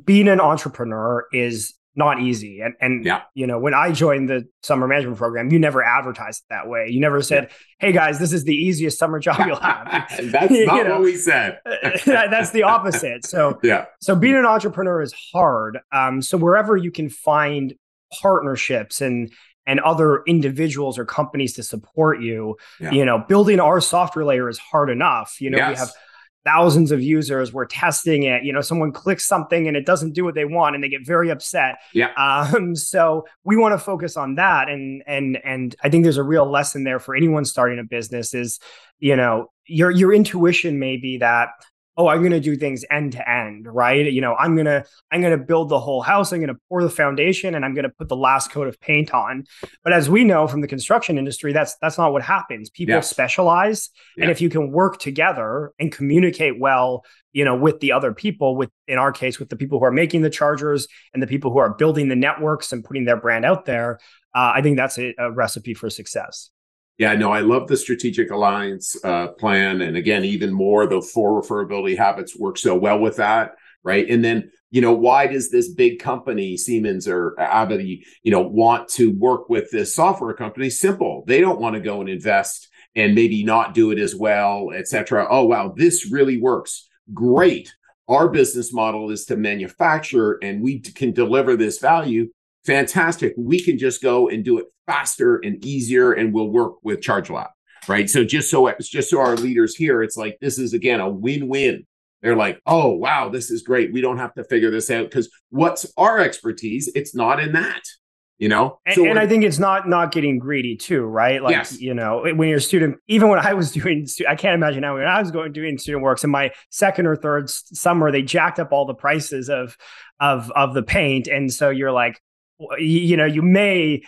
being 0.05 0.27
an 0.27 0.39
entrepreneur 0.41 1.25
is 1.31 1.73
not 1.97 2.21
easy. 2.21 2.61
And 2.61 2.75
and 2.79 3.03
yeah. 3.03 3.23
you 3.33 3.47
know, 3.47 3.59
when 3.59 3.73
I 3.73 3.91
joined 3.91 4.29
the 4.29 4.47
summer 4.61 4.87
management 4.87 5.17
program, 5.17 5.51
you 5.51 5.59
never 5.59 5.83
advertised 5.83 6.43
it 6.43 6.53
that 6.53 6.69
way. 6.69 6.87
You 6.89 6.99
never 6.99 7.21
said, 7.21 7.49
"Hey 7.79 7.91
guys, 7.91 8.19
this 8.19 8.31
is 8.31 8.43
the 8.43 8.55
easiest 8.55 8.99
summer 8.99 9.19
job 9.19 9.45
you'll 9.45 9.55
have." 9.57 10.07
that's 10.31 10.51
not 10.51 10.85
know? 10.85 10.93
what 10.93 11.01
we 11.01 11.17
said. 11.17 11.59
that's 12.05 12.51
the 12.51 12.63
opposite. 12.63 13.25
So 13.25 13.59
yeah. 13.63 13.85
So 13.99 14.15
being 14.15 14.35
an 14.35 14.45
entrepreneur 14.45 15.01
is 15.01 15.13
hard. 15.33 15.79
Um, 15.91 16.21
so 16.21 16.37
wherever 16.37 16.77
you 16.77 16.91
can 16.91 17.09
find 17.09 17.73
partnerships 18.21 19.01
and 19.01 19.31
and 19.67 19.81
other 19.81 20.23
individuals 20.25 20.97
or 20.97 21.05
companies 21.05 21.53
to 21.53 21.63
support 21.63 22.21
you. 22.21 22.57
Yeah. 22.79 22.91
You 22.91 23.05
know, 23.05 23.19
building 23.19 23.59
our 23.59 23.81
software 23.81 24.25
layer 24.25 24.49
is 24.49 24.57
hard 24.57 24.89
enough. 24.89 25.35
You 25.39 25.51
know, 25.51 25.57
yes. 25.57 25.69
we 25.69 25.75
have 25.75 25.91
thousands 26.45 26.93
of 26.93 27.01
users. 27.01 27.51
We're 27.51 27.65
testing 27.65 28.23
it. 28.23 28.45
You 28.45 28.53
know, 28.53 28.61
someone 28.61 28.93
clicks 28.93 29.27
something 29.27 29.67
and 29.67 29.75
it 29.75 29.85
doesn't 29.85 30.13
do 30.13 30.23
what 30.23 30.33
they 30.33 30.45
want, 30.45 30.73
and 30.73 30.83
they 30.83 30.87
get 30.87 31.05
very 31.05 31.29
upset. 31.29 31.75
Yeah. 31.93 32.11
Um, 32.17 32.75
so 32.75 33.27
we 33.43 33.57
want 33.57 33.73
to 33.73 33.77
focus 33.79 34.15
on 34.15 34.35
that, 34.35 34.69
and 34.69 35.03
and 35.05 35.37
and 35.43 35.75
I 35.83 35.89
think 35.89 36.03
there's 36.03 36.17
a 36.17 36.23
real 36.23 36.49
lesson 36.49 36.85
there 36.85 36.99
for 36.99 37.13
anyone 37.15 37.43
starting 37.43 37.77
a 37.77 37.83
business. 37.83 38.33
Is 38.33 38.59
you 38.99 39.17
know 39.17 39.51
your 39.65 39.91
your 39.91 40.13
intuition 40.13 40.79
may 40.79 40.95
be 40.95 41.17
that 41.17 41.49
oh 41.97 42.07
i'm 42.07 42.19
going 42.19 42.31
to 42.31 42.39
do 42.39 42.55
things 42.55 42.85
end 42.89 43.11
to 43.11 43.29
end 43.29 43.67
right 43.67 44.11
you 44.11 44.21
know 44.21 44.35
i'm 44.35 44.55
going 44.55 44.65
to 44.65 44.83
i'm 45.11 45.21
going 45.21 45.37
to 45.37 45.43
build 45.43 45.69
the 45.69 45.79
whole 45.79 46.01
house 46.01 46.31
i'm 46.31 46.39
going 46.39 46.53
to 46.53 46.59
pour 46.69 46.83
the 46.83 46.89
foundation 46.89 47.55
and 47.55 47.65
i'm 47.65 47.73
going 47.73 47.83
to 47.83 47.89
put 47.89 48.07
the 48.07 48.15
last 48.15 48.51
coat 48.51 48.67
of 48.67 48.79
paint 48.79 49.13
on 49.13 49.45
but 49.83 49.93
as 49.93 50.09
we 50.09 50.23
know 50.23 50.47
from 50.47 50.61
the 50.61 50.67
construction 50.67 51.17
industry 51.17 51.51
that's 51.53 51.75
that's 51.81 51.97
not 51.97 52.13
what 52.13 52.21
happens 52.21 52.69
people 52.69 52.95
yes. 52.95 53.09
specialize 53.09 53.89
yeah. 54.15 54.23
and 54.23 54.31
if 54.31 54.41
you 54.41 54.49
can 54.49 54.71
work 54.71 54.99
together 54.99 55.73
and 55.79 55.91
communicate 55.91 56.59
well 56.59 57.03
you 57.33 57.43
know 57.43 57.55
with 57.55 57.79
the 57.79 57.91
other 57.91 58.13
people 58.13 58.55
with 58.55 58.69
in 58.87 58.97
our 58.97 59.11
case 59.11 59.39
with 59.39 59.49
the 59.49 59.55
people 59.55 59.79
who 59.79 59.85
are 59.85 59.91
making 59.91 60.21
the 60.21 60.29
chargers 60.29 60.87
and 61.13 61.21
the 61.21 61.27
people 61.27 61.51
who 61.51 61.57
are 61.57 61.73
building 61.73 62.07
the 62.07 62.15
networks 62.15 62.71
and 62.71 62.83
putting 62.83 63.05
their 63.05 63.17
brand 63.17 63.45
out 63.45 63.65
there 63.65 63.99
uh, 64.35 64.51
i 64.55 64.61
think 64.61 64.77
that's 64.77 64.97
a, 64.97 65.13
a 65.17 65.31
recipe 65.31 65.73
for 65.73 65.89
success 65.89 66.49
yeah, 66.97 67.13
no, 67.13 67.31
I 67.31 67.41
love 67.41 67.67
the 67.67 67.77
strategic 67.77 68.31
alliance 68.31 68.95
uh, 69.03 69.27
plan, 69.27 69.81
and 69.81 69.95
again, 69.95 70.25
even 70.25 70.51
more 70.51 70.87
the 70.87 71.01
four 71.01 71.41
referability 71.41 71.95
habits 71.95 72.37
work 72.37 72.57
so 72.57 72.75
well 72.75 72.99
with 72.99 73.17
that, 73.17 73.51
right? 73.83 74.09
And 74.09 74.25
then, 74.25 74.51
you 74.71 74.81
know, 74.81 74.93
why 74.93 75.27
does 75.27 75.51
this 75.51 75.69
big 75.69 75.99
company, 75.99 76.57
Siemens 76.57 77.07
or 77.07 77.35
ABB, 77.39 77.79
you 78.23 78.31
know, 78.31 78.41
want 78.41 78.89
to 78.89 79.11
work 79.11 79.47
with 79.47 79.69
this 79.71 79.93
software 79.93 80.33
company? 80.33 80.71
Simple, 80.71 81.23
they 81.27 81.39
don't 81.39 81.61
want 81.61 81.75
to 81.75 81.81
go 81.81 82.01
and 82.01 82.09
invest 82.09 82.67
and 82.95 83.13
maybe 83.13 83.43
not 83.43 83.75
do 83.75 83.91
it 83.91 83.99
as 83.99 84.15
well, 84.15 84.71
et 84.73 84.87
cetera. 84.87 85.27
Oh, 85.29 85.45
wow, 85.45 85.73
this 85.75 86.11
really 86.11 86.41
works. 86.41 86.89
Great. 87.13 87.73
Our 88.09 88.27
business 88.27 88.73
model 88.73 89.11
is 89.11 89.25
to 89.25 89.37
manufacture, 89.37 90.39
and 90.41 90.63
we 90.63 90.79
can 90.79 91.11
deliver 91.11 91.55
this 91.55 91.77
value 91.77 92.29
fantastic. 92.67 93.33
We 93.37 93.59
can 93.59 93.79
just 93.79 94.03
go 94.03 94.29
and 94.29 94.45
do 94.45 94.59
it 94.59 94.65
faster 94.85 95.37
and 95.37 95.63
easier, 95.65 96.11
and 96.13 96.33
we'll 96.33 96.49
work 96.49 96.75
with 96.83 97.01
Charge 97.01 97.31
Lab, 97.31 97.49
right? 97.87 98.07
So 98.09 98.23
just 98.23 98.51
so 98.51 98.67
it's 98.67 98.89
just 98.89 99.09
so 99.09 99.19
our 99.19 99.35
leaders 99.35 99.75
here, 99.75 100.03
it's 100.03 100.17
like 100.17 100.37
this 100.39 100.59
is 100.59 100.73
again 100.73 100.99
a 100.99 101.09
win-win. 101.09 101.87
They're 102.21 102.35
like, 102.35 102.61
oh 102.67 102.91
wow, 102.91 103.29
this 103.29 103.49
is 103.49 103.63
great. 103.63 103.93
We 103.93 104.01
don't 104.01 104.17
have 104.17 104.33
to 104.35 104.43
figure 104.43 104.69
this 104.69 104.91
out 104.91 105.05
because 105.05 105.29
what's 105.49 105.91
our 105.97 106.19
expertise? 106.19 106.91
It's 106.93 107.15
not 107.15 107.39
in 107.39 107.53
that 107.53 107.81
you 108.37 108.47
know 108.47 108.79
and, 108.85 108.95
so 108.95 109.05
and 109.05 109.17
i 109.17 109.25
think 109.25 109.43
it's 109.43 109.57
not 109.57 109.87
not 109.87 110.11
getting 110.11 110.37
greedy 110.37 110.75
too 110.75 111.03
right 111.03 111.41
like 111.41 111.51
yes. 111.51 111.79
you 111.79 111.93
know 111.93 112.21
when 112.35 112.47
you're 112.47 112.59
a 112.59 112.61
student 112.61 112.97
even 113.07 113.29
when 113.29 113.39
i 113.39 113.53
was 113.53 113.71
doing 113.73 114.05
i 114.29 114.35
can't 114.35 114.53
imagine 114.53 114.83
how 114.83 114.95
when 114.95 115.07
i 115.07 115.19
was 115.19 115.31
going 115.31 115.51
doing 115.51 115.77
student 115.77 116.03
works 116.03 116.23
in 116.23 116.29
my 116.29 116.51
second 116.69 117.07
or 117.07 117.15
third 117.15 117.49
summer 117.49 118.11
they 118.11 118.21
jacked 118.21 118.59
up 118.59 118.71
all 118.71 118.85
the 118.85 118.93
prices 118.93 119.49
of 119.49 119.75
of 120.19 120.51
of 120.51 120.73
the 120.73 120.83
paint 120.83 121.27
and 121.27 121.51
so 121.51 121.69
you're 121.69 121.91
like 121.91 122.21
you 122.77 123.17
know, 123.17 123.25
you 123.25 123.41
may 123.41 124.03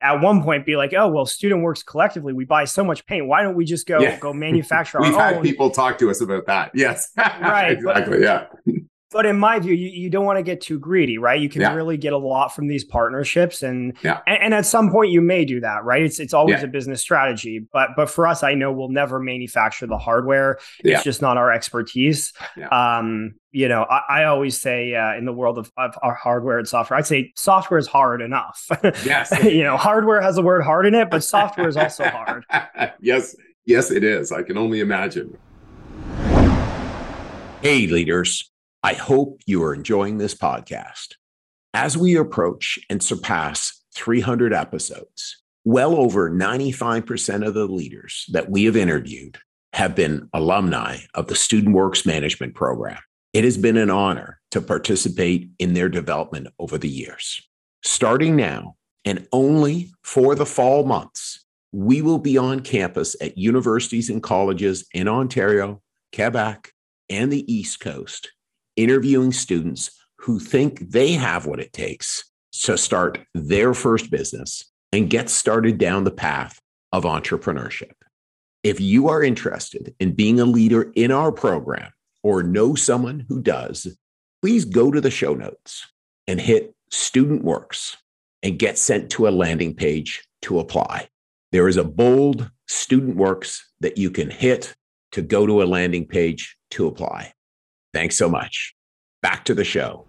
at 0.00 0.20
one 0.20 0.42
point 0.42 0.66
be 0.66 0.76
like, 0.76 0.92
oh 0.92 1.08
well, 1.08 1.26
student 1.26 1.62
works 1.62 1.82
collectively. 1.82 2.32
We 2.32 2.44
buy 2.44 2.64
so 2.66 2.84
much 2.84 3.06
paint. 3.06 3.26
Why 3.26 3.42
don't 3.42 3.54
we 3.54 3.64
just 3.64 3.86
go 3.86 4.00
yeah. 4.00 4.18
go 4.18 4.32
manufacture 4.34 5.00
We've 5.00 5.14
had 5.14 5.36
own? 5.36 5.42
people 5.42 5.70
talk 5.70 5.98
to 5.98 6.10
us 6.10 6.20
about 6.20 6.46
that. 6.46 6.72
Yes, 6.74 7.10
right, 7.16 7.72
exactly. 7.72 8.18
But, 8.18 8.22
yeah. 8.22 8.46
But 9.14 9.26
in 9.26 9.38
my 9.38 9.60
view, 9.60 9.74
you, 9.74 9.90
you 9.90 10.10
don't 10.10 10.24
want 10.24 10.38
to 10.38 10.42
get 10.42 10.60
too 10.60 10.76
greedy, 10.76 11.18
right? 11.18 11.40
You 11.40 11.48
can 11.48 11.60
yeah. 11.60 11.72
really 11.72 11.96
get 11.96 12.12
a 12.12 12.18
lot 12.18 12.48
from 12.48 12.66
these 12.66 12.82
partnerships, 12.82 13.62
and, 13.62 13.96
yeah. 14.02 14.22
and, 14.26 14.42
and 14.42 14.54
at 14.54 14.66
some 14.66 14.90
point 14.90 15.12
you 15.12 15.20
may 15.20 15.44
do 15.44 15.60
that, 15.60 15.84
right? 15.84 16.02
It's 16.02 16.18
it's 16.18 16.34
always 16.34 16.58
yeah. 16.58 16.64
a 16.64 16.66
business 16.66 17.00
strategy, 17.00 17.64
but 17.72 17.90
but 17.94 18.10
for 18.10 18.26
us, 18.26 18.42
I 18.42 18.54
know 18.54 18.72
we'll 18.72 18.88
never 18.88 19.20
manufacture 19.20 19.86
the 19.86 19.98
hardware. 19.98 20.58
It's 20.80 21.04
just 21.04 21.22
not 21.22 21.36
our 21.36 21.52
expertise. 21.52 22.32
Um, 22.72 23.36
you 23.52 23.68
know, 23.68 23.84
I, 23.84 24.22
I 24.22 24.24
always 24.24 24.60
say 24.60 24.96
uh, 24.96 25.14
in 25.14 25.26
the 25.26 25.32
world 25.32 25.58
of, 25.58 25.70
of, 25.76 25.96
our 26.02 26.14
hardware 26.14 26.58
and 26.58 26.66
software, 26.66 26.98
I'd 26.98 27.06
say 27.06 27.32
software 27.36 27.78
is 27.78 27.86
hard 27.86 28.20
enough. 28.20 28.68
Yes, 29.04 29.32
you 29.44 29.62
know, 29.62 29.76
hardware 29.76 30.20
has 30.20 30.34
the 30.34 30.42
word 30.42 30.62
hard 30.62 30.86
in 30.86 30.94
it, 30.96 31.08
but 31.08 31.22
software 31.22 31.68
is 31.68 31.76
also 31.76 32.02
hard. 32.04 32.44
yes, 33.00 33.36
yes, 33.64 33.92
it 33.92 34.02
is. 34.02 34.32
I 34.32 34.42
can 34.42 34.58
only 34.58 34.80
imagine. 34.80 35.38
Hey, 37.62 37.86
leaders. 37.86 38.50
I 38.84 38.92
hope 38.92 39.40
you 39.46 39.64
are 39.64 39.72
enjoying 39.72 40.18
this 40.18 40.34
podcast. 40.34 41.14
As 41.72 41.96
we 41.96 42.16
approach 42.16 42.78
and 42.90 43.02
surpass 43.02 43.82
300 43.94 44.52
episodes, 44.52 45.42
well 45.64 45.96
over 45.96 46.30
95% 46.30 47.46
of 47.46 47.54
the 47.54 47.64
leaders 47.64 48.26
that 48.32 48.50
we 48.50 48.64
have 48.64 48.76
interviewed 48.76 49.38
have 49.72 49.94
been 49.94 50.28
alumni 50.34 50.98
of 51.14 51.28
the 51.28 51.34
Student 51.34 51.74
Works 51.74 52.04
Management 52.04 52.54
Program. 52.54 52.98
It 53.32 53.44
has 53.44 53.56
been 53.56 53.78
an 53.78 53.88
honor 53.88 54.38
to 54.50 54.60
participate 54.60 55.48
in 55.58 55.72
their 55.72 55.88
development 55.88 56.48
over 56.58 56.76
the 56.76 56.86
years. 56.86 57.40
Starting 57.82 58.36
now, 58.36 58.76
and 59.06 59.26
only 59.32 59.94
for 60.02 60.34
the 60.34 60.44
fall 60.44 60.84
months, 60.84 61.42
we 61.72 62.02
will 62.02 62.18
be 62.18 62.36
on 62.36 62.60
campus 62.60 63.16
at 63.22 63.38
universities 63.38 64.10
and 64.10 64.22
colleges 64.22 64.86
in 64.92 65.08
Ontario, 65.08 65.80
Quebec, 66.14 66.70
and 67.08 67.32
the 67.32 67.50
East 67.50 67.80
Coast, 67.80 68.30
interviewing 68.76 69.32
students 69.32 69.90
who 70.18 70.38
think 70.38 70.90
they 70.90 71.12
have 71.12 71.46
what 71.46 71.60
it 71.60 71.72
takes 71.72 72.24
to 72.52 72.78
start 72.78 73.18
their 73.34 73.74
first 73.74 74.10
business 74.10 74.64
and 74.92 75.10
get 75.10 75.28
started 75.28 75.76
down 75.76 76.04
the 76.04 76.10
path 76.10 76.60
of 76.92 77.04
entrepreneurship. 77.04 77.92
If 78.62 78.80
you 78.80 79.08
are 79.08 79.22
interested 79.22 79.94
in 80.00 80.12
being 80.12 80.40
a 80.40 80.46
leader 80.46 80.90
in 80.94 81.10
our 81.10 81.30
program 81.30 81.92
or 82.22 82.42
know 82.42 82.74
someone 82.74 83.26
who 83.28 83.42
does, 83.42 83.98
please 84.40 84.64
go 84.64 84.90
to 84.90 85.00
the 85.00 85.10
show 85.10 85.34
notes 85.34 85.86
and 86.26 86.40
hit 86.40 86.74
Student 86.90 87.44
Works 87.44 87.98
and 88.42 88.58
get 88.58 88.78
sent 88.78 89.10
to 89.10 89.28
a 89.28 89.30
landing 89.30 89.74
page 89.74 90.24
to 90.42 90.58
apply. 90.60 91.08
There 91.52 91.68
is 91.68 91.76
a 91.76 91.84
bold 91.84 92.50
Student 92.66 93.16
Works 93.16 93.70
that 93.80 93.98
you 93.98 94.10
can 94.10 94.30
hit 94.30 94.74
to 95.12 95.20
go 95.20 95.46
to 95.46 95.62
a 95.62 95.64
landing 95.64 96.06
page 96.06 96.56
to 96.70 96.86
apply. 96.86 97.33
Thanks 97.94 98.18
so 98.18 98.28
much. 98.28 98.74
Back 99.22 99.44
to 99.46 99.54
the 99.54 99.64
show. 99.64 100.04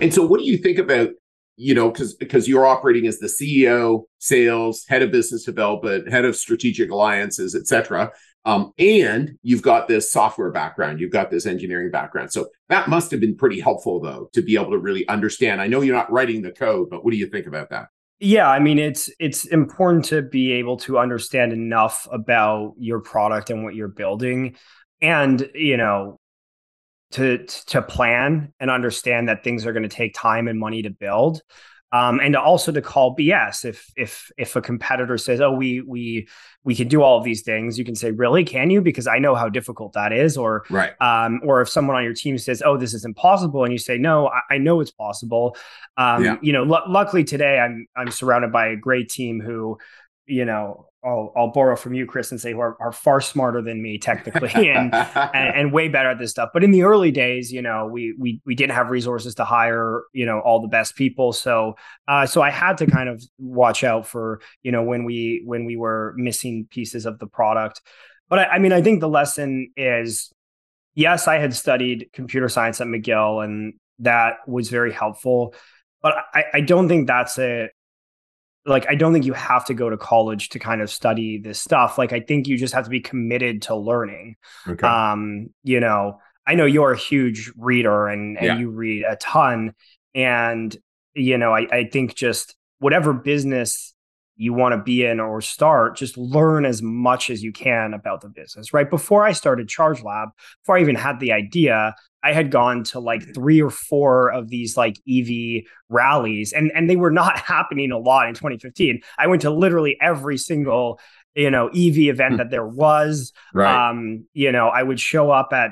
And 0.00 0.12
so, 0.12 0.26
what 0.26 0.40
do 0.40 0.46
you 0.46 0.58
think 0.58 0.78
about 0.78 1.10
you 1.56 1.74
know, 1.74 1.90
because 1.90 2.14
because 2.14 2.46
you're 2.46 2.66
operating 2.66 3.06
as 3.06 3.18
the 3.18 3.26
CEO, 3.26 4.02
sales, 4.18 4.84
head 4.86 5.02
of 5.02 5.10
business 5.10 5.44
development, 5.44 6.10
head 6.10 6.24
of 6.24 6.36
strategic 6.36 6.90
alliances, 6.90 7.54
et 7.54 7.66
cetera. 7.66 8.12
Um, 8.44 8.72
and 8.78 9.38
you've 9.42 9.62
got 9.62 9.88
this 9.88 10.12
software 10.12 10.52
background, 10.52 11.00
you've 11.00 11.10
got 11.10 11.30
this 11.30 11.46
engineering 11.46 11.90
background. 11.90 12.30
So 12.30 12.48
that 12.68 12.88
must 12.88 13.10
have 13.10 13.20
been 13.20 13.36
pretty 13.36 13.58
helpful, 13.58 14.00
though, 14.00 14.28
to 14.34 14.42
be 14.42 14.54
able 14.54 14.70
to 14.70 14.78
really 14.78 15.08
understand. 15.08 15.60
I 15.60 15.66
know 15.66 15.80
you're 15.80 15.96
not 15.96 16.12
writing 16.12 16.42
the 16.42 16.52
code, 16.52 16.90
but 16.90 17.04
what 17.04 17.10
do 17.10 17.16
you 17.16 17.26
think 17.26 17.46
about 17.46 17.70
that? 17.70 17.88
Yeah, 18.18 18.48
I 18.48 18.60
mean 18.60 18.78
it's 18.78 19.10
it's 19.18 19.46
important 19.46 20.06
to 20.06 20.22
be 20.22 20.52
able 20.52 20.76
to 20.78 20.98
understand 20.98 21.52
enough 21.52 22.06
about 22.10 22.74
your 22.78 23.00
product 23.00 23.50
and 23.50 23.62
what 23.62 23.74
you're 23.74 23.88
building 23.88 24.56
and 25.00 25.48
you 25.54 25.76
know 25.76 26.18
to 27.12 27.44
to 27.66 27.82
plan 27.82 28.52
and 28.58 28.70
understand 28.70 29.28
that 29.28 29.44
things 29.44 29.66
are 29.66 29.72
going 29.72 29.82
to 29.82 29.88
take 29.88 30.14
time 30.14 30.48
and 30.48 30.58
money 30.58 30.82
to 30.82 30.90
build 30.90 31.42
um, 31.92 32.20
and 32.20 32.34
also 32.34 32.72
to 32.72 32.82
call 32.82 33.16
BS 33.16 33.64
if 33.64 33.90
if 33.96 34.30
if 34.36 34.56
a 34.56 34.60
competitor 34.60 35.16
says, 35.16 35.40
"Oh, 35.40 35.52
we 35.52 35.80
we 35.80 36.28
we 36.64 36.74
can 36.74 36.88
do 36.88 37.00
all 37.00 37.16
of 37.16 37.24
these 37.24 37.42
things," 37.42 37.78
you 37.78 37.84
can 37.84 37.94
say, 37.94 38.10
"Really? 38.10 38.44
Can 38.44 38.70
you?" 38.70 38.80
Because 38.80 39.06
I 39.06 39.18
know 39.20 39.36
how 39.36 39.48
difficult 39.48 39.92
that 39.92 40.12
is. 40.12 40.36
Or 40.36 40.64
right. 40.68 41.00
Um, 41.00 41.40
or 41.44 41.60
if 41.60 41.68
someone 41.68 41.96
on 41.96 42.02
your 42.02 42.12
team 42.12 42.38
says, 42.38 42.60
"Oh, 42.64 42.76
this 42.76 42.92
is 42.92 43.04
impossible," 43.04 43.62
and 43.62 43.72
you 43.72 43.78
say, 43.78 43.98
"No, 43.98 44.28
I, 44.28 44.40
I 44.50 44.58
know 44.58 44.80
it's 44.80 44.90
possible." 44.90 45.56
Um, 45.96 46.24
yeah. 46.24 46.36
You 46.42 46.52
know, 46.52 46.64
l- 46.64 46.84
luckily 46.88 47.22
today 47.22 47.60
I'm 47.60 47.86
I'm 47.96 48.10
surrounded 48.10 48.52
by 48.52 48.68
a 48.68 48.76
great 48.76 49.08
team 49.08 49.40
who, 49.40 49.78
you 50.26 50.44
know, 50.44 50.88
I'll, 51.06 51.32
I'll 51.36 51.52
borrow 51.52 51.76
from 51.76 51.94
you, 51.94 52.04
Chris, 52.04 52.32
and 52.32 52.40
say 52.40 52.52
who 52.52 52.58
are, 52.58 52.76
are 52.80 52.90
far 52.90 53.20
smarter 53.20 53.62
than 53.62 53.80
me 53.80 53.96
technically 53.96 54.50
and, 54.70 54.92
and, 54.92 55.56
and 55.56 55.72
way 55.72 55.88
better 55.88 56.10
at 56.10 56.18
this 56.18 56.32
stuff. 56.32 56.50
But 56.52 56.64
in 56.64 56.72
the 56.72 56.82
early 56.82 57.12
days, 57.12 57.52
you 57.52 57.62
know, 57.62 57.86
we 57.86 58.14
we 58.18 58.40
we 58.44 58.54
didn't 58.54 58.74
have 58.74 58.90
resources 58.90 59.36
to 59.36 59.44
hire, 59.44 60.02
you 60.12 60.26
know, 60.26 60.40
all 60.40 60.60
the 60.60 60.68
best 60.68 60.96
people. 60.96 61.32
So 61.32 61.76
uh, 62.08 62.26
so 62.26 62.42
I 62.42 62.50
had 62.50 62.78
to 62.78 62.86
kind 62.86 63.08
of 63.08 63.22
watch 63.38 63.84
out 63.84 64.06
for, 64.06 64.40
you 64.62 64.72
know, 64.72 64.82
when 64.82 65.04
we 65.04 65.42
when 65.44 65.64
we 65.64 65.76
were 65.76 66.12
missing 66.16 66.66
pieces 66.70 67.06
of 67.06 67.18
the 67.20 67.26
product. 67.26 67.82
But 68.28 68.40
I, 68.40 68.44
I 68.46 68.58
mean, 68.58 68.72
I 68.72 68.82
think 68.82 69.00
the 69.00 69.08
lesson 69.08 69.70
is, 69.76 70.32
yes, 70.94 71.28
I 71.28 71.38
had 71.38 71.54
studied 71.54 72.10
computer 72.12 72.48
science 72.48 72.80
at 72.80 72.88
McGill, 72.88 73.44
and 73.44 73.74
that 74.00 74.38
was 74.48 74.68
very 74.70 74.92
helpful. 74.92 75.54
But 76.02 76.16
I, 76.34 76.44
I 76.54 76.60
don't 76.60 76.88
think 76.88 77.06
that's 77.06 77.38
a 77.38 77.68
like 78.66 78.86
I 78.88 78.94
don't 78.94 79.12
think 79.12 79.24
you 79.24 79.32
have 79.32 79.64
to 79.66 79.74
go 79.74 79.88
to 79.88 79.96
college 79.96 80.50
to 80.50 80.58
kind 80.58 80.82
of 80.82 80.90
study 80.90 81.38
this 81.38 81.60
stuff. 81.60 81.98
Like 81.98 82.12
I 82.12 82.20
think 82.20 82.48
you 82.48 82.58
just 82.58 82.74
have 82.74 82.84
to 82.84 82.90
be 82.90 83.00
committed 83.00 83.62
to 83.62 83.76
learning. 83.76 84.36
Okay. 84.66 84.86
Um, 84.86 85.48
you 85.62 85.80
know, 85.80 86.20
I 86.46 86.54
know 86.54 86.66
you're 86.66 86.92
a 86.92 86.98
huge 86.98 87.52
reader 87.56 88.06
and, 88.06 88.36
and 88.36 88.46
yeah. 88.46 88.58
you 88.58 88.70
read 88.70 89.04
a 89.08 89.16
ton. 89.16 89.74
And, 90.14 90.76
you 91.14 91.38
know, 91.38 91.52
I, 91.52 91.66
I 91.70 91.88
think 91.92 92.14
just 92.14 92.56
whatever 92.78 93.12
business 93.12 93.94
you 94.36 94.52
want 94.52 94.74
to 94.74 94.82
be 94.82 95.04
in 95.04 95.18
or 95.18 95.40
start, 95.40 95.96
just 95.96 96.16
learn 96.18 96.66
as 96.66 96.82
much 96.82 97.30
as 97.30 97.42
you 97.42 97.52
can 97.52 97.94
about 97.94 98.20
the 98.20 98.28
business, 98.28 98.72
right? 98.72 98.88
Before 98.88 99.24
I 99.24 99.32
started 99.32 99.68
Charge 99.68 100.02
Lab, 100.02 100.28
before 100.62 100.76
I 100.76 100.82
even 100.82 100.94
had 100.94 101.20
the 101.20 101.32
idea, 101.32 101.94
I 102.26 102.32
had 102.32 102.50
gone 102.50 102.82
to 102.84 102.98
like 102.98 103.34
three 103.34 103.62
or 103.62 103.70
four 103.70 104.32
of 104.32 104.48
these 104.48 104.76
like 104.76 104.98
EV 105.08 105.62
rallies 105.88 106.52
and 106.52 106.72
and 106.74 106.90
they 106.90 106.96
were 106.96 107.12
not 107.12 107.38
happening 107.54 107.92
a 107.92 107.98
lot 107.98 108.28
in 108.28 108.34
2015. 108.34 109.00
I 109.16 109.28
went 109.28 109.42
to 109.42 109.50
literally 109.50 109.96
every 110.00 110.36
single 110.36 110.98
you 111.36 111.50
know 111.50 111.68
EV 111.68 111.98
event 111.98 112.32
hmm. 112.32 112.38
that 112.38 112.50
there 112.50 112.66
was. 112.66 113.32
Right. 113.54 113.90
Um, 113.90 114.26
you 114.32 114.50
know, 114.50 114.66
I 114.66 114.82
would 114.82 114.98
show 114.98 115.30
up 115.30 115.52
at 115.52 115.70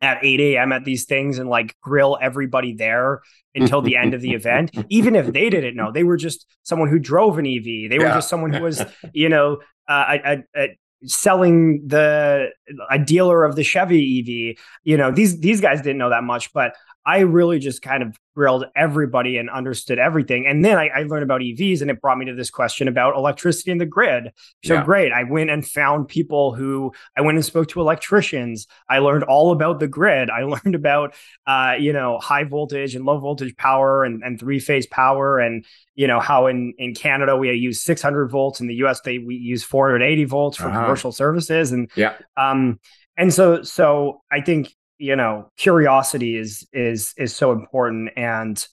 at 0.00 0.22
8 0.22 0.40
a.m. 0.40 0.70
at 0.70 0.84
these 0.84 1.06
things 1.06 1.38
and 1.38 1.48
like 1.48 1.74
grill 1.80 2.18
everybody 2.20 2.74
there 2.74 3.22
until 3.54 3.82
the 3.82 3.96
end 3.96 4.14
of 4.14 4.20
the 4.20 4.32
event. 4.34 4.70
Even 4.90 5.16
if 5.16 5.32
they 5.32 5.50
didn't 5.50 5.74
know, 5.74 5.90
they 5.90 6.04
were 6.04 6.16
just 6.16 6.46
someone 6.62 6.88
who 6.88 7.00
drove 7.00 7.38
an 7.38 7.46
EV. 7.46 7.90
They 7.90 7.98
were 7.98 8.04
just 8.04 8.28
someone 8.28 8.52
who 8.52 8.62
was, 8.62 8.84
you 9.12 9.28
know, 9.28 9.58
uh, 9.88 10.18
a, 10.24 10.44
a, 10.54 10.78
selling 11.06 11.86
the 11.86 12.50
a 12.90 12.98
dealer 12.98 13.44
of 13.44 13.56
the 13.56 13.62
Chevy 13.64 14.20
EV. 14.20 14.56
You 14.84 14.96
know, 14.96 15.10
these 15.10 15.40
these 15.40 15.60
guys 15.60 15.82
didn't 15.82 15.98
know 15.98 16.10
that 16.10 16.24
much, 16.24 16.52
but 16.52 16.74
I 17.06 17.20
really 17.20 17.58
just 17.58 17.82
kind 17.82 18.02
of 18.02 18.18
grilled 18.34 18.64
everybody 18.74 19.36
and 19.36 19.50
understood 19.50 19.98
everything. 19.98 20.46
And 20.46 20.64
then 20.64 20.78
I, 20.78 20.88
I, 20.88 21.02
learned 21.02 21.22
about 21.22 21.40
EVs, 21.40 21.82
and 21.82 21.90
it 21.90 22.00
brought 22.00 22.18
me 22.18 22.26
to 22.26 22.34
this 22.34 22.50
question 22.50 22.88
about 22.88 23.14
electricity 23.14 23.70
in 23.70 23.78
the 23.78 23.86
grid. 23.86 24.32
So 24.64 24.74
yeah. 24.74 24.84
great. 24.84 25.12
I 25.12 25.24
went 25.24 25.50
and 25.50 25.66
found 25.66 26.08
people 26.08 26.54
who 26.54 26.92
I 27.16 27.20
went 27.20 27.36
and 27.36 27.44
spoke 27.44 27.68
to 27.68 27.80
electricians. 27.80 28.66
I 28.88 28.98
learned 28.98 29.24
all 29.24 29.52
about 29.52 29.80
the 29.80 29.86
grid. 29.86 30.30
I 30.30 30.42
learned 30.44 30.74
about 30.74 31.14
uh, 31.46 31.74
you 31.78 31.92
know 31.92 32.18
high 32.18 32.44
voltage 32.44 32.94
and 32.94 33.04
low 33.04 33.18
voltage 33.18 33.56
power 33.56 34.04
and, 34.04 34.22
and 34.22 34.40
three 34.40 34.58
phase 34.58 34.86
power, 34.86 35.38
and 35.38 35.64
you 35.94 36.06
know 36.06 36.20
how 36.20 36.46
in 36.46 36.74
in 36.78 36.94
Canada 36.94 37.36
we 37.36 37.52
use 37.52 37.82
600 37.82 38.28
volts, 38.28 38.60
in 38.60 38.66
the 38.66 38.76
US 38.76 39.00
they 39.02 39.18
we 39.18 39.36
use 39.36 39.62
480 39.62 40.24
volts 40.24 40.56
for 40.56 40.68
uh-huh. 40.68 40.82
commercial 40.82 41.12
services, 41.12 41.70
and 41.72 41.90
yeah. 41.94 42.14
Um, 42.36 42.80
and 43.16 43.32
so 43.32 43.62
so 43.62 44.22
I 44.30 44.40
think 44.40 44.74
you 44.98 45.16
know 45.16 45.50
curiosity 45.56 46.36
is 46.36 46.66
is 46.72 47.14
is 47.16 47.34
so 47.34 47.52
important 47.52 48.10
and 48.16 48.66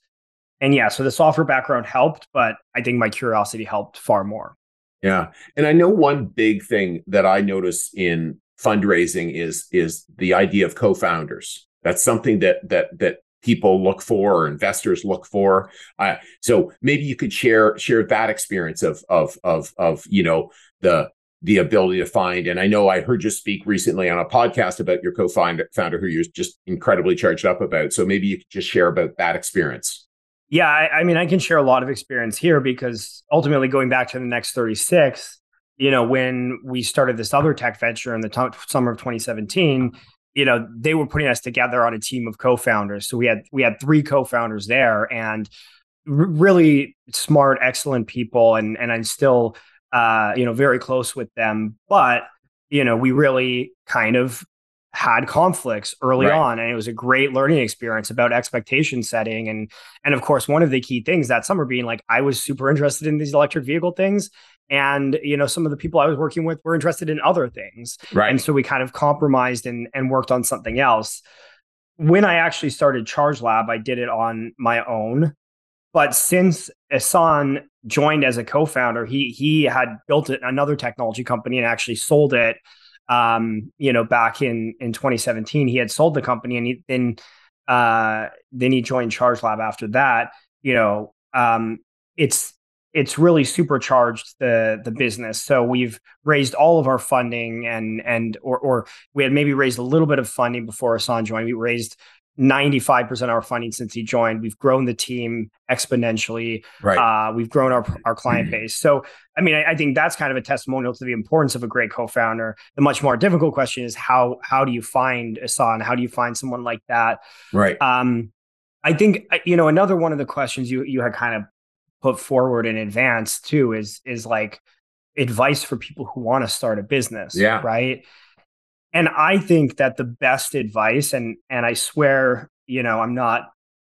and 0.60 0.74
yeah 0.74 0.88
so 0.88 1.02
the 1.02 1.10
software 1.10 1.44
background 1.44 1.86
helped 1.86 2.28
but 2.32 2.56
i 2.74 2.80
think 2.80 2.98
my 2.98 3.08
curiosity 3.08 3.64
helped 3.64 3.98
far 3.98 4.24
more. 4.24 4.56
Yeah 5.02 5.32
and 5.56 5.66
i 5.66 5.72
know 5.72 5.88
one 5.88 6.26
big 6.26 6.62
thing 6.64 7.02
that 7.08 7.26
i 7.26 7.40
notice 7.40 7.90
in 7.94 8.40
fundraising 8.62 9.34
is 9.34 9.66
is 9.72 10.04
the 10.16 10.34
idea 10.34 10.66
of 10.66 10.74
co-founders. 10.74 11.66
That's 11.82 12.02
something 12.02 12.40
that 12.40 12.68
that 12.68 12.98
that 12.98 13.18
people 13.42 13.82
look 13.82 14.00
for 14.00 14.34
or 14.34 14.46
investors 14.46 15.04
look 15.04 15.26
for. 15.26 15.70
Uh, 15.98 16.16
so 16.40 16.72
maybe 16.80 17.02
you 17.02 17.16
could 17.16 17.32
share 17.32 17.76
share 17.78 18.04
that 18.06 18.30
experience 18.30 18.82
of 18.82 19.02
of 19.08 19.36
of 19.42 19.72
of 19.76 20.04
you 20.08 20.22
know 20.22 20.50
the 20.80 21.10
the 21.42 21.58
ability 21.58 21.98
to 21.98 22.06
find. 22.06 22.46
And 22.46 22.60
I 22.60 22.66
know 22.66 22.88
I 22.88 23.00
heard 23.00 23.24
you 23.24 23.30
speak 23.30 23.66
recently 23.66 24.08
on 24.08 24.18
a 24.18 24.24
podcast 24.24 24.78
about 24.78 25.02
your 25.02 25.12
co-founder 25.12 25.68
founder 25.74 25.98
who 25.98 26.06
you're 26.06 26.24
just 26.24 26.58
incredibly 26.66 27.16
charged 27.16 27.44
up 27.44 27.60
about. 27.60 27.92
So 27.92 28.06
maybe 28.06 28.28
you 28.28 28.38
could 28.38 28.50
just 28.50 28.68
share 28.68 28.86
about 28.86 29.16
that 29.18 29.34
experience. 29.34 30.06
Yeah, 30.48 30.68
I, 30.68 31.00
I 31.00 31.04
mean, 31.04 31.16
I 31.16 31.26
can 31.26 31.38
share 31.38 31.56
a 31.56 31.62
lot 31.62 31.82
of 31.82 31.88
experience 31.88 32.36
here 32.36 32.60
because 32.60 33.24
ultimately, 33.32 33.68
going 33.68 33.88
back 33.88 34.10
to 34.10 34.18
the 34.18 34.24
next 34.24 34.52
36, 34.52 35.40
you 35.78 35.90
know, 35.90 36.04
when 36.04 36.60
we 36.62 36.82
started 36.82 37.16
this 37.16 37.32
other 37.32 37.54
tech 37.54 37.80
venture 37.80 38.14
in 38.14 38.20
the 38.20 38.28
t- 38.28 38.58
summer 38.68 38.92
of 38.92 38.98
2017, 38.98 39.92
you 40.34 40.44
know, 40.44 40.68
they 40.76 40.94
were 40.94 41.06
putting 41.06 41.28
us 41.28 41.40
together 41.40 41.84
on 41.86 41.94
a 41.94 41.98
team 41.98 42.28
of 42.28 42.38
co-founders. 42.38 43.08
So 43.08 43.16
we 43.16 43.26
had 43.26 43.42
we 43.50 43.62
had 43.62 43.80
three 43.80 44.02
co-founders 44.02 44.66
there, 44.66 45.10
and 45.12 45.48
r- 46.06 46.26
really 46.26 46.96
smart, 47.12 47.58
excellent 47.62 48.06
people, 48.06 48.54
and 48.54 48.76
and 48.78 48.92
I'm 48.92 49.04
still 49.04 49.56
uh, 49.92 50.32
you 50.36 50.44
know, 50.44 50.52
very 50.52 50.78
close 50.78 51.14
with 51.14 51.32
them. 51.34 51.78
But, 51.88 52.24
you 52.70 52.84
know, 52.84 52.96
we 52.96 53.12
really 53.12 53.72
kind 53.86 54.16
of 54.16 54.44
had 54.94 55.26
conflicts 55.26 55.94
early 56.02 56.26
right. 56.26 56.38
on 56.38 56.58
and 56.58 56.70
it 56.70 56.74
was 56.74 56.86
a 56.86 56.92
great 56.92 57.32
learning 57.32 57.56
experience 57.56 58.10
about 58.10 58.30
expectation 58.30 59.02
setting 59.02 59.48
and 59.48 59.70
and 60.04 60.12
of 60.12 60.20
course 60.20 60.46
one 60.46 60.62
of 60.62 60.68
the 60.68 60.82
key 60.82 61.02
things 61.02 61.28
that 61.28 61.46
summer 61.46 61.64
being 61.64 61.86
like 61.86 62.04
I 62.10 62.20
was 62.20 62.42
super 62.42 62.68
interested 62.68 63.08
in 63.08 63.16
these 63.16 63.32
electric 63.32 63.64
vehicle 63.64 63.92
things 63.92 64.28
and 64.68 65.18
you 65.22 65.38
know 65.38 65.46
some 65.46 65.64
of 65.64 65.70
the 65.70 65.78
people 65.78 65.98
I 65.98 66.04
was 66.04 66.18
working 66.18 66.44
with 66.44 66.60
were 66.62 66.74
interested 66.74 67.08
in 67.08 67.22
other 67.22 67.48
things 67.48 67.96
right 68.12 68.28
and 68.28 68.38
so 68.38 68.52
we 68.52 68.62
kind 68.62 68.82
of 68.82 68.92
compromised 68.92 69.64
and 69.64 69.88
and 69.94 70.10
worked 70.10 70.30
on 70.30 70.44
something 70.44 70.78
else 70.78 71.22
when 71.96 72.24
I 72.24 72.34
actually 72.34 72.70
started 72.70 73.06
Charge 73.06 73.42
Lab, 73.42 73.68
I 73.68 73.78
did 73.78 73.98
it 73.98 74.08
on 74.08 74.52
my 74.58 74.84
own. 74.84 75.34
But 75.92 76.14
since 76.14 76.70
Ehsan 76.92 77.64
joined 77.86 78.24
as 78.24 78.38
a 78.38 78.44
co-founder, 78.44 79.04
he 79.04 79.28
he 79.30 79.64
had 79.64 79.88
built 80.06 80.30
another 80.30 80.76
technology 80.76 81.24
company 81.24 81.58
and 81.58 81.66
actually 81.66 81.96
sold 81.96 82.32
it. 82.34 82.56
Um, 83.08 83.72
you 83.78 83.92
know, 83.92 84.04
back 84.04 84.40
in 84.40 84.74
in 84.80 84.92
2017, 84.92 85.68
he 85.68 85.76
had 85.76 85.90
sold 85.90 86.14
the 86.14 86.22
company, 86.22 86.56
and 86.56 86.66
he, 86.66 86.84
then 86.88 87.16
uh, 87.68 88.28
then 88.52 88.72
he 88.72 88.82
joined 88.82 89.12
Charge 89.12 89.42
Lab 89.42 89.60
after 89.60 89.88
that. 89.88 90.32
You 90.62 90.74
know, 90.74 91.14
um, 91.34 91.78
it's 92.16 92.54
it's 92.92 93.18
really 93.18 93.44
supercharged 93.44 94.34
the 94.38 94.80
the 94.84 94.90
business. 94.90 95.42
So 95.42 95.62
we've 95.62 95.98
raised 96.24 96.54
all 96.54 96.78
of 96.78 96.86
our 96.86 96.98
funding 96.98 97.66
and 97.66 98.02
and 98.04 98.36
or 98.42 98.58
or 98.58 98.86
we 99.14 99.22
had 99.22 99.32
maybe 99.32 99.54
raised 99.54 99.78
a 99.78 99.82
little 99.82 100.06
bit 100.06 100.18
of 100.18 100.28
funding 100.28 100.66
before 100.66 100.96
Ehsan 100.96 101.24
joined. 101.24 101.46
We 101.46 101.52
raised 101.52 101.98
95% 102.38 103.22
of 103.22 103.28
our 103.28 103.42
funding 103.42 103.72
since 103.72 103.92
he 103.92 104.02
joined. 104.02 104.40
We've 104.40 104.58
grown 104.58 104.86
the 104.86 104.94
team 104.94 105.50
exponentially. 105.70 106.64
Right. 106.80 106.96
Uh, 106.96 107.32
we've 107.32 107.50
grown 107.50 107.72
our, 107.72 107.84
our 108.04 108.14
client 108.14 108.48
mm-hmm. 108.48 108.62
base. 108.62 108.76
So, 108.76 109.04
I 109.36 109.42
mean, 109.42 109.54
I, 109.54 109.72
I, 109.72 109.76
think 109.76 109.94
that's 109.94 110.16
kind 110.16 110.30
of 110.30 110.36
a 110.36 110.40
testimonial 110.40 110.94
to 110.94 111.04
the 111.04 111.12
importance 111.12 111.54
of 111.54 111.62
a 111.62 111.66
great 111.66 111.90
co-founder. 111.90 112.56
The 112.74 112.82
much 112.82 113.02
more 113.02 113.16
difficult 113.16 113.52
question 113.52 113.84
is 113.84 113.94
how, 113.94 114.38
how 114.42 114.64
do 114.64 114.72
you 114.72 114.80
find 114.80 115.38
Ehsan? 115.42 115.82
How 115.82 115.94
do 115.94 116.02
you 116.02 116.08
find 116.08 116.36
someone 116.36 116.64
like 116.64 116.80
that? 116.88 117.20
Right. 117.52 117.80
Um, 117.82 118.32
I 118.82 118.94
think, 118.94 119.26
you 119.44 119.56
know, 119.56 119.68
another 119.68 119.94
one 119.94 120.12
of 120.12 120.18
the 120.18 120.24
questions 120.24 120.70
you, 120.70 120.84
you 120.84 121.02
had 121.02 121.12
kind 121.12 121.34
of 121.34 121.42
put 122.00 122.18
forward 122.18 122.66
in 122.66 122.76
advance 122.76 123.40
too 123.40 123.74
is, 123.74 124.00
is 124.06 124.24
like 124.24 124.60
advice 125.18 125.62
for 125.62 125.76
people 125.76 126.06
who 126.06 126.20
want 126.20 126.44
to 126.44 126.48
start 126.48 126.78
a 126.78 126.82
business. 126.82 127.36
Yeah. 127.36 127.60
Right 127.62 128.04
and 128.92 129.08
I 129.08 129.38
think 129.38 129.76
that 129.78 129.96
the 129.96 130.04
best 130.04 130.54
advice, 130.54 131.12
and 131.12 131.36
and 131.48 131.64
I 131.64 131.74
swear, 131.74 132.50
you 132.66 132.82
know, 132.82 133.00
I'm 133.00 133.14
not 133.14 133.50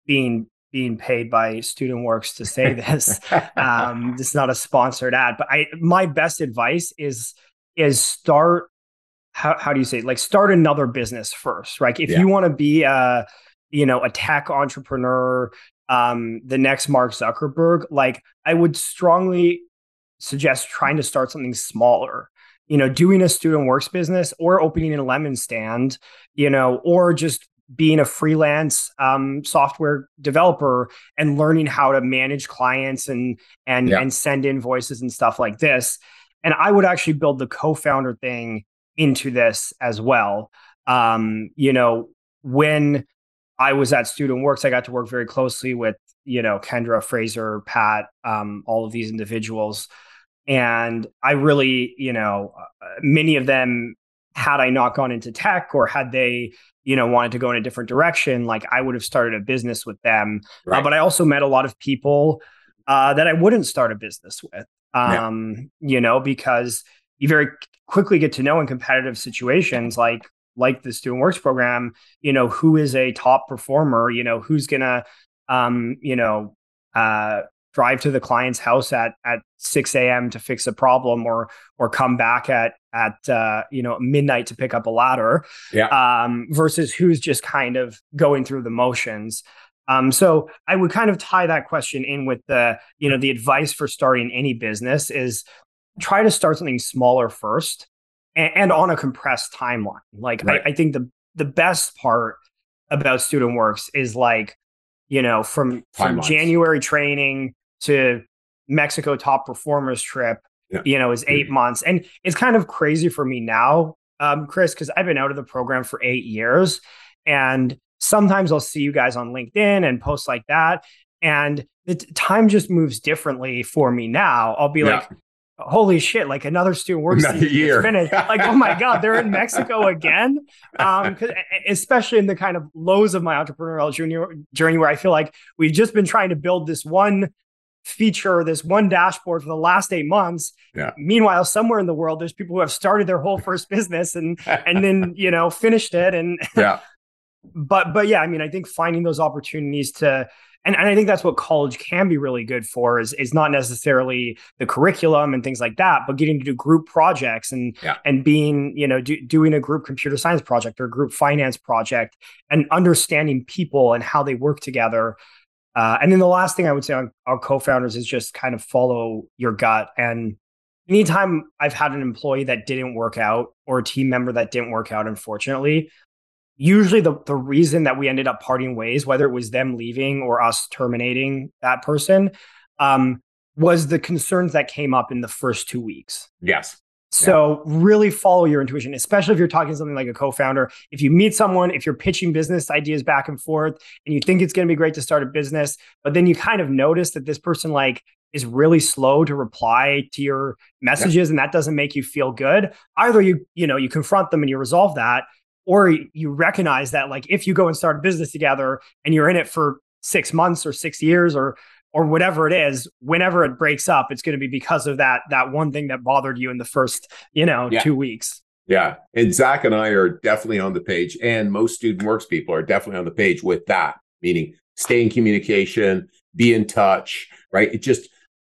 being 0.05 0.47
being 0.71 0.97
paid 0.97 1.29
by 1.29 1.61
Student 1.61 2.03
Works 2.03 2.35
to 2.35 2.45
say 2.45 2.73
this. 2.73 3.19
um, 3.55 4.15
this 4.17 4.29
is 4.29 4.35
not 4.35 4.49
a 4.49 4.55
sponsored 4.55 5.13
ad, 5.13 5.35
but 5.37 5.47
I 5.49 5.67
my 5.79 6.05
best 6.05 6.41
advice 6.41 6.93
is 6.97 7.33
is 7.75 7.99
start 7.99 8.69
how 9.31 9.57
how 9.57 9.73
do 9.73 9.79
you 9.79 9.85
say 9.85 9.99
it? 9.99 10.05
like 10.05 10.19
start 10.19 10.51
another 10.51 10.87
business 10.87 11.33
first, 11.33 11.81
right? 11.81 11.99
If 11.99 12.09
yeah. 12.09 12.19
you 12.19 12.27
want 12.27 12.45
to 12.45 12.51
be 12.51 12.83
a 12.83 13.25
you 13.71 13.85
know 13.85 14.03
a 14.03 14.09
tech 14.09 14.49
entrepreneur, 14.49 15.51
um, 15.89 16.41
the 16.45 16.57
next 16.57 16.87
Mark 16.87 17.13
Zuckerberg, 17.13 17.85
like 17.89 18.21
I 18.45 18.53
would 18.53 18.75
strongly 18.75 19.61
suggest 20.19 20.69
trying 20.69 20.97
to 20.97 21.03
start 21.03 21.31
something 21.31 21.53
smaller 21.53 22.29
you 22.68 22.78
know, 22.78 22.89
doing 22.89 23.22
a 23.22 23.30
student 23.30 23.68
works 23.68 23.88
business 23.88 24.34
or 24.39 24.61
opening 24.61 24.93
a 24.93 25.03
lemon 25.03 25.36
stand, 25.36 25.97
you 26.36 26.49
know, 26.49 26.80
or 26.84 27.14
just 27.14 27.47
being 27.74 27.99
a 27.99 28.05
freelance 28.05 28.91
um, 28.99 29.43
software 29.43 30.09
developer 30.22 30.89
and 31.18 31.38
learning 31.38 31.66
how 31.66 31.91
to 31.91 32.01
manage 32.01 32.47
clients 32.47 33.07
and 33.07 33.39
and 33.66 33.89
yeah. 33.89 33.99
and 33.99 34.14
send 34.14 34.45
invoices 34.45 35.01
and 35.01 35.11
stuff 35.11 35.39
like 35.39 35.59
this. 35.59 35.99
And 36.43 36.53
I 36.53 36.72
would 36.72 36.86
actually 36.86 37.14
build 37.14 37.39
the 37.39 37.47
co-founder 37.47 38.16
thing 38.16 38.66
into 38.97 39.32
this 39.32 39.74
as 39.82 39.99
well. 40.01 40.51
Um, 40.88 41.51
you 41.55 41.74
know, 41.74 42.09
when 42.41 43.05
I 43.57 43.74
was 43.74 43.93
at 43.93 44.07
Student 44.07 44.43
Works, 44.43 44.66
I 44.66 44.70
got 44.70 44.86
to 44.86 44.91
work 44.91 45.09
very 45.09 45.26
closely 45.26 45.74
with 45.74 45.95
you 46.26 46.41
know 46.41 46.59
Kendra, 46.59 47.03
Fraser, 47.03 47.61
Pat, 47.61 48.05
um, 48.24 48.64
all 48.66 48.86
of 48.86 48.91
these 48.91 49.09
individuals 49.09 49.88
and 50.47 51.07
I 51.21 51.31
really, 51.31 51.93
you 51.97 52.13
know, 52.13 52.53
uh, 52.57 52.85
many 53.01 53.35
of 53.35 53.45
them, 53.45 53.95
had 54.35 54.59
I 54.59 54.69
not 54.71 54.95
gone 54.95 55.11
into 55.11 55.31
tech 55.31 55.69
or 55.73 55.85
had 55.85 56.11
they, 56.11 56.53
you 56.83 56.95
know, 56.95 57.07
wanted 57.07 57.33
to 57.33 57.39
go 57.39 57.51
in 57.51 57.57
a 57.57 57.61
different 57.61 57.87
direction, 57.87 58.45
like 58.45 58.65
I 58.71 58.81
would 58.81 58.95
have 58.95 59.03
started 59.03 59.39
a 59.39 59.43
business 59.43 59.85
with 59.85 60.01
them. 60.01 60.41
Uh, 60.67 60.71
right. 60.71 60.79
Uh, 60.79 60.83
but 60.83 60.93
I 60.93 60.97
also 60.97 61.23
met 61.23 61.43
a 61.43 61.47
lot 61.47 61.65
of 61.65 61.77
people 61.79 62.41
uh, 62.87 63.13
that 63.13 63.27
I 63.27 63.33
wouldn't 63.33 63.65
start 63.65 63.91
a 63.91 63.95
business 63.95 64.41
with, 64.43 64.65
um, 64.93 65.69
yeah. 65.79 65.89
you 65.95 66.01
know, 66.01 66.19
because 66.19 66.83
you 67.19 67.27
very 67.27 67.47
quickly 67.87 68.19
get 68.19 68.33
to 68.33 68.43
know 68.43 68.59
in 68.59 68.67
competitive 68.67 69.17
situations 69.17 69.97
like 69.97 70.27
like 70.55 70.83
the 70.83 70.91
student 70.93 71.21
works 71.21 71.37
program 71.37 71.93
you 72.21 72.33
know 72.33 72.47
who 72.47 72.77
is 72.77 72.95
a 72.95 73.11
top 73.11 73.47
performer 73.47 74.09
you 74.09 74.23
know 74.23 74.39
who's 74.39 74.67
gonna 74.67 75.03
um 75.49 75.97
you 76.01 76.15
know 76.15 76.55
uh 76.95 77.41
drive 77.74 78.01
to 78.01 78.11
the 78.11 78.19
client's 78.19 78.59
house 78.59 78.93
at 78.93 79.13
at 79.26 79.39
6 79.57 79.95
a.m. 79.95 80.30
to 80.30 80.39
fix 80.39 80.67
a 80.67 80.74
problem 80.74 81.26
or 81.26 81.49
or 81.78 81.89
come 81.89 82.17
back 82.17 82.49
at 82.49 82.74
at 82.93 83.28
uh, 83.28 83.63
you 83.71 83.84
know 83.84 83.97
midnight 83.99 84.47
to 84.47 84.55
pick 84.55 84.74
up 84.74 84.86
a 84.86 84.89
ladder 84.89 85.45
yeah. 85.71 85.88
um, 85.88 86.47
versus 86.51 86.93
who's 86.93 87.19
just 87.19 87.43
kind 87.43 87.76
of 87.76 87.99
going 88.15 88.45
through 88.45 88.63
the 88.63 88.69
motions. 88.69 89.43
Um, 89.88 90.11
so 90.11 90.49
I 90.67 90.76
would 90.76 90.91
kind 90.91 91.09
of 91.09 91.17
tie 91.17 91.47
that 91.47 91.67
question 91.67 92.05
in 92.05 92.26
with 92.26 92.41
the 92.47 92.80
you 92.99 93.09
know 93.09 93.17
the 93.17 93.32
advice 93.32 93.74
for 93.74 93.88
starting 93.88 94.32
any 94.32 94.53
business 94.53 95.09
is 95.09 95.43
try 95.99 96.24
to 96.24 96.32
start 96.32 96.57
something 96.57 96.80
smaller 96.80 97.30
first 97.30 97.88
and, 98.36 98.51
and 98.55 98.71
on 98.71 98.89
a 98.89 98.95
compressed 98.95 99.53
timeline. 99.53 99.99
Like 100.17 100.43
right. 100.43 100.61
I, 100.65 100.69
I 100.69 100.74
think 100.74 100.93
the 100.93 101.09
the 101.36 101.45
best 101.45 101.95
part 101.97 102.36
about 102.89 103.21
Student 103.21 103.55
Works 103.55 103.89
is 103.93 104.15
like 104.15 104.55
you 105.09 105.21
know 105.21 105.43
from 105.43 105.84
from 105.93 106.21
January 106.21 106.80
training 106.80 107.55
to 107.84 108.23
Mexico 108.67 109.15
top 109.15 109.45
performers 109.45 110.01
trip, 110.01 110.39
yeah. 110.69 110.81
you 110.86 110.99
know, 110.99 111.11
is 111.11 111.23
8 111.27 111.45
mm-hmm. 111.45 111.53
months. 111.53 111.81
And 111.81 112.05
it's 112.23 112.36
kind 112.36 112.55
of 112.55 112.67
crazy 112.67 113.09
for 113.09 113.23
me 113.23 113.39
now, 113.39 113.95
um, 114.19 114.47
Chris, 114.47 114.73
because 114.73 114.89
I've 114.95 115.05
been 115.05 115.17
out 115.17 115.31
of 115.31 115.38
the 115.38 115.43
program 115.43 115.84
for 115.84 116.01
eight 116.03 116.25
years. 116.25 116.81
And 117.25 117.77
sometimes 117.99 118.51
I'll 118.51 118.59
see 118.59 118.81
you 118.81 118.91
guys 118.91 119.15
on 119.15 119.34
LinkedIn 119.34 119.88
and 119.88 120.01
posts 120.01 120.27
like 120.27 120.45
that. 120.47 120.84
And 121.21 121.65
the 121.86 121.95
t- 121.95 122.11
time 122.13 122.49
just 122.49 122.69
moves 122.69 122.99
differently 122.99 123.63
for 123.63 123.91
me 123.91 124.07
now. 124.07 124.55
I'll 124.55 124.69
be 124.69 124.81
yeah. 124.81 124.95
like, 124.97 125.09
holy 125.57 125.99
shit, 125.99 126.27
like 126.27 126.45
another 126.45 126.73
student 126.73 127.03
works 127.03 127.23
another 127.23 127.45
year. 127.45 127.81
finished. 127.81 128.11
like, 128.11 128.41
oh 128.41 128.53
my 128.53 128.77
God, 128.77 129.01
they're 129.01 129.19
in 129.19 129.31
Mexico 129.31 129.88
again. 129.88 130.45
Um, 130.79 131.17
especially 131.67 132.17
in 132.17 132.25
the 132.25 132.36
kind 132.36 132.57
of 132.57 132.67
lows 132.73 133.13
of 133.13 133.23
my 133.23 133.36
entrepreneurial 133.36 133.93
junior 133.93 134.36
journey 134.53 134.77
where 134.77 134.89
I 134.89 134.95
feel 134.95 135.11
like 135.11 135.34
we've 135.57 135.71
just 135.71 135.93
been 135.93 136.05
trying 136.05 136.29
to 136.29 136.36
build 136.36 136.67
this 136.67 136.84
one 136.84 137.29
feature 137.84 138.43
this 138.43 138.63
one 138.63 138.89
dashboard 138.89 139.43
for 139.43 139.49
the 139.49 139.55
last 139.55 139.91
eight 139.93 140.05
months. 140.05 140.53
Yeah. 140.73 140.91
Meanwhile, 140.97 141.45
somewhere 141.45 141.79
in 141.79 141.86
the 141.86 141.93
world, 141.93 142.19
there's 142.19 142.34
people 142.34 142.55
who 142.55 142.61
have 142.61 142.71
started 142.71 143.07
their 143.07 143.19
whole 143.19 143.38
first 143.38 143.69
business 143.69 144.15
and 144.15 144.39
and 144.45 144.84
then 144.84 145.13
you 145.15 145.31
know 145.31 145.49
finished 145.49 145.93
it. 145.93 146.13
And 146.13 146.39
yeah. 146.57 146.79
but 147.43 147.93
but 147.93 148.07
yeah, 148.07 148.21
I 148.21 148.27
mean, 148.27 148.41
I 148.41 148.49
think 148.49 148.67
finding 148.67 149.03
those 149.03 149.19
opportunities 149.19 149.91
to 149.93 150.27
and, 150.65 150.75
and 150.77 150.88
I 150.88 150.95
think 150.95 151.07
that's 151.07 151.23
what 151.23 151.36
college 151.36 151.77
can 151.77 152.07
be 152.07 152.17
really 152.17 152.45
good 152.45 152.65
for 152.65 152.99
is 152.99 153.13
is 153.13 153.34
not 153.34 153.51
necessarily 153.51 154.38
the 154.59 154.65
curriculum 154.65 155.34
and 155.34 155.43
things 155.43 155.59
like 155.59 155.75
that, 155.77 156.01
but 156.07 156.15
getting 156.15 156.39
to 156.39 156.45
do 156.45 156.55
group 156.55 156.86
projects 156.86 157.51
and 157.51 157.75
yeah. 157.84 157.97
and 158.05 158.23
being 158.23 158.73
you 158.77 158.88
know 158.88 159.01
do, 159.01 159.19
doing 159.25 159.53
a 159.53 159.59
group 159.59 159.86
computer 159.86 160.17
science 160.17 160.41
project 160.41 160.79
or 160.79 160.86
a 160.86 160.89
group 160.89 161.11
finance 161.11 161.57
project 161.57 162.17
and 162.49 162.65
understanding 162.71 163.43
people 163.45 163.93
and 163.93 164.03
how 164.03 164.23
they 164.23 164.36
work 164.36 164.59
together 164.61 165.17
uh, 165.76 165.97
and 166.01 166.11
then 166.11 166.19
the 166.19 166.28
last 166.28 166.55
thing 166.55 166.67
I 166.67 166.71
would 166.71 166.86
say 166.86 166.93
on, 166.93 167.11
on 167.26 167.39
co-founders 167.39 167.95
is 167.95 168.05
just 168.05 168.34
kind 168.34 168.53
of 168.53 168.63
follow 168.63 169.24
your 169.38 169.53
gut. 169.53 169.89
And 169.97 170.38
anytime 170.88 171.45
I've 171.59 171.74
had 171.74 171.93
an 171.93 172.01
employee 172.01 172.43
that 172.45 172.65
didn't 172.65 172.95
work 172.95 173.17
out 173.17 173.55
or 173.65 173.80
a 173.80 173.84
team 173.84 174.09
member 174.09 174.32
that 174.34 174.51
didn't 174.51 174.71
work 174.71 174.91
out, 174.91 175.07
unfortunately, 175.07 175.89
usually 176.57 177.01
the, 177.01 177.15
the 177.26 177.36
reason 177.36 177.84
that 177.84 177.97
we 177.97 178.07
ended 178.07 178.28
up 178.28 178.41
parting 178.41 178.76
ways, 178.76 179.05
whether 179.05 179.26
it 179.26 179.32
was 179.32 179.49
them 179.49 179.76
leaving 179.76 180.21
or 180.21 180.41
us 180.41 180.67
terminating 180.67 181.51
that 181.61 181.82
person, 181.82 182.32
um, 182.80 183.21
was 183.55 183.88
the 183.88 183.99
concerns 183.99 184.53
that 184.53 184.67
came 184.67 184.93
up 184.93 185.11
in 185.11 185.21
the 185.21 185.28
first 185.28 185.69
two 185.69 185.82
weeks. 185.82 186.30
Yes. 186.41 186.80
So 187.14 187.61
yeah. 187.68 187.74
really 187.78 188.09
follow 188.09 188.45
your 188.45 188.59
intuition, 188.59 188.95
especially 188.95 189.34
if 189.34 189.39
you're 189.39 189.47
talking 189.47 189.72
to 189.72 189.78
something 189.78 189.93
like 189.93 190.07
a 190.07 190.14
co-founder. 190.14 190.72
If 190.89 190.99
you 190.99 191.11
meet 191.11 191.36
someone, 191.36 191.70
if 191.70 191.86
you're 191.86 191.93
pitching 191.93 192.34
business 192.34 192.72
ideas 192.72 193.03
back 193.03 193.28
and 193.28 193.39
forth 193.39 193.78
and 194.07 194.16
you 194.16 194.20
think 194.20 194.41
it's 194.41 194.51
going 194.51 194.68
to 194.68 194.72
be 194.72 194.76
great 194.76 194.95
to 194.95 195.01
start 195.01 195.22
a 195.22 195.28
business, 195.28 195.78
but 196.03 196.16
then 196.16 196.26
you 196.26 196.34
kind 196.34 196.59
of 196.59 196.72
notice 196.72 197.11
that 197.11 197.26
this 197.26 197.38
person 197.38 197.72
like 197.72 198.01
is 198.34 198.47
really 198.47 198.80
slow 198.80 199.24
to 199.26 199.36
reply 199.36 200.09
to 200.14 200.24
your 200.24 200.57
messages 200.82 201.30
yeah. 201.30 201.34
and 201.34 201.38
that 201.38 201.51
doesn't 201.51 201.76
make 201.76 201.93
you 201.93 202.01
feel 202.01 202.32
good, 202.32 202.74
either 202.97 203.22
you 203.22 203.45
you 203.53 203.68
know, 203.68 203.78
you 203.78 203.89
confront 203.89 204.32
them 204.32 204.41
and 204.41 204.49
you 204.49 204.57
resolve 204.57 204.95
that 204.95 205.26
or 205.68 205.91
you 205.91 206.32
recognize 206.32 206.89
that 206.91 207.09
like 207.09 207.28
if 207.30 207.45
you 207.45 207.53
go 207.53 207.68
and 207.68 207.78
start 207.78 207.97
a 207.97 208.01
business 208.01 208.32
together 208.32 208.82
and 209.05 209.14
you're 209.14 209.30
in 209.30 209.36
it 209.36 209.47
for 209.47 209.78
6 210.01 210.34
months 210.34 210.66
or 210.66 210.74
6 210.74 211.01
years 211.03 211.36
or 211.36 211.57
or 211.93 212.05
whatever 212.05 212.47
it 212.47 212.53
is, 212.53 212.87
whenever 212.99 213.45
it 213.45 213.57
breaks 213.57 213.87
up, 213.87 214.07
it's 214.11 214.21
going 214.21 214.33
to 214.33 214.39
be 214.39 214.47
because 214.47 214.87
of 214.87 214.97
that 214.97 215.21
that 215.29 215.51
one 215.51 215.71
thing 215.71 215.87
that 215.87 216.03
bothered 216.03 216.37
you 216.37 216.49
in 216.49 216.57
the 216.57 216.65
first, 216.65 217.11
you 217.31 217.45
know, 217.45 217.69
yeah. 217.71 217.81
two 217.81 217.95
weeks. 217.95 218.41
Yeah. 218.67 218.95
And 219.13 219.33
Zach 219.33 219.65
and 219.65 219.75
I 219.75 219.89
are 219.89 220.09
definitely 220.09 220.59
on 220.59 220.73
the 220.73 220.81
page, 220.81 221.17
and 221.21 221.51
most 221.51 221.75
student 221.75 222.03
works 222.03 222.25
people 222.25 222.55
are 222.55 222.63
definitely 222.63 222.99
on 222.99 223.05
the 223.05 223.11
page 223.11 223.43
with 223.43 223.65
that, 223.67 223.95
meaning 224.21 224.55
stay 224.75 225.01
in 225.01 225.09
communication, 225.09 226.09
be 226.35 226.53
in 226.53 226.65
touch, 226.65 227.27
right? 227.51 227.73
It 227.73 227.81
just 227.81 228.09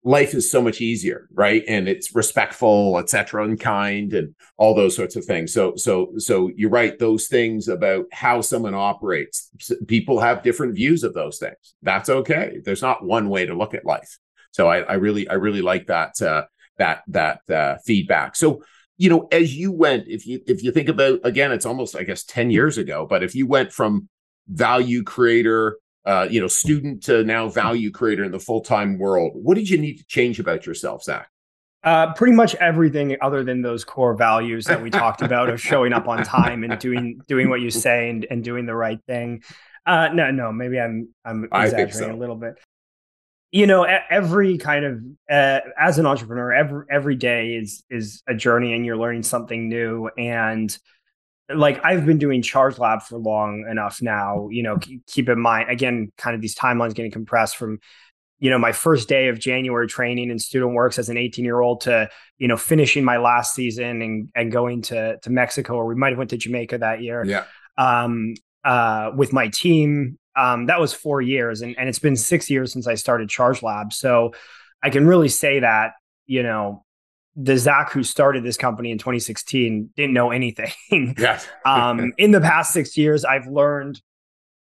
life 0.06 0.36
is 0.36 0.52
so 0.52 0.62
much 0.62 0.82
easier, 0.82 1.28
right? 1.34 1.64
And 1.68 1.90
it's 1.90 2.14
respectful, 2.14 3.00
etc., 3.00 3.44
and 3.44 3.60
kind, 3.60 4.14
and 4.14 4.36
all 4.56 4.76
those 4.76 4.96
sorts 4.96 5.16
of 5.16 5.26
things. 5.26 5.52
So, 5.52 5.76
so, 5.76 6.14
so 6.18 6.52
you're 6.56 6.70
right. 6.70 6.98
Those 6.98 7.28
things 7.28 7.68
about 7.68 8.06
how 8.12 8.42
someone 8.42 8.76
operates, 8.76 9.50
people 9.88 10.20
have 10.20 10.44
different 10.44 10.76
views 10.76 11.04
of 11.04 11.16
those 11.16 11.40
things. 11.40 11.74
That's 11.82 12.10
okay. 12.10 12.60
There's 12.64 12.84
not 12.84 13.04
one 13.04 13.30
way 13.30 13.48
to 13.48 13.58
look 13.58 13.74
at 13.74 13.84
life. 13.84 14.20
So, 14.52 14.68
I, 14.70 14.82
I 14.82 14.94
really, 14.94 15.28
I 15.28 15.34
really 15.34 15.64
like 15.64 15.88
that 15.88 16.22
uh, 16.22 16.44
that 16.78 17.02
that 17.08 17.50
uh, 17.50 17.78
feedback. 17.84 18.36
So, 18.36 18.64
you 18.98 19.10
know, 19.10 19.28
as 19.32 19.56
you 19.56 19.72
went, 19.72 20.08
if 20.08 20.28
you 20.28 20.40
if 20.46 20.64
you 20.64 20.72
think 20.72 20.88
about 20.88 21.20
again, 21.24 21.52
it's 21.52 21.66
almost 21.66 21.96
I 21.96 22.04
guess 22.04 22.24
ten 22.24 22.52
years 22.52 22.78
ago, 22.78 23.08
but 23.10 23.24
if 23.24 23.34
you 23.36 23.48
went 23.48 23.74
from 23.74 24.08
value 24.48 25.04
creator 25.04 25.78
uh, 26.06 26.28
you 26.30 26.40
know, 26.40 26.48
student 26.48 27.04
to 27.04 27.24
now 27.24 27.50
value 27.50 27.92
creator 27.92 28.24
in 28.24 28.32
the 28.32 28.40
full 28.40 28.62
time 28.62 28.98
world. 28.98 29.32
What 29.36 29.56
did 29.56 29.70
you 29.70 29.78
need 29.78 29.98
to 29.98 30.06
change 30.06 30.40
about 30.40 30.66
yourself, 30.66 31.04
Zach? 31.04 31.30
Uh, 31.84 32.14
pretty 32.14 32.34
much 32.34 32.56
everything 32.56 33.16
other 33.22 33.44
than 33.44 33.62
those 33.62 33.84
core 33.84 34.16
values 34.16 34.66
that 34.66 34.82
we 34.82 34.90
talked 34.90 35.22
about 35.22 35.50
of 35.50 35.62
showing 35.62 35.94
up 35.94 36.08
on 36.08 36.24
time 36.24 36.64
and 36.64 36.80
doing 36.80 37.22
doing 37.28 37.50
what 37.50 37.62
you 37.62 37.70
say 37.70 38.10
and, 38.10 38.26
and 38.30 38.44
doing 38.44 38.66
the 38.66 38.76
right 38.76 39.00
thing. 39.08 39.44
Uh, 39.86 40.10
no, 40.12 40.32
no, 40.32 40.52
maybe 40.52 40.80
I'm 40.80 41.10
I'm 41.24 41.44
exaggerating 41.44 41.92
so. 41.94 42.12
a 42.12 42.18
little 42.18 42.36
bit. 42.36 42.56
You 43.52 43.68
know, 43.68 43.84
every 43.84 44.58
kind 44.58 44.84
of 44.84 45.02
uh, 45.30 45.60
as 45.80 46.00
an 46.00 46.06
entrepreneur, 46.06 46.52
every 46.52 46.86
every 46.90 47.16
day 47.16 47.54
is 47.54 47.84
is 47.90 48.24
a 48.28 48.34
journey, 48.34 48.74
and 48.74 48.86
you're 48.86 48.98
learning 48.98 49.24
something 49.24 49.70
new. 49.70 50.10
And 50.18 50.76
like 51.54 51.84
I've 51.84 52.06
been 52.06 52.18
doing 52.18 52.42
Charge 52.42 52.80
Lab 52.80 53.04
for 53.04 53.18
long 53.18 53.66
enough 53.70 54.02
now. 54.02 54.50
You 54.50 54.64
know, 54.64 54.78
keep 55.08 55.30
in 55.30 55.40
mind 55.40 55.70
again, 55.70 56.12
kind 56.18 56.36
of 56.36 56.42
these 56.42 56.56
timelines 56.56 56.96
getting 56.96 57.12
compressed 57.12 57.58
from, 57.58 57.80
you 58.40 58.50
know, 58.50 58.58
my 58.58 58.72
first 58.72 59.08
day 59.08 59.28
of 59.28 59.40
January 59.40 59.88
training 59.88 60.32
in 60.32 60.40
Student 60.40 60.74
Works 60.74 60.98
as 60.98 61.10
an 61.10 61.18
18 61.18 61.46
year 61.46 61.60
old 61.60 61.82
to 61.82 62.10
you 62.38 62.48
know 62.48 62.58
finishing 62.58 63.04
my 63.04 63.18
last 63.18 63.54
season 63.54 64.02
and 64.02 64.30
and 64.36 64.52
going 64.52 64.82
to 64.84 65.18
to 65.20 65.30
Mexico 65.30 65.76
or 65.76 65.86
we 65.86 65.96
might 65.96 66.10
have 66.10 66.18
went 66.18 66.32
to 66.32 66.38
Jamaica 66.38 66.80
that 66.80 67.02
year. 67.02 67.24
Yeah. 67.26 67.46
Um. 67.78 68.34
Uh. 68.64 69.12
With 69.16 69.34
my 69.34 69.50
team. 69.50 70.18
Um. 70.36 70.66
That 70.66 70.80
was 70.80 70.94
four 70.94 71.22
years, 71.22 71.62
and 71.62 71.78
and 71.78 71.88
it's 71.88 72.00
been 72.00 72.16
six 72.16 72.50
years 72.50 72.74
since 72.74 72.88
I 72.88 72.96
started 72.96 73.30
Charge 73.30 73.62
Lab. 73.62 73.94
So 73.94 74.34
I 74.82 74.90
can 74.90 75.06
really 75.06 75.30
say 75.30 75.60
that 75.60 75.92
you 76.26 76.42
know 76.42 76.85
the 77.36 77.58
Zach 77.58 77.92
who 77.92 78.04
started 78.04 78.44
this 78.44 78.58
company 78.58 78.92
in 78.92 78.98
2016 78.98 79.90
didn't 79.96 80.14
know 80.14 80.32
anything. 80.32 80.72
yes. 81.18 81.48
um, 81.66 82.14
in 82.18 82.32
the 82.32 82.42
past 82.42 82.72
six 82.72 82.96
years, 82.98 83.26
I've 83.26 83.48
learned 83.48 84.02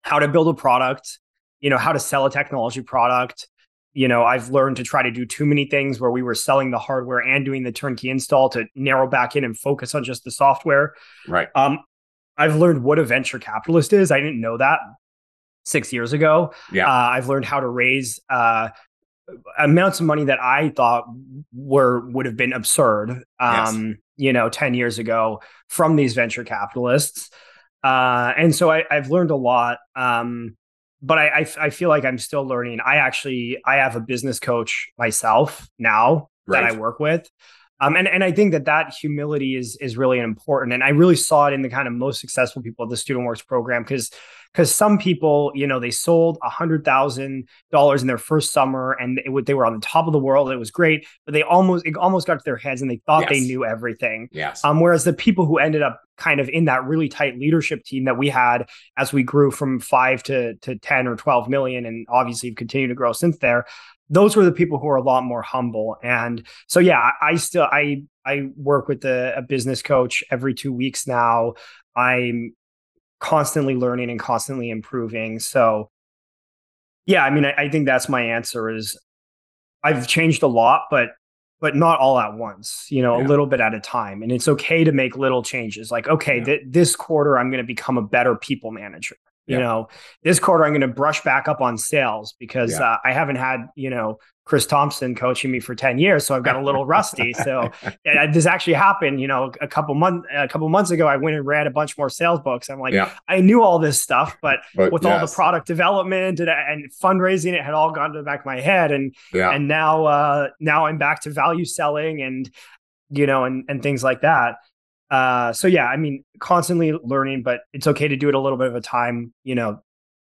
how 0.03 0.19
to 0.19 0.29
build 0.29 0.49
a 0.49 0.55
product, 0.55 1.19
you 1.61 1.71
know, 1.71 1.79
how 1.79 1.93
to 1.93 1.99
sell 1.99 2.27
a 2.27 2.31
technology 2.31 2.83
product. 2.83 3.49
You 3.93 4.09
know, 4.09 4.25
I've 4.25 4.51
learned 4.51 4.77
to 4.77 4.85
try 4.85 5.03
to 5.03 5.11
do 5.11 5.27
too 5.27 5.45
many 5.45 5.65
things 5.65 5.99
where 5.99 6.11
we 6.11 6.23
were 6.23 6.35
selling 6.35 6.71
the 6.71 6.79
hardware 6.79 7.19
and 7.19 7.45
doing 7.45 7.65
the 7.65 7.73
turnkey 7.73 8.09
install 8.09 8.49
to 8.51 8.67
narrow 8.75 9.09
back 9.09 9.35
in 9.35 9.45
and 9.45 9.59
focus 9.59 9.95
on 9.95 10.05
just 10.05 10.25
the 10.25 10.31
software. 10.31 10.95
Right. 11.27 11.49
Um, 11.55 11.81
I've 12.37 12.57
learned 12.57 12.85
what 12.85 12.99
a 12.99 13.05
venture 13.05 13.39
capitalist 13.39 13.93
is. 13.93 14.11
I 14.11 14.21
didn't 14.21 14.41
know 14.41 14.57
that 14.59 14.79
six 15.65 15.93
years 15.93 16.13
ago. 16.13 16.55
Yeah. 16.73 16.87
Uh, 16.87 17.11
I've 17.11 17.29
learned 17.29 17.45
how 17.45 17.61
to 17.61 17.69
raise 17.69 18.21
uh, 18.31 18.69
amounts 19.59 20.01
of 20.01 20.07
money 20.07 20.25
that 20.25 20.41
I 20.41 20.71
thought 20.71 21.05
were 21.53 22.01
would 22.11 22.27
have 22.27 22.37
been 22.37 22.53
absurd, 22.53 23.25
um, 23.39 23.87
yes. 23.87 23.97
you 24.17 24.33
know, 24.33 24.49
10 24.49 24.75
years 24.75 24.99
ago 24.99 25.43
from 25.69 25.97
these 25.97 26.15
venture 26.15 26.45
capitalists. 26.45 27.31
Uh, 27.83 28.33
and 28.37 28.55
so 28.55 28.71
I, 28.71 28.85
have 28.91 29.11
learned 29.11 29.31
a 29.31 29.37
lot. 29.37 29.79
Um, 29.97 30.57
but 31.03 31.19
I, 31.19 31.29
I, 31.29 31.47
I, 31.59 31.71
feel 31.71 31.89
like 31.89 32.05
I'm 32.05 32.19
still 32.19 32.47
learning. 32.47 32.81
I 32.85 32.97
actually, 32.97 33.59
I 33.65 33.77
have 33.77 33.97
a 33.97 34.01
business 34.01 34.39
coach 34.39 34.91
myself 34.99 35.67
now 35.79 36.29
right. 36.47 36.61
that 36.61 36.71
I 36.71 36.77
work 36.77 37.01
with. 37.01 37.27
Um, 37.81 37.97
and, 37.97 38.07
and 38.07 38.23
I 38.23 38.33
think 38.33 38.53
that 38.53 38.67
that 38.67 38.93
humility 38.93 39.57
is, 39.57 39.79
is 39.81 39.97
really 39.97 40.19
important. 40.19 40.75
And 40.75 40.85
I 40.85 40.91
really 40.91 41.17
saw 41.17 41.47
it 41.47 41.55
in 41.55 41.63
the 41.63 41.71
kind 41.71 41.89
of 41.89 41.95
most 41.95 42.21
successful 42.21 42.61
people 42.61 42.85
of 42.85 42.91
the 42.91 42.97
Student 42.99 43.25
Works 43.25 43.41
program 43.41 43.83
because 43.83 44.11
because 44.53 44.75
some 44.75 44.99
people, 44.99 45.53
you 45.55 45.67
know, 45.67 45.79
they 45.79 45.91
sold 45.91 46.39
a 46.43 46.49
hundred 46.49 46.85
thousand 46.85 47.49
dollars 47.71 48.03
in 48.03 48.09
their 48.09 48.19
first 48.19 48.53
summer, 48.53 48.93
and 48.93 49.21
it, 49.25 49.47
they 49.47 49.55
were 49.55 49.67
on 49.67 49.75
the 49.75 49.81
top 49.81 50.07
of 50.07 50.13
the 50.13 50.19
world. 50.19 50.51
It 50.51 50.57
was 50.57 50.71
great, 50.71 51.07
but 51.25 51.35
they 51.35 51.43
almost 51.43 51.87
it 51.87 51.97
almost 51.97 52.27
got 52.27 52.39
to 52.39 52.45
their 52.45 52.57
heads, 52.57 52.83
and 52.83 52.91
they 52.91 53.01
thought 53.07 53.23
yes. 53.23 53.31
they 53.31 53.41
knew 53.41 53.65
everything. 53.65 54.29
Yes. 54.33 54.65
Um. 54.65 54.81
Whereas 54.81 55.05
the 55.05 55.13
people 55.13 55.47
who 55.47 55.59
ended 55.59 55.83
up 55.83 56.01
kind 56.17 56.41
of 56.41 56.49
in 56.49 56.65
that 56.67 56.85
really 56.85 57.09
tight 57.09 57.39
leadership 57.39 57.85
team 57.85 58.05
that 58.05 58.19
we 58.19 58.29
had 58.29 58.69
as 58.97 59.13
we 59.13 59.23
grew 59.23 59.51
from 59.51 59.79
five 59.79 60.23
to 60.25 60.55
to 60.57 60.77
ten 60.79 61.07
or 61.07 61.17
twelve 61.17 61.49
million, 61.49 61.87
and 61.87 62.07
obviously 62.11 62.49
have 62.49 62.57
continued 62.57 62.89
to 62.89 62.95
grow 62.95 63.13
since 63.13 63.39
there. 63.39 63.67
Those 64.13 64.35
were 64.35 64.45
the 64.45 64.53
people 64.53 64.79
who 64.79 64.89
are 64.89 64.97
a 64.97 65.03
lot 65.03 65.23
more 65.23 65.43
humble, 65.43 65.97
and 66.03 66.45
so 66.67 66.81
yeah, 66.81 66.99
I, 66.99 67.13
I 67.31 67.35
still 67.37 67.69
I 67.71 68.03
I 68.27 68.49
work 68.57 68.89
with 68.89 69.05
a, 69.05 69.35
a 69.37 69.43
business 69.43 69.83
coach 69.83 70.25
every 70.31 70.55
two 70.55 70.73
weeks 70.73 71.07
now. 71.07 71.55
I'm 71.97 72.55
constantly 73.21 73.75
learning 73.75 74.11
and 74.11 74.19
constantly 74.19 74.71
improving. 74.71 75.39
So 75.39 75.91
yeah, 77.07 77.25
I 77.25 77.31
mean, 77.31 77.45
I, 77.45 77.53
I, 77.57 77.69
think 77.69 77.87
that's 77.87 78.09
my 78.09 78.23
answer 78.23 78.71
is 78.71 78.99
I've 79.83 80.07
changed 80.07 80.43
a 80.43 80.47
lot, 80.47 80.83
but 80.91 81.11
but 81.61 81.77
not 81.77 82.01
all 82.01 82.19
at 82.19 82.35
once, 82.35 82.87
you 82.89 83.03
know, 83.03 83.19
yeah. 83.19 83.27
a 83.27 83.29
little 83.29 83.47
bit 83.47 83.61
at 83.61 83.75
a 83.75 83.81
time. 83.81 84.23
And 84.23 84.33
it's 84.33 84.49
okay 84.49 84.83
to 84.83 84.93
make 84.93 85.17
little 85.17 85.43
changes. 85.43 85.91
Like, 85.91 86.09
okay, 86.09 86.39
yeah. 86.39 86.45
th- 86.45 86.63
this 86.67 86.97
quarter 86.97 87.39
I'm 87.39 87.51
going 87.51 87.63
to 87.63 87.67
become 87.67 87.99
a 87.99 88.03
better 88.03 88.35
people 88.35 88.71
manager. 88.71 89.17
You 89.47 89.57
yeah. 89.57 89.63
know, 89.63 89.89
this 90.23 90.39
quarter 90.39 90.65
I'm 90.65 90.73
going 90.73 90.83
to 90.83 90.89
brush 90.89 91.23
back 91.23 91.49
up 91.49 91.61
on 91.61 91.77
sales 91.77 92.35
because 92.39 92.79
uh, 92.79 92.97
I 93.05 93.13
haven't 93.13 93.37
had, 93.37 93.67
you 93.75 93.91
know, 93.91 94.19
Chris 94.51 94.67
Thompson 94.67 95.15
coaching 95.15 95.53
me 95.53 95.61
for 95.61 95.77
10 95.77 95.99
years. 95.99 96.27
So 96.27 96.35
I've 96.35 96.43
got 96.43 96.57
a 96.57 96.61
little 96.61 96.85
rusty. 96.85 97.33
So 97.45 97.71
this 98.05 98.47
actually 98.47 98.75
happened, 98.75 99.21
you 99.21 99.27
know, 99.27 99.53
a 99.61 99.69
couple 99.69 99.95
months, 99.95 100.27
a 100.35 100.47
couple 100.47 100.69
months 100.69 100.91
ago, 100.91 101.07
I 101.07 101.17
went 101.17 101.37
and 101.37 101.47
read 101.47 101.67
a 101.67 101.71
bunch 101.71 101.97
more 101.97 102.11
sales 102.11 102.41
books. 102.41 102.69
I'm 102.69 102.81
like, 102.81 102.93
yeah. 102.93 103.13
I 103.29 103.41
knew 103.41 103.63
all 103.63 103.79
this 103.79 104.01
stuff, 104.01 104.37
but, 104.43 104.59
but 104.75 104.93
with 104.93 105.05
yes. 105.05 105.13
all 105.13 105.27
the 105.27 105.33
product 105.33 105.67
development 105.67 106.41
and, 106.41 106.51
and, 106.51 106.93
fundraising, 106.93 107.55
it 107.55 107.63
had 107.63 107.75
all 107.75 107.93
gone 107.93 108.13
to 108.13 108.19
the 108.19 108.25
back 108.25 108.41
of 108.41 108.47
my 108.47 108.61
head. 108.61 108.93
And, 108.93 109.15
yeah. 109.33 109.53
and 109.53 109.69
now, 109.69 110.05
uh, 110.05 110.49
now 110.59 110.87
I'm 110.87 110.99
back 110.99 111.23
to 111.23 111.31
value 111.31 111.65
selling 111.65 112.21
and, 112.21 112.51
you 113.09 113.27
know, 113.27 113.45
and, 113.45 113.65
and 113.69 113.83
things 113.83 114.05
like 114.05 114.21
that. 114.23 114.57
Uh, 115.11 115.53
so 115.53 115.67
yeah, 115.67 115.87
I 115.87 115.97
mean, 115.97 116.25
constantly 116.39 116.93
learning, 116.93 117.43
but 117.43 117.63
it's 117.73 117.87
okay 117.87 118.09
to 118.09 118.17
do 118.17 118.29
it 118.29 118.35
a 118.35 118.39
little 118.39 118.59
bit 118.59 118.69
of 118.69 118.77
a 118.77 118.81
time, 118.81 119.33
you 119.43 119.55
know, 119.55 119.83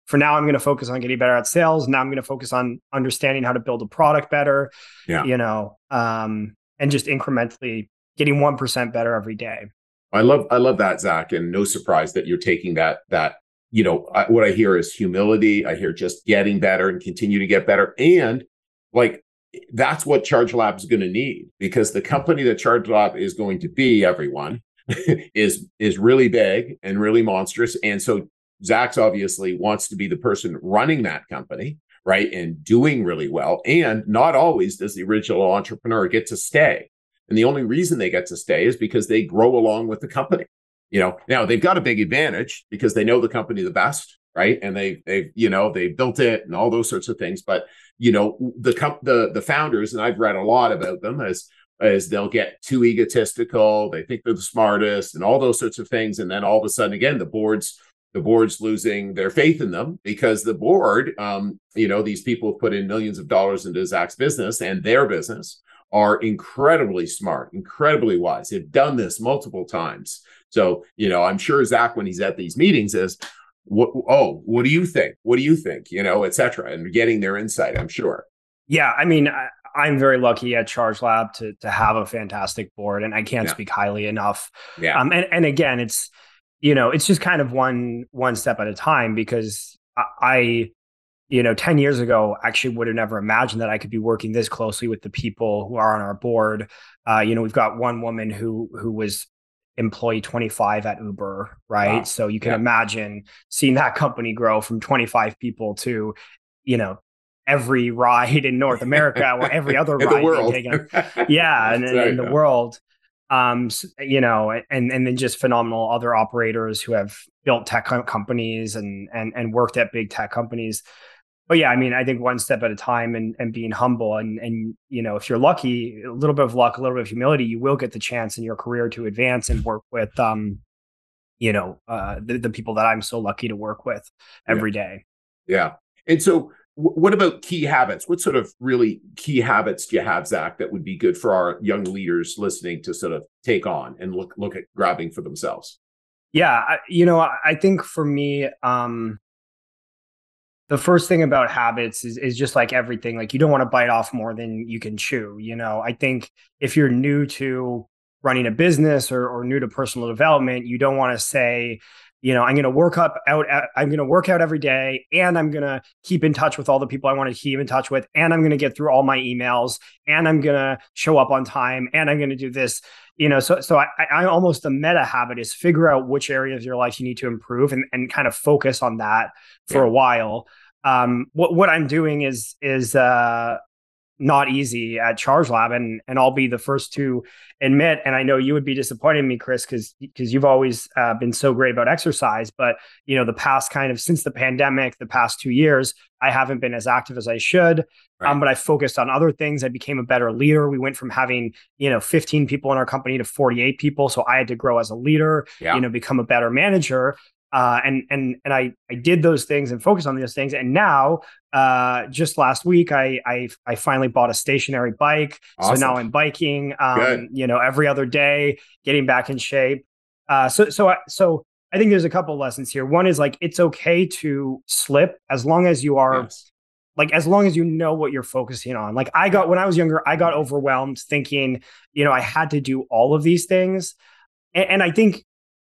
for 0.06 0.18
now 0.18 0.34
i'm 0.34 0.44
going 0.44 0.54
to 0.54 0.60
focus 0.60 0.88
on 0.88 1.00
getting 1.00 1.18
better 1.18 1.36
at 1.36 1.46
sales. 1.46 1.88
Now 1.88 2.00
i'm 2.00 2.08
going 2.08 2.16
to 2.16 2.22
focus 2.22 2.52
on 2.52 2.80
understanding 2.92 3.42
how 3.42 3.52
to 3.52 3.60
build 3.60 3.82
a 3.82 3.86
product 3.86 4.30
better 4.30 4.70
yeah. 5.08 5.24
you 5.24 5.36
know 5.36 5.78
um, 5.90 6.54
and 6.78 6.90
just 6.90 7.06
incrementally 7.06 7.88
getting 8.16 8.36
1% 8.36 8.92
better 8.92 9.14
every 9.14 9.34
day. 9.34 9.66
I 10.12 10.20
love 10.20 10.46
i 10.50 10.58
love 10.58 10.78
that 10.78 11.00
zach 11.00 11.32
and 11.32 11.50
no 11.50 11.64
surprise 11.64 12.12
that 12.12 12.26
you're 12.26 12.38
taking 12.38 12.74
that 12.74 12.98
that 13.08 13.36
you 13.70 13.82
know 13.82 14.06
I, 14.14 14.24
what 14.24 14.44
i 14.44 14.52
hear 14.52 14.76
is 14.76 14.92
humility. 14.92 15.66
I 15.66 15.74
hear 15.74 15.92
just 15.92 16.24
getting 16.24 16.60
better 16.60 16.88
and 16.88 17.00
continue 17.00 17.38
to 17.40 17.46
get 17.46 17.66
better. 17.66 17.94
And 17.98 18.44
like 18.92 19.24
that's 19.72 20.04
what 20.04 20.24
charge 20.24 20.52
lab 20.52 20.76
is 20.76 20.84
going 20.84 21.00
to 21.00 21.08
need 21.08 21.48
because 21.58 21.92
the 21.92 22.00
company 22.00 22.42
that 22.44 22.58
charge 22.58 22.88
lab 22.88 23.16
is 23.16 23.34
going 23.34 23.60
to 23.60 23.68
be 23.68 24.04
everyone 24.04 24.62
is 25.34 25.66
is 25.78 25.98
really 25.98 26.28
big 26.28 26.78
and 26.82 27.00
really 27.00 27.22
monstrous 27.22 27.76
and 27.82 28.02
so 28.02 28.28
Zach's 28.64 28.98
obviously 28.98 29.56
wants 29.56 29.88
to 29.88 29.96
be 29.96 30.08
the 30.08 30.16
person 30.16 30.58
running 30.62 31.02
that 31.02 31.28
company, 31.28 31.78
right? 32.04 32.32
And 32.32 32.62
doing 32.64 33.04
really 33.04 33.28
well. 33.28 33.60
And 33.66 34.06
not 34.06 34.34
always 34.34 34.76
does 34.76 34.94
the 34.94 35.02
original 35.02 35.52
entrepreneur 35.52 36.08
get 36.08 36.26
to 36.26 36.36
stay. 36.36 36.90
And 37.28 37.38
the 37.38 37.44
only 37.44 37.62
reason 37.62 37.98
they 37.98 38.10
get 38.10 38.26
to 38.26 38.36
stay 38.36 38.66
is 38.66 38.76
because 38.76 39.06
they 39.06 39.24
grow 39.24 39.56
along 39.56 39.88
with 39.88 40.00
the 40.00 40.08
company. 40.08 40.44
You 40.90 41.00
know, 41.00 41.18
now 41.28 41.44
they've 41.46 41.60
got 41.60 41.78
a 41.78 41.82
big 41.82 42.00
advantage 42.00 42.66
because 42.70 42.94
they 42.94 43.04
know 43.04 43.20
the 43.20 43.28
company 43.28 43.62
the 43.62 43.70
best, 43.70 44.18
right? 44.34 44.58
And 44.62 44.76
they 44.76 45.02
they've, 45.06 45.30
you 45.34 45.50
know, 45.50 45.72
they 45.72 45.88
built 45.88 46.20
it 46.20 46.44
and 46.44 46.54
all 46.54 46.70
those 46.70 46.88
sorts 46.88 47.08
of 47.08 47.18
things. 47.18 47.42
But 47.42 47.64
you 47.98 48.12
know, 48.12 48.52
the 48.60 48.72
the 49.02 49.30
the 49.32 49.42
founders, 49.42 49.94
and 49.94 50.02
I've 50.02 50.18
read 50.18 50.36
a 50.36 50.42
lot 50.42 50.72
about 50.72 51.00
them 51.00 51.20
as 51.20 51.48
as 51.80 52.08
they'll 52.08 52.28
get 52.28 52.62
too 52.62 52.84
egotistical, 52.84 53.90
they 53.90 54.02
think 54.02 54.22
they're 54.24 54.34
the 54.34 54.40
smartest 54.40 55.14
and 55.14 55.24
all 55.24 55.38
those 55.38 55.58
sorts 55.58 55.78
of 55.78 55.88
things. 55.88 56.18
And 56.18 56.30
then 56.30 56.44
all 56.44 56.58
of 56.58 56.64
a 56.64 56.68
sudden, 56.68 56.94
again, 56.94 57.18
the 57.18 57.26
boards 57.26 57.78
the 58.14 58.20
board's 58.20 58.60
losing 58.60 59.12
their 59.12 59.28
faith 59.28 59.60
in 59.60 59.72
them 59.72 59.98
because 60.04 60.44
the 60.44 60.54
board, 60.54 61.14
um, 61.18 61.58
you 61.74 61.88
know, 61.88 62.00
these 62.00 62.22
people 62.22 62.52
have 62.52 62.60
put 62.60 62.72
in 62.72 62.86
millions 62.86 63.18
of 63.18 63.26
dollars 63.26 63.66
into 63.66 63.84
Zach's 63.84 64.14
business 64.14 64.62
and 64.62 64.82
their 64.82 65.08
business 65.08 65.60
are 65.92 66.16
incredibly 66.18 67.06
smart, 67.06 67.50
incredibly 67.52 68.16
wise. 68.16 68.48
They've 68.48 68.70
done 68.70 68.96
this 68.96 69.20
multiple 69.20 69.64
times. 69.64 70.22
So, 70.50 70.84
you 70.96 71.08
know, 71.08 71.24
I'm 71.24 71.38
sure 71.38 71.64
Zach, 71.64 71.96
when 71.96 72.06
he's 72.06 72.20
at 72.20 72.36
these 72.36 72.56
meetings, 72.56 72.94
is 72.94 73.18
what 73.64 73.90
oh, 74.08 74.42
what 74.44 74.64
do 74.64 74.70
you 74.70 74.86
think? 74.86 75.16
What 75.22 75.36
do 75.36 75.42
you 75.42 75.56
think? 75.56 75.90
You 75.90 76.04
know, 76.04 76.22
et 76.22 76.34
cetera, 76.34 76.72
and 76.72 76.92
getting 76.92 77.18
their 77.18 77.36
insight, 77.36 77.78
I'm 77.78 77.88
sure. 77.88 78.26
Yeah. 78.68 78.92
I 78.92 79.04
mean, 79.04 79.28
I'm 79.74 79.98
very 79.98 80.18
lucky 80.18 80.54
at 80.54 80.66
Charge 80.66 81.02
Lab 81.02 81.32
to 81.34 81.54
to 81.60 81.70
have 81.70 81.96
a 81.96 82.06
fantastic 82.06 82.74
board, 82.76 83.02
and 83.02 83.14
I 83.14 83.22
can't 83.22 83.46
yeah. 83.46 83.52
speak 83.52 83.70
highly 83.70 84.06
enough. 84.06 84.50
Yeah. 84.80 85.00
Um, 85.00 85.12
and, 85.12 85.26
and 85.30 85.44
again, 85.44 85.80
it's 85.80 86.10
you 86.64 86.74
know, 86.74 86.90
it's 86.90 87.06
just 87.06 87.20
kind 87.20 87.42
of 87.42 87.52
one 87.52 88.06
one 88.10 88.36
step 88.36 88.58
at 88.58 88.66
a 88.66 88.74
time 88.74 89.14
because 89.14 89.78
I, 89.96 90.70
you 91.28 91.42
know, 91.42 91.54
10 91.54 91.76
years 91.76 92.00
ago, 92.00 92.36
actually 92.42 92.76
would 92.76 92.86
have 92.86 92.96
never 92.96 93.18
imagined 93.18 93.60
that 93.60 93.68
I 93.68 93.76
could 93.76 93.90
be 93.90 93.98
working 93.98 94.32
this 94.32 94.48
closely 94.48 94.88
with 94.88 95.02
the 95.02 95.10
people 95.10 95.68
who 95.68 95.76
are 95.76 95.94
on 95.94 96.00
our 96.00 96.14
board. 96.14 96.70
Uh, 97.06 97.20
you 97.20 97.34
know, 97.34 97.42
we've 97.42 97.52
got 97.52 97.76
one 97.76 98.00
woman 98.00 98.30
who 98.30 98.70
who 98.72 98.92
was 98.92 99.26
employee 99.76 100.22
25 100.22 100.86
at 100.86 101.02
Uber, 101.02 101.58
right? 101.68 101.98
Wow. 101.98 102.02
So 102.04 102.28
you 102.28 102.40
can 102.40 102.52
yeah. 102.52 102.56
imagine 102.56 103.24
seeing 103.50 103.74
that 103.74 103.94
company 103.94 104.32
grow 104.32 104.60
from 104.60 104.80
25 104.80 105.38
people 105.38 105.74
to, 105.76 106.14
you 106.62 106.76
know, 106.78 106.98
every 107.46 107.90
ride 107.90 108.44
in 108.44 108.58
North 108.58 108.82
America 108.82 109.32
or 109.32 109.50
every 109.50 109.76
other 109.78 109.96
ride 109.96 110.22
being 110.22 110.52
taken. 110.52 110.88
Yeah, 111.28 111.74
and 111.74 111.84
in 111.84 112.16
the 112.16 112.30
world. 112.30 112.78
Um, 113.30 113.70
you 113.98 114.20
know, 114.20 114.50
and 114.70 114.92
and 114.92 115.06
then 115.06 115.16
just 115.16 115.38
phenomenal 115.38 115.90
other 115.90 116.14
operators 116.14 116.82
who 116.82 116.92
have 116.92 117.16
built 117.44 117.66
tech 117.66 117.86
companies 118.06 118.76
and 118.76 119.08
and 119.12 119.32
and 119.34 119.52
worked 119.52 119.76
at 119.76 119.92
big 119.92 120.10
tech 120.10 120.30
companies 120.30 120.82
but 121.46 121.58
yeah, 121.58 121.68
I 121.68 121.76
mean, 121.76 121.92
I 121.92 122.04
think 122.04 122.20
one 122.20 122.38
step 122.38 122.62
at 122.62 122.70
a 122.70 122.76
time 122.76 123.14
and 123.14 123.36
and 123.38 123.52
being 123.52 123.70
humble 123.70 124.16
and 124.16 124.38
and 124.38 124.76
you 124.88 125.02
know, 125.02 125.16
if 125.16 125.28
you're 125.28 125.38
lucky, 125.38 126.02
a 126.02 126.12
little 126.12 126.34
bit 126.34 126.44
of 126.44 126.54
luck, 126.54 126.78
a 126.78 126.80
little 126.80 126.96
bit 126.96 127.02
of 127.02 127.08
humility, 127.08 127.44
you 127.44 127.58
will 127.58 127.76
get 127.76 127.92
the 127.92 127.98
chance 127.98 128.38
in 128.38 128.44
your 128.44 128.56
career 128.56 128.88
to 128.90 129.06
advance 129.06 129.50
and 129.50 129.64
work 129.64 129.82
with 129.90 130.18
um, 130.18 130.60
you 131.38 131.52
know, 131.52 131.80
uh 131.86 132.16
the, 132.24 132.38
the 132.38 132.50
people 132.50 132.74
that 132.74 132.86
I'm 132.86 133.02
so 133.02 133.18
lucky 133.18 133.48
to 133.48 133.56
work 133.56 133.84
with 133.84 134.10
every 134.48 134.72
yeah. 134.72 134.82
day. 134.82 135.04
yeah. 135.46 135.72
And 136.06 136.22
so 136.22 136.52
what 136.76 137.14
about 137.14 137.42
key 137.42 137.62
habits? 137.62 138.08
What 138.08 138.20
sort 138.20 138.34
of 138.34 138.52
really 138.58 139.00
key 139.16 139.40
habits 139.40 139.86
do 139.86 139.96
you 139.96 140.02
have, 140.02 140.26
Zach, 140.26 140.58
that 140.58 140.72
would 140.72 140.84
be 140.84 140.96
good 140.96 141.16
for 141.16 141.32
our 141.32 141.58
young 141.62 141.84
leaders 141.84 142.34
listening 142.36 142.82
to 142.82 142.94
sort 142.94 143.12
of 143.12 143.22
take 143.44 143.66
on 143.66 143.96
and 144.00 144.14
look 144.14 144.34
look 144.36 144.56
at 144.56 144.64
grabbing 144.74 145.12
for 145.12 145.22
themselves? 145.22 145.78
Yeah, 146.32 146.78
you 146.88 147.06
know, 147.06 147.20
I 147.20 147.54
think 147.54 147.84
for 147.84 148.04
me, 148.04 148.48
um, 148.64 149.20
the 150.68 150.78
first 150.78 151.08
thing 151.08 151.22
about 151.22 151.50
habits 151.50 152.04
is 152.04 152.16
is 152.18 152.36
just 152.36 152.56
like 152.56 152.72
everything 152.72 153.16
like 153.16 153.32
you 153.32 153.38
don't 153.38 153.50
want 153.50 153.60
to 153.60 153.66
bite 153.66 153.90
off 153.90 154.12
more 154.12 154.34
than 154.34 154.68
you 154.68 154.80
can 154.80 154.96
chew 154.96 155.36
you 155.38 155.56
know 155.56 155.80
i 155.80 155.92
think 155.92 156.30
if 156.60 156.76
you're 156.76 156.88
new 156.88 157.26
to 157.26 157.86
running 158.22 158.46
a 158.46 158.50
business 158.50 159.12
or, 159.12 159.28
or 159.28 159.44
new 159.44 159.60
to 159.60 159.68
personal 159.68 160.08
development 160.08 160.66
you 160.66 160.78
don't 160.78 160.96
want 160.96 161.12
to 161.12 161.24
say 161.24 161.78
you 162.24 162.32
know 162.32 162.42
i'm 162.42 162.54
going 162.54 162.64
to 162.64 162.70
work 162.70 162.96
up 162.96 163.20
out 163.28 163.44
i'm 163.76 163.88
going 163.88 163.98
to 163.98 164.04
work 164.04 164.30
out 164.30 164.40
every 164.40 164.58
day 164.58 165.06
and 165.12 165.38
i'm 165.38 165.50
going 165.50 165.62
to 165.62 165.80
keep 166.02 166.24
in 166.24 166.32
touch 166.32 166.56
with 166.56 166.70
all 166.70 166.78
the 166.78 166.86
people 166.86 167.08
i 167.08 167.12
want 167.12 167.32
to 167.32 167.38
keep 167.38 167.60
in 167.60 167.66
touch 167.66 167.90
with 167.90 168.08
and 168.14 168.32
i'm 168.32 168.40
going 168.40 168.50
to 168.50 168.56
get 168.56 168.74
through 168.74 168.90
all 168.90 169.02
my 169.02 169.18
emails 169.18 169.78
and 170.08 170.26
i'm 170.26 170.40
going 170.40 170.56
to 170.56 170.78
show 170.94 171.18
up 171.18 171.30
on 171.30 171.44
time 171.44 171.88
and 171.92 172.08
i'm 172.08 172.16
going 172.16 172.30
to 172.30 172.36
do 172.36 172.50
this 172.50 172.80
you 173.18 173.28
know 173.28 173.40
so 173.40 173.60
so 173.60 173.76
i, 173.76 173.86
I 174.10 174.24
almost 174.24 174.62
the 174.62 174.70
meta 174.70 175.04
habit 175.04 175.38
is 175.38 175.52
figure 175.52 175.88
out 175.88 176.08
which 176.08 176.30
areas 176.30 176.62
of 176.62 176.64
your 176.64 176.76
life 176.76 176.98
you 176.98 177.04
need 177.04 177.18
to 177.18 177.26
improve 177.26 177.72
and, 177.72 177.84
and 177.92 178.10
kind 178.10 178.26
of 178.26 178.34
focus 178.34 178.82
on 178.82 178.96
that 178.96 179.30
for 179.68 179.82
yeah. 179.82 179.88
a 179.88 179.90
while 179.90 180.48
um 180.82 181.26
what 181.34 181.54
what 181.54 181.68
i'm 181.68 181.86
doing 181.86 182.22
is 182.22 182.54
is 182.62 182.96
uh 182.96 183.58
not 184.18 184.48
easy 184.48 184.98
at 184.98 185.18
charge 185.18 185.50
lab 185.50 185.72
and 185.72 186.00
and 186.06 186.18
i'll 186.18 186.30
be 186.30 186.46
the 186.46 186.58
first 186.58 186.92
to 186.92 187.24
admit 187.60 188.00
and 188.04 188.14
i 188.14 188.22
know 188.22 188.36
you 188.36 188.54
would 188.54 188.64
be 188.64 188.74
disappointed 188.74 189.18
in 189.18 189.28
me 189.28 189.36
chris 189.36 189.66
because 189.66 189.94
because 190.00 190.32
you've 190.32 190.44
always 190.44 190.88
uh, 190.96 191.14
been 191.14 191.32
so 191.32 191.52
great 191.52 191.72
about 191.72 191.88
exercise 191.88 192.50
but 192.50 192.76
you 193.06 193.16
know 193.16 193.24
the 193.24 193.32
past 193.32 193.70
kind 193.70 193.90
of 193.90 194.00
since 194.00 194.22
the 194.22 194.30
pandemic 194.30 194.96
the 194.98 195.06
past 195.06 195.40
two 195.40 195.50
years 195.50 195.94
i 196.20 196.30
haven't 196.30 196.60
been 196.60 196.74
as 196.74 196.86
active 196.86 197.18
as 197.18 197.26
i 197.26 197.38
should 197.38 197.84
right. 198.20 198.30
um, 198.30 198.38
but 198.38 198.48
i 198.48 198.54
focused 198.54 198.98
on 198.98 199.10
other 199.10 199.32
things 199.32 199.64
i 199.64 199.68
became 199.68 199.98
a 199.98 200.04
better 200.04 200.32
leader 200.32 200.70
we 200.70 200.78
went 200.78 200.96
from 200.96 201.10
having 201.10 201.52
you 201.78 201.90
know 201.90 202.00
15 202.00 202.46
people 202.46 202.70
in 202.70 202.78
our 202.78 202.86
company 202.86 203.18
to 203.18 203.24
48 203.24 203.78
people 203.78 204.08
so 204.08 204.24
i 204.28 204.36
had 204.36 204.48
to 204.48 204.56
grow 204.56 204.78
as 204.78 204.90
a 204.90 204.94
leader 204.94 205.46
yeah. 205.60 205.74
you 205.74 205.80
know 205.80 205.88
become 205.88 206.20
a 206.20 206.24
better 206.24 206.50
manager 206.50 207.16
uh, 207.54 207.80
and 207.84 208.02
and 208.10 208.36
and 208.44 208.52
I 208.52 208.72
I 208.90 208.96
did 208.96 209.22
those 209.22 209.44
things 209.44 209.70
and 209.70 209.80
focused 209.80 210.08
on 210.08 210.18
those 210.18 210.34
things. 210.34 210.54
And 210.54 210.72
now, 210.72 211.20
uh, 211.52 212.08
just 212.08 212.36
last 212.36 212.64
week, 212.64 212.90
I 212.90 213.20
I 213.24 213.48
I 213.64 213.76
finally 213.76 214.08
bought 214.08 214.28
a 214.28 214.34
stationary 214.34 214.90
bike. 214.90 215.38
Awesome. 215.56 215.76
So 215.76 215.86
now 215.86 215.94
I'm 215.94 216.10
biking. 216.10 216.74
Um, 216.80 217.28
you 217.32 217.46
know, 217.46 217.58
every 217.58 217.86
other 217.86 218.06
day, 218.06 218.58
getting 218.84 219.06
back 219.06 219.30
in 219.30 219.38
shape. 219.38 219.86
Uh, 220.28 220.48
so 220.48 220.68
so 220.68 220.88
I, 220.88 220.96
so 221.08 221.46
I 221.72 221.78
think 221.78 221.90
there's 221.90 222.04
a 222.04 222.10
couple 222.10 222.36
lessons 222.36 222.72
here. 222.72 222.84
One 222.84 223.06
is 223.06 223.20
like 223.20 223.38
it's 223.40 223.60
okay 223.60 224.06
to 224.06 224.60
slip 224.66 225.16
as 225.30 225.46
long 225.46 225.68
as 225.68 225.84
you 225.84 225.98
are. 225.98 226.22
Yes. 226.22 226.50
Like 226.96 227.12
as 227.12 227.24
long 227.24 227.46
as 227.46 227.54
you 227.54 227.64
know 227.64 227.94
what 227.94 228.10
you're 228.10 228.24
focusing 228.24 228.74
on. 228.74 228.96
Like 228.96 229.10
I 229.14 229.28
got 229.28 229.48
when 229.48 229.60
I 229.60 229.66
was 229.66 229.76
younger, 229.76 230.02
I 230.08 230.16
got 230.16 230.34
overwhelmed 230.34 230.98
thinking, 230.98 231.62
you 231.92 232.02
know, 232.02 232.12
I 232.12 232.20
had 232.20 232.50
to 232.50 232.60
do 232.60 232.82
all 232.90 233.14
of 233.14 233.22
these 233.22 233.46
things. 233.46 233.94
And, 234.54 234.70
and 234.70 234.82
I 234.82 234.90
think 234.90 235.24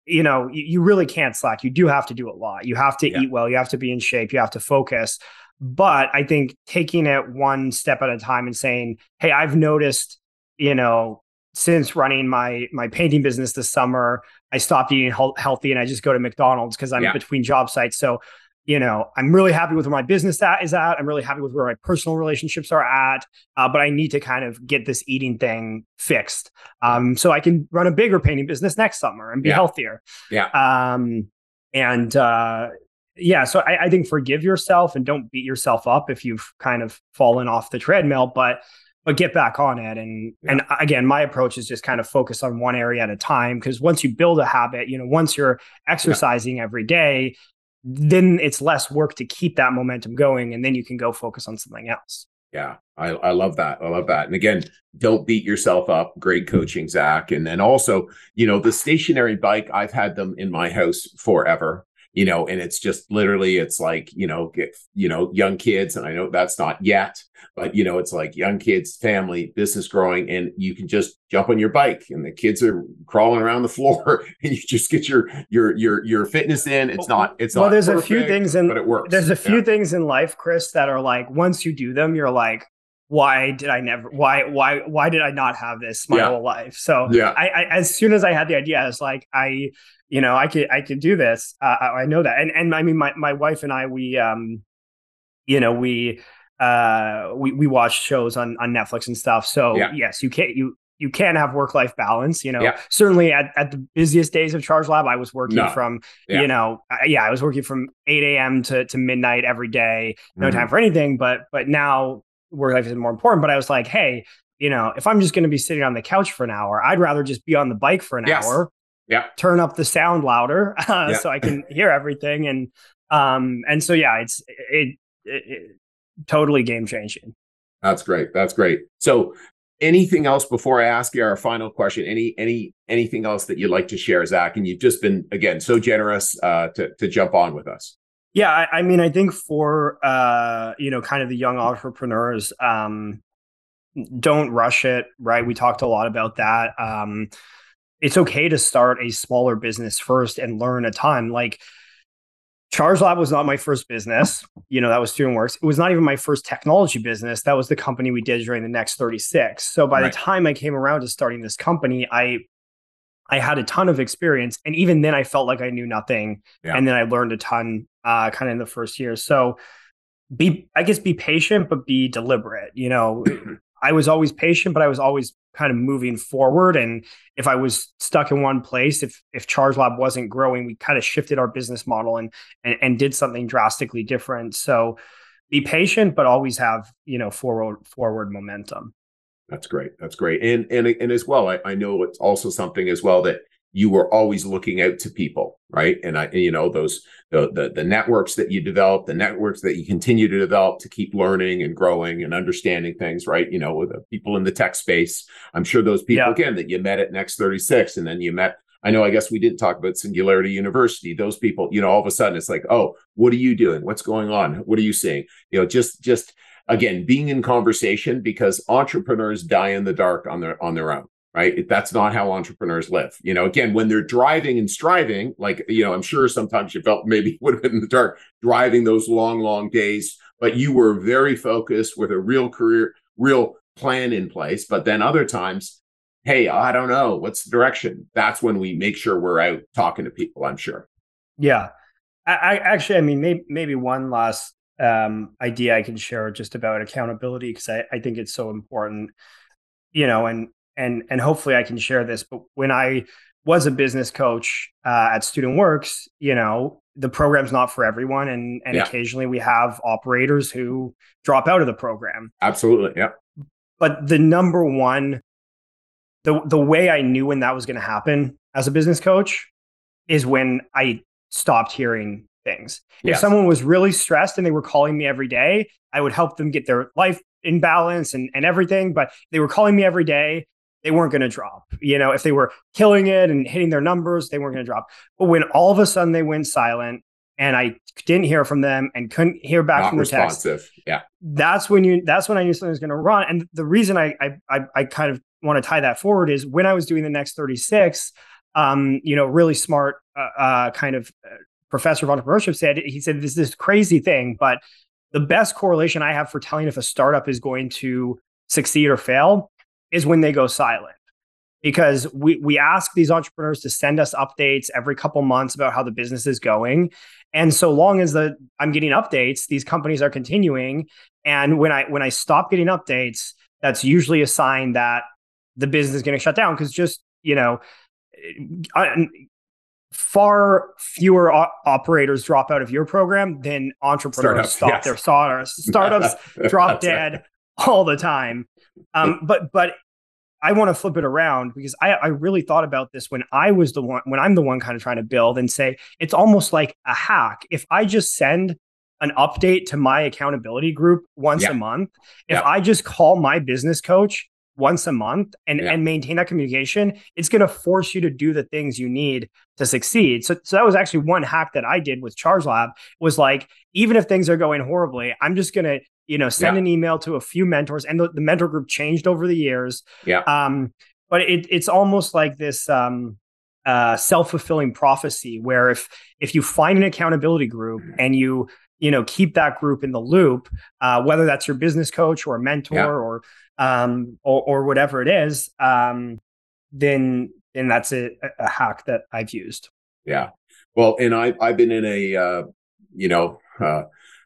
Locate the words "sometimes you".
226.28-226.82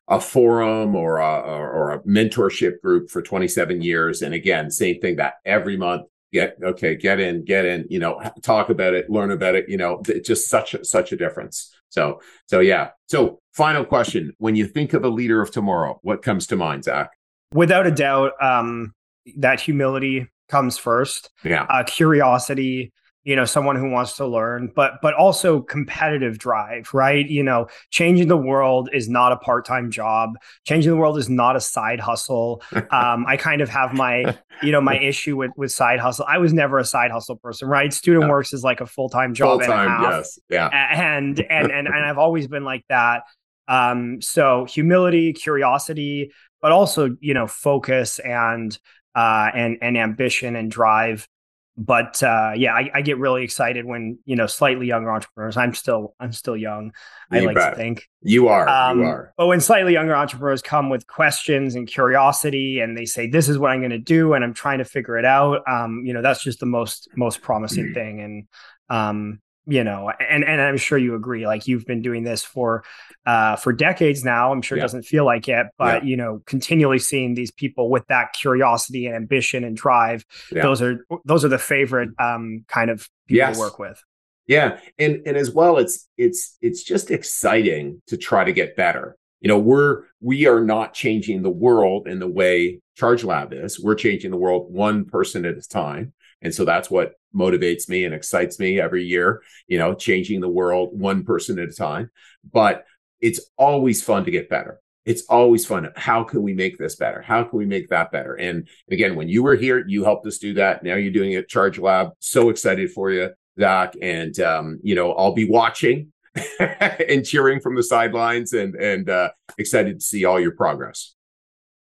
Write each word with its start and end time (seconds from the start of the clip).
a 0.07 0.19
forum 0.19 0.95
or 0.95 1.17
a, 1.17 1.39
or 1.41 1.91
a 1.91 1.99
mentorship 2.03 2.81
group 2.81 3.09
for 3.09 3.21
27 3.21 3.81
years. 3.81 4.21
And 4.21 4.33
again, 4.33 4.69
same 4.69 4.99
thing 4.99 5.15
that 5.17 5.35
every 5.45 5.77
month, 5.77 6.07
get, 6.31 6.57
okay, 6.61 6.95
get 6.95 7.19
in, 7.19 7.45
get 7.45 7.65
in, 7.65 7.85
you 7.89 7.99
know, 7.99 8.21
talk 8.41 8.69
about 8.69 8.93
it, 8.93 9.09
learn 9.09 9.31
about 9.31 9.55
it, 9.55 9.69
you 9.69 9.77
know, 9.77 10.01
it's 10.07 10.27
just 10.27 10.49
such 10.49 10.73
a, 10.73 10.83
such 10.83 11.11
a 11.11 11.15
difference. 11.15 11.73
So, 11.89 12.21
so 12.47 12.59
yeah. 12.59 12.89
So 13.07 13.39
final 13.53 13.85
question, 13.85 14.33
when 14.39 14.55
you 14.55 14.67
think 14.67 14.93
of 14.93 15.05
a 15.05 15.09
leader 15.09 15.41
of 15.41 15.51
tomorrow, 15.51 15.99
what 16.01 16.21
comes 16.21 16.47
to 16.47 16.55
mind, 16.55 16.83
Zach? 16.83 17.11
Without 17.53 17.85
a 17.85 17.91
doubt, 17.91 18.31
um, 18.41 18.93
that 19.37 19.61
humility 19.61 20.27
comes 20.49 20.77
first. 20.77 21.29
Yeah. 21.43 21.63
Uh, 21.63 21.83
curiosity, 21.83 22.91
you 23.24 23.36
know 23.36 23.45
someone 23.45 23.76
who 23.76 23.89
wants 23.89 24.17
to 24.17 24.28
learn 24.28 24.71
but 24.76 24.93
but 25.01 25.13
also 25.13 25.61
competitive 25.61 26.38
drive 26.38 26.93
right? 26.93 27.28
You 27.28 27.43
know 27.43 27.67
changing 27.89 28.28
the 28.28 28.38
world 28.38 28.89
is 28.93 29.09
not 29.09 29.32
a 29.32 29.38
part-time 29.38 29.91
job. 29.91 30.34
Changing 30.65 30.91
the 30.91 30.97
world 30.97 31.17
is 31.17 31.30
not 31.30 31.55
a 31.55 31.61
side 31.61 31.99
hustle. 31.99 32.61
Um, 32.91 33.26
i 33.28 33.38
kind 33.38 33.61
of 33.61 33.69
have 33.69 33.93
my 33.93 34.38
you 34.61 34.71
know 34.71 34.82
my 34.82 34.99
issue 34.99 35.36
with 35.36 35.51
with 35.55 35.71
side 35.71 35.99
hustle. 35.99 36.26
I 36.28 36.38
was 36.38 36.53
never 36.53 36.78
a 36.78 36.86
side 36.86 37.11
hustle 37.11 37.38
person 37.38 37.67
right? 37.67 37.91
Student 37.91 38.30
works 38.30 38.53
is 38.53 38.63
like 38.63 38.82
a 38.82 38.86
full-time 38.86 39.34
job 39.34 39.61
full-time 39.61 40.01
yes. 40.03 40.38
Yeah. 40.49 40.67
And 40.67 41.39
and 41.49 41.71
and, 41.71 41.88
and 41.88 42.05
i've 42.05 42.17
always 42.17 42.47
been 42.47 42.63
like 42.63 42.84
that. 42.89 43.24
Um 43.67 44.21
so 44.21 44.65
humility 44.65 45.34
curiosity 45.34 46.32
but 46.61 46.71
also 46.71 47.15
you 47.19 47.34
know 47.34 47.47
focus 47.47 48.19
and 48.19 48.78
uh 49.15 49.49
and 49.53 49.78
and 49.82 49.97
ambition 49.97 50.55
and 50.55 50.69
drive 50.69 51.28
but 51.76 52.21
uh, 52.21 52.51
yeah, 52.55 52.74
I, 52.74 52.91
I, 52.93 53.01
get 53.01 53.17
really 53.17 53.43
excited 53.43 53.86
when 53.86 54.19
you 54.26 54.36
know 54.36 54.45
slightly 54.45 54.86
younger 54.86 55.11
entrepreneurs. 55.11 55.57
I'm 55.57 55.74
still 55.74 56.13
I'm 56.19 56.32
still 56.32 56.55
young. 56.55 56.91
You 57.32 57.39
I 57.39 57.45
like 57.45 57.55
bet. 57.55 57.71
to 57.71 57.76
think 57.76 58.07
you 58.21 58.47
are. 58.47 58.67
Um, 58.69 58.99
you 58.99 59.05
are. 59.05 59.34
But 59.38 59.47
when 59.47 59.59
slightly 59.59 59.93
younger 59.93 60.15
entrepreneurs 60.15 60.61
come 60.61 60.89
with 60.89 61.07
questions 61.07 61.74
and 61.74 61.88
curiosity, 61.88 62.80
and 62.80 62.95
they 62.95 63.05
say, 63.05 63.28
"This 63.28 63.49
is 63.49 63.57
what 63.57 63.71
I'm 63.71 63.80
going 63.80 63.89
to 63.89 63.97
do," 63.97 64.34
and 64.34 64.43
I'm 64.43 64.53
trying 64.53 64.78
to 64.80 64.86
figure 64.86 65.17
it 65.17 65.26
out, 65.26 65.67
um, 65.67 66.03
you 66.05 66.13
know, 66.13 66.21
that's 66.21 66.43
just 66.43 66.59
the 66.59 66.67
most 66.67 67.09
most 67.15 67.41
promising 67.41 67.93
thing. 67.93 68.21
And 68.21 68.47
um, 68.89 69.41
you 69.66 69.84
know 69.84 70.11
and 70.20 70.43
and 70.43 70.61
i'm 70.61 70.78
sure 70.78 70.97
you 70.97 71.16
agree 71.16 71.47
like 71.47 71.68
you've 71.68 71.86
been 71.86 72.01
doing 72.01 72.24
this 72.24 72.43
for 72.43 72.84
uh 73.26 73.55
for 73.55 73.72
decades 73.72 74.24
now 74.24 74.51
i'm 74.51 74.61
sure 74.61 74.78
yeah. 74.78 74.84
it 74.84 74.86
doesn't 74.86 75.03
feel 75.03 75.26
like 75.26 75.47
it 75.47 75.68
but 75.78 76.03
yeah. 76.03 76.09
you 76.09 76.18
know 76.18 76.41
continually 76.45 76.99
seeing 76.99 77.34
these 77.34 77.51
people 77.51 77.89
with 77.89 78.05
that 78.07 78.34
curiosity 78.34 79.05
and 79.05 79.16
ambition 79.16 79.64
and 79.64 79.78
drive 79.78 80.26
yeah. 80.51 80.61
those 80.61 80.82
are 80.82 81.05
those 81.26 81.45
are 81.45 81.49
the 81.49 81.57
favorite 81.57 82.09
um 82.20 82.66
kind 82.68 82.89
of 82.89 83.09
people 83.28 83.38
yes. 83.38 83.55
to 83.55 83.59
work 83.59 83.80
with 83.80 84.01
yeah 84.47 84.80
and 84.99 85.22
and 85.26 85.38
as 85.38 85.51
well 85.51 85.78
it's 85.78 86.09
it's 86.18 86.57
it's 86.61 86.84
just 86.84 87.09
exciting 87.09 88.01
to 88.07 88.18
try 88.18 88.43
to 88.43 88.51
get 88.51 88.76
better 88.76 89.16
you 89.39 89.47
know 89.47 89.59
we're 89.59 90.03
we 90.20 90.45
are 90.45 90.61
not 90.61 90.93
changing 90.93 91.41
the 91.41 91.49
world 91.49 92.07
in 92.07 92.20
the 92.20 92.28
way 92.28 92.80
charge 92.97 93.24
lab 93.24 93.53
is 93.53 93.80
we're 93.80 93.95
changing 93.95 94.32
the 94.32 94.38
world 94.38 94.74
one 94.74 95.05
person 95.05 95.45
at 95.45 95.57
a 95.57 95.61
time 95.61 96.11
and 96.41 96.53
so 96.53 96.66
that's 96.66 96.91
what 96.91 97.14
motivates 97.36 97.89
me 97.89 98.05
and 98.05 98.13
excites 98.13 98.59
me 98.59 98.79
every 98.79 99.03
year, 99.03 99.41
you 99.67 99.77
know, 99.77 99.93
changing 99.93 100.41
the 100.41 100.49
world 100.49 100.89
one 100.91 101.23
person 101.23 101.59
at 101.59 101.69
a 101.69 101.73
time. 101.73 102.09
But 102.51 102.86
it's 103.21 103.39
always 103.57 104.03
fun 104.03 104.25
to 104.25 104.31
get 104.31 104.49
better. 104.49 104.79
It's 105.05 105.23
always 105.23 105.65
fun. 105.65 105.89
How 105.95 106.23
can 106.23 106.41
we 106.41 106.53
make 106.53 106.77
this 106.77 106.95
better? 106.95 107.21
How 107.21 107.43
can 107.43 107.57
we 107.57 107.65
make 107.65 107.89
that 107.89 108.11
better? 108.11 108.36
And 108.36 108.67
again, 108.89 109.15
when 109.15 109.27
you 109.27 109.43
were 109.43 109.55
here, 109.55 109.84
you 109.86 110.03
helped 110.03 110.25
us 110.27 110.38
do 110.38 110.53
that. 110.55 110.84
Now 110.84 110.95
you're 110.95 111.11
doing 111.11 111.34
it 111.34 111.49
Charge 111.49 111.77
Lab. 111.77 112.11
So 112.19 112.49
excited 112.49 112.91
for 112.91 113.11
you, 113.11 113.31
Zach. 113.59 113.95
And 114.01 114.38
um, 114.39 114.79
you 114.81 114.95
know, 114.95 115.13
I'll 115.13 115.34
be 115.34 115.49
watching 115.49 116.13
and 116.59 117.25
cheering 117.25 117.59
from 117.59 117.75
the 117.75 117.84
sidelines 117.84 118.53
and 118.53 118.75
and 118.75 119.09
uh, 119.09 119.29
excited 119.57 119.99
to 119.99 120.05
see 120.05 120.23
all 120.23 120.39
your 120.39 120.55
progress. 120.55 121.15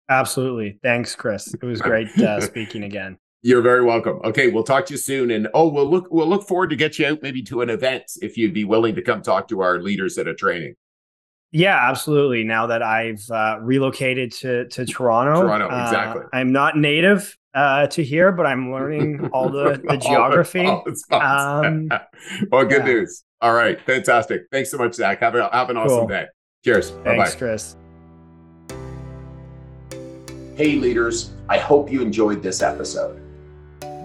Absolutely. 0.09 0.77
Thanks, 0.83 1.15
Chris. 1.15 1.53
It 1.53 1.63
was 1.63 1.81
great 1.81 2.09
uh, 2.19 2.41
speaking 2.41 2.83
again. 2.83 3.17
You're 3.43 3.61
very 3.61 3.83
welcome. 3.83 4.19
Okay, 4.23 4.49
we'll 4.49 4.63
talk 4.63 4.85
to 4.87 4.93
you 4.93 4.97
soon. 4.97 5.31
And 5.31 5.47
oh, 5.53 5.67
we'll 5.67 5.89
look 5.89 6.07
we'll 6.11 6.27
look 6.27 6.47
forward 6.47 6.69
to 6.69 6.75
get 6.75 6.99
you 6.99 7.07
out 7.07 7.21
maybe 7.21 7.41
to 7.43 7.61
an 7.61 7.69
event 7.69 8.03
if 8.21 8.37
you'd 8.37 8.53
be 8.53 8.65
willing 8.65 8.95
to 8.95 9.01
come 9.01 9.21
talk 9.21 9.47
to 9.47 9.61
our 9.61 9.81
leaders 9.81 10.17
at 10.17 10.27
a 10.27 10.35
training. 10.35 10.75
Yeah, 11.51 11.77
absolutely. 11.89 12.43
Now 12.43 12.67
that 12.67 12.83
I've 12.83 13.29
uh, 13.29 13.57
relocated 13.61 14.31
to 14.33 14.67
to 14.69 14.85
Toronto, 14.85 15.41
Toronto, 15.41 15.69
uh, 15.69 15.83
exactly. 15.83 16.23
I'm 16.31 16.51
not 16.51 16.77
native 16.77 17.35
uh, 17.53 17.87
to 17.87 18.03
here, 18.03 18.31
but 18.31 18.45
I'm 18.45 18.71
learning 18.71 19.27
all 19.33 19.49
the 19.49 19.81
the 19.83 19.97
geography. 19.97 20.65
all 20.65 20.83
the, 20.85 21.03
all 21.11 21.65
um, 21.65 21.89
well, 22.51 22.63
good 22.65 22.85
yeah. 22.85 22.93
news. 22.93 23.23
All 23.41 23.53
right, 23.53 23.81
fantastic. 23.81 24.43
Thanks 24.51 24.69
so 24.69 24.77
much, 24.77 24.93
Zach. 24.93 25.19
Have 25.19 25.35
a 25.35 25.49
have 25.51 25.69
an 25.69 25.77
awesome 25.77 25.99
cool. 25.99 26.07
day. 26.07 26.27
Cheers. 26.63 26.91
Thanks, 27.03 27.33
Bye-bye. 27.33 27.37
Chris. 27.37 27.75
Hey, 30.55 30.75
leaders. 30.75 31.31
I 31.49 31.57
hope 31.57 31.91
you 31.91 32.01
enjoyed 32.01 32.43
this 32.43 32.61
episode. 32.61 33.20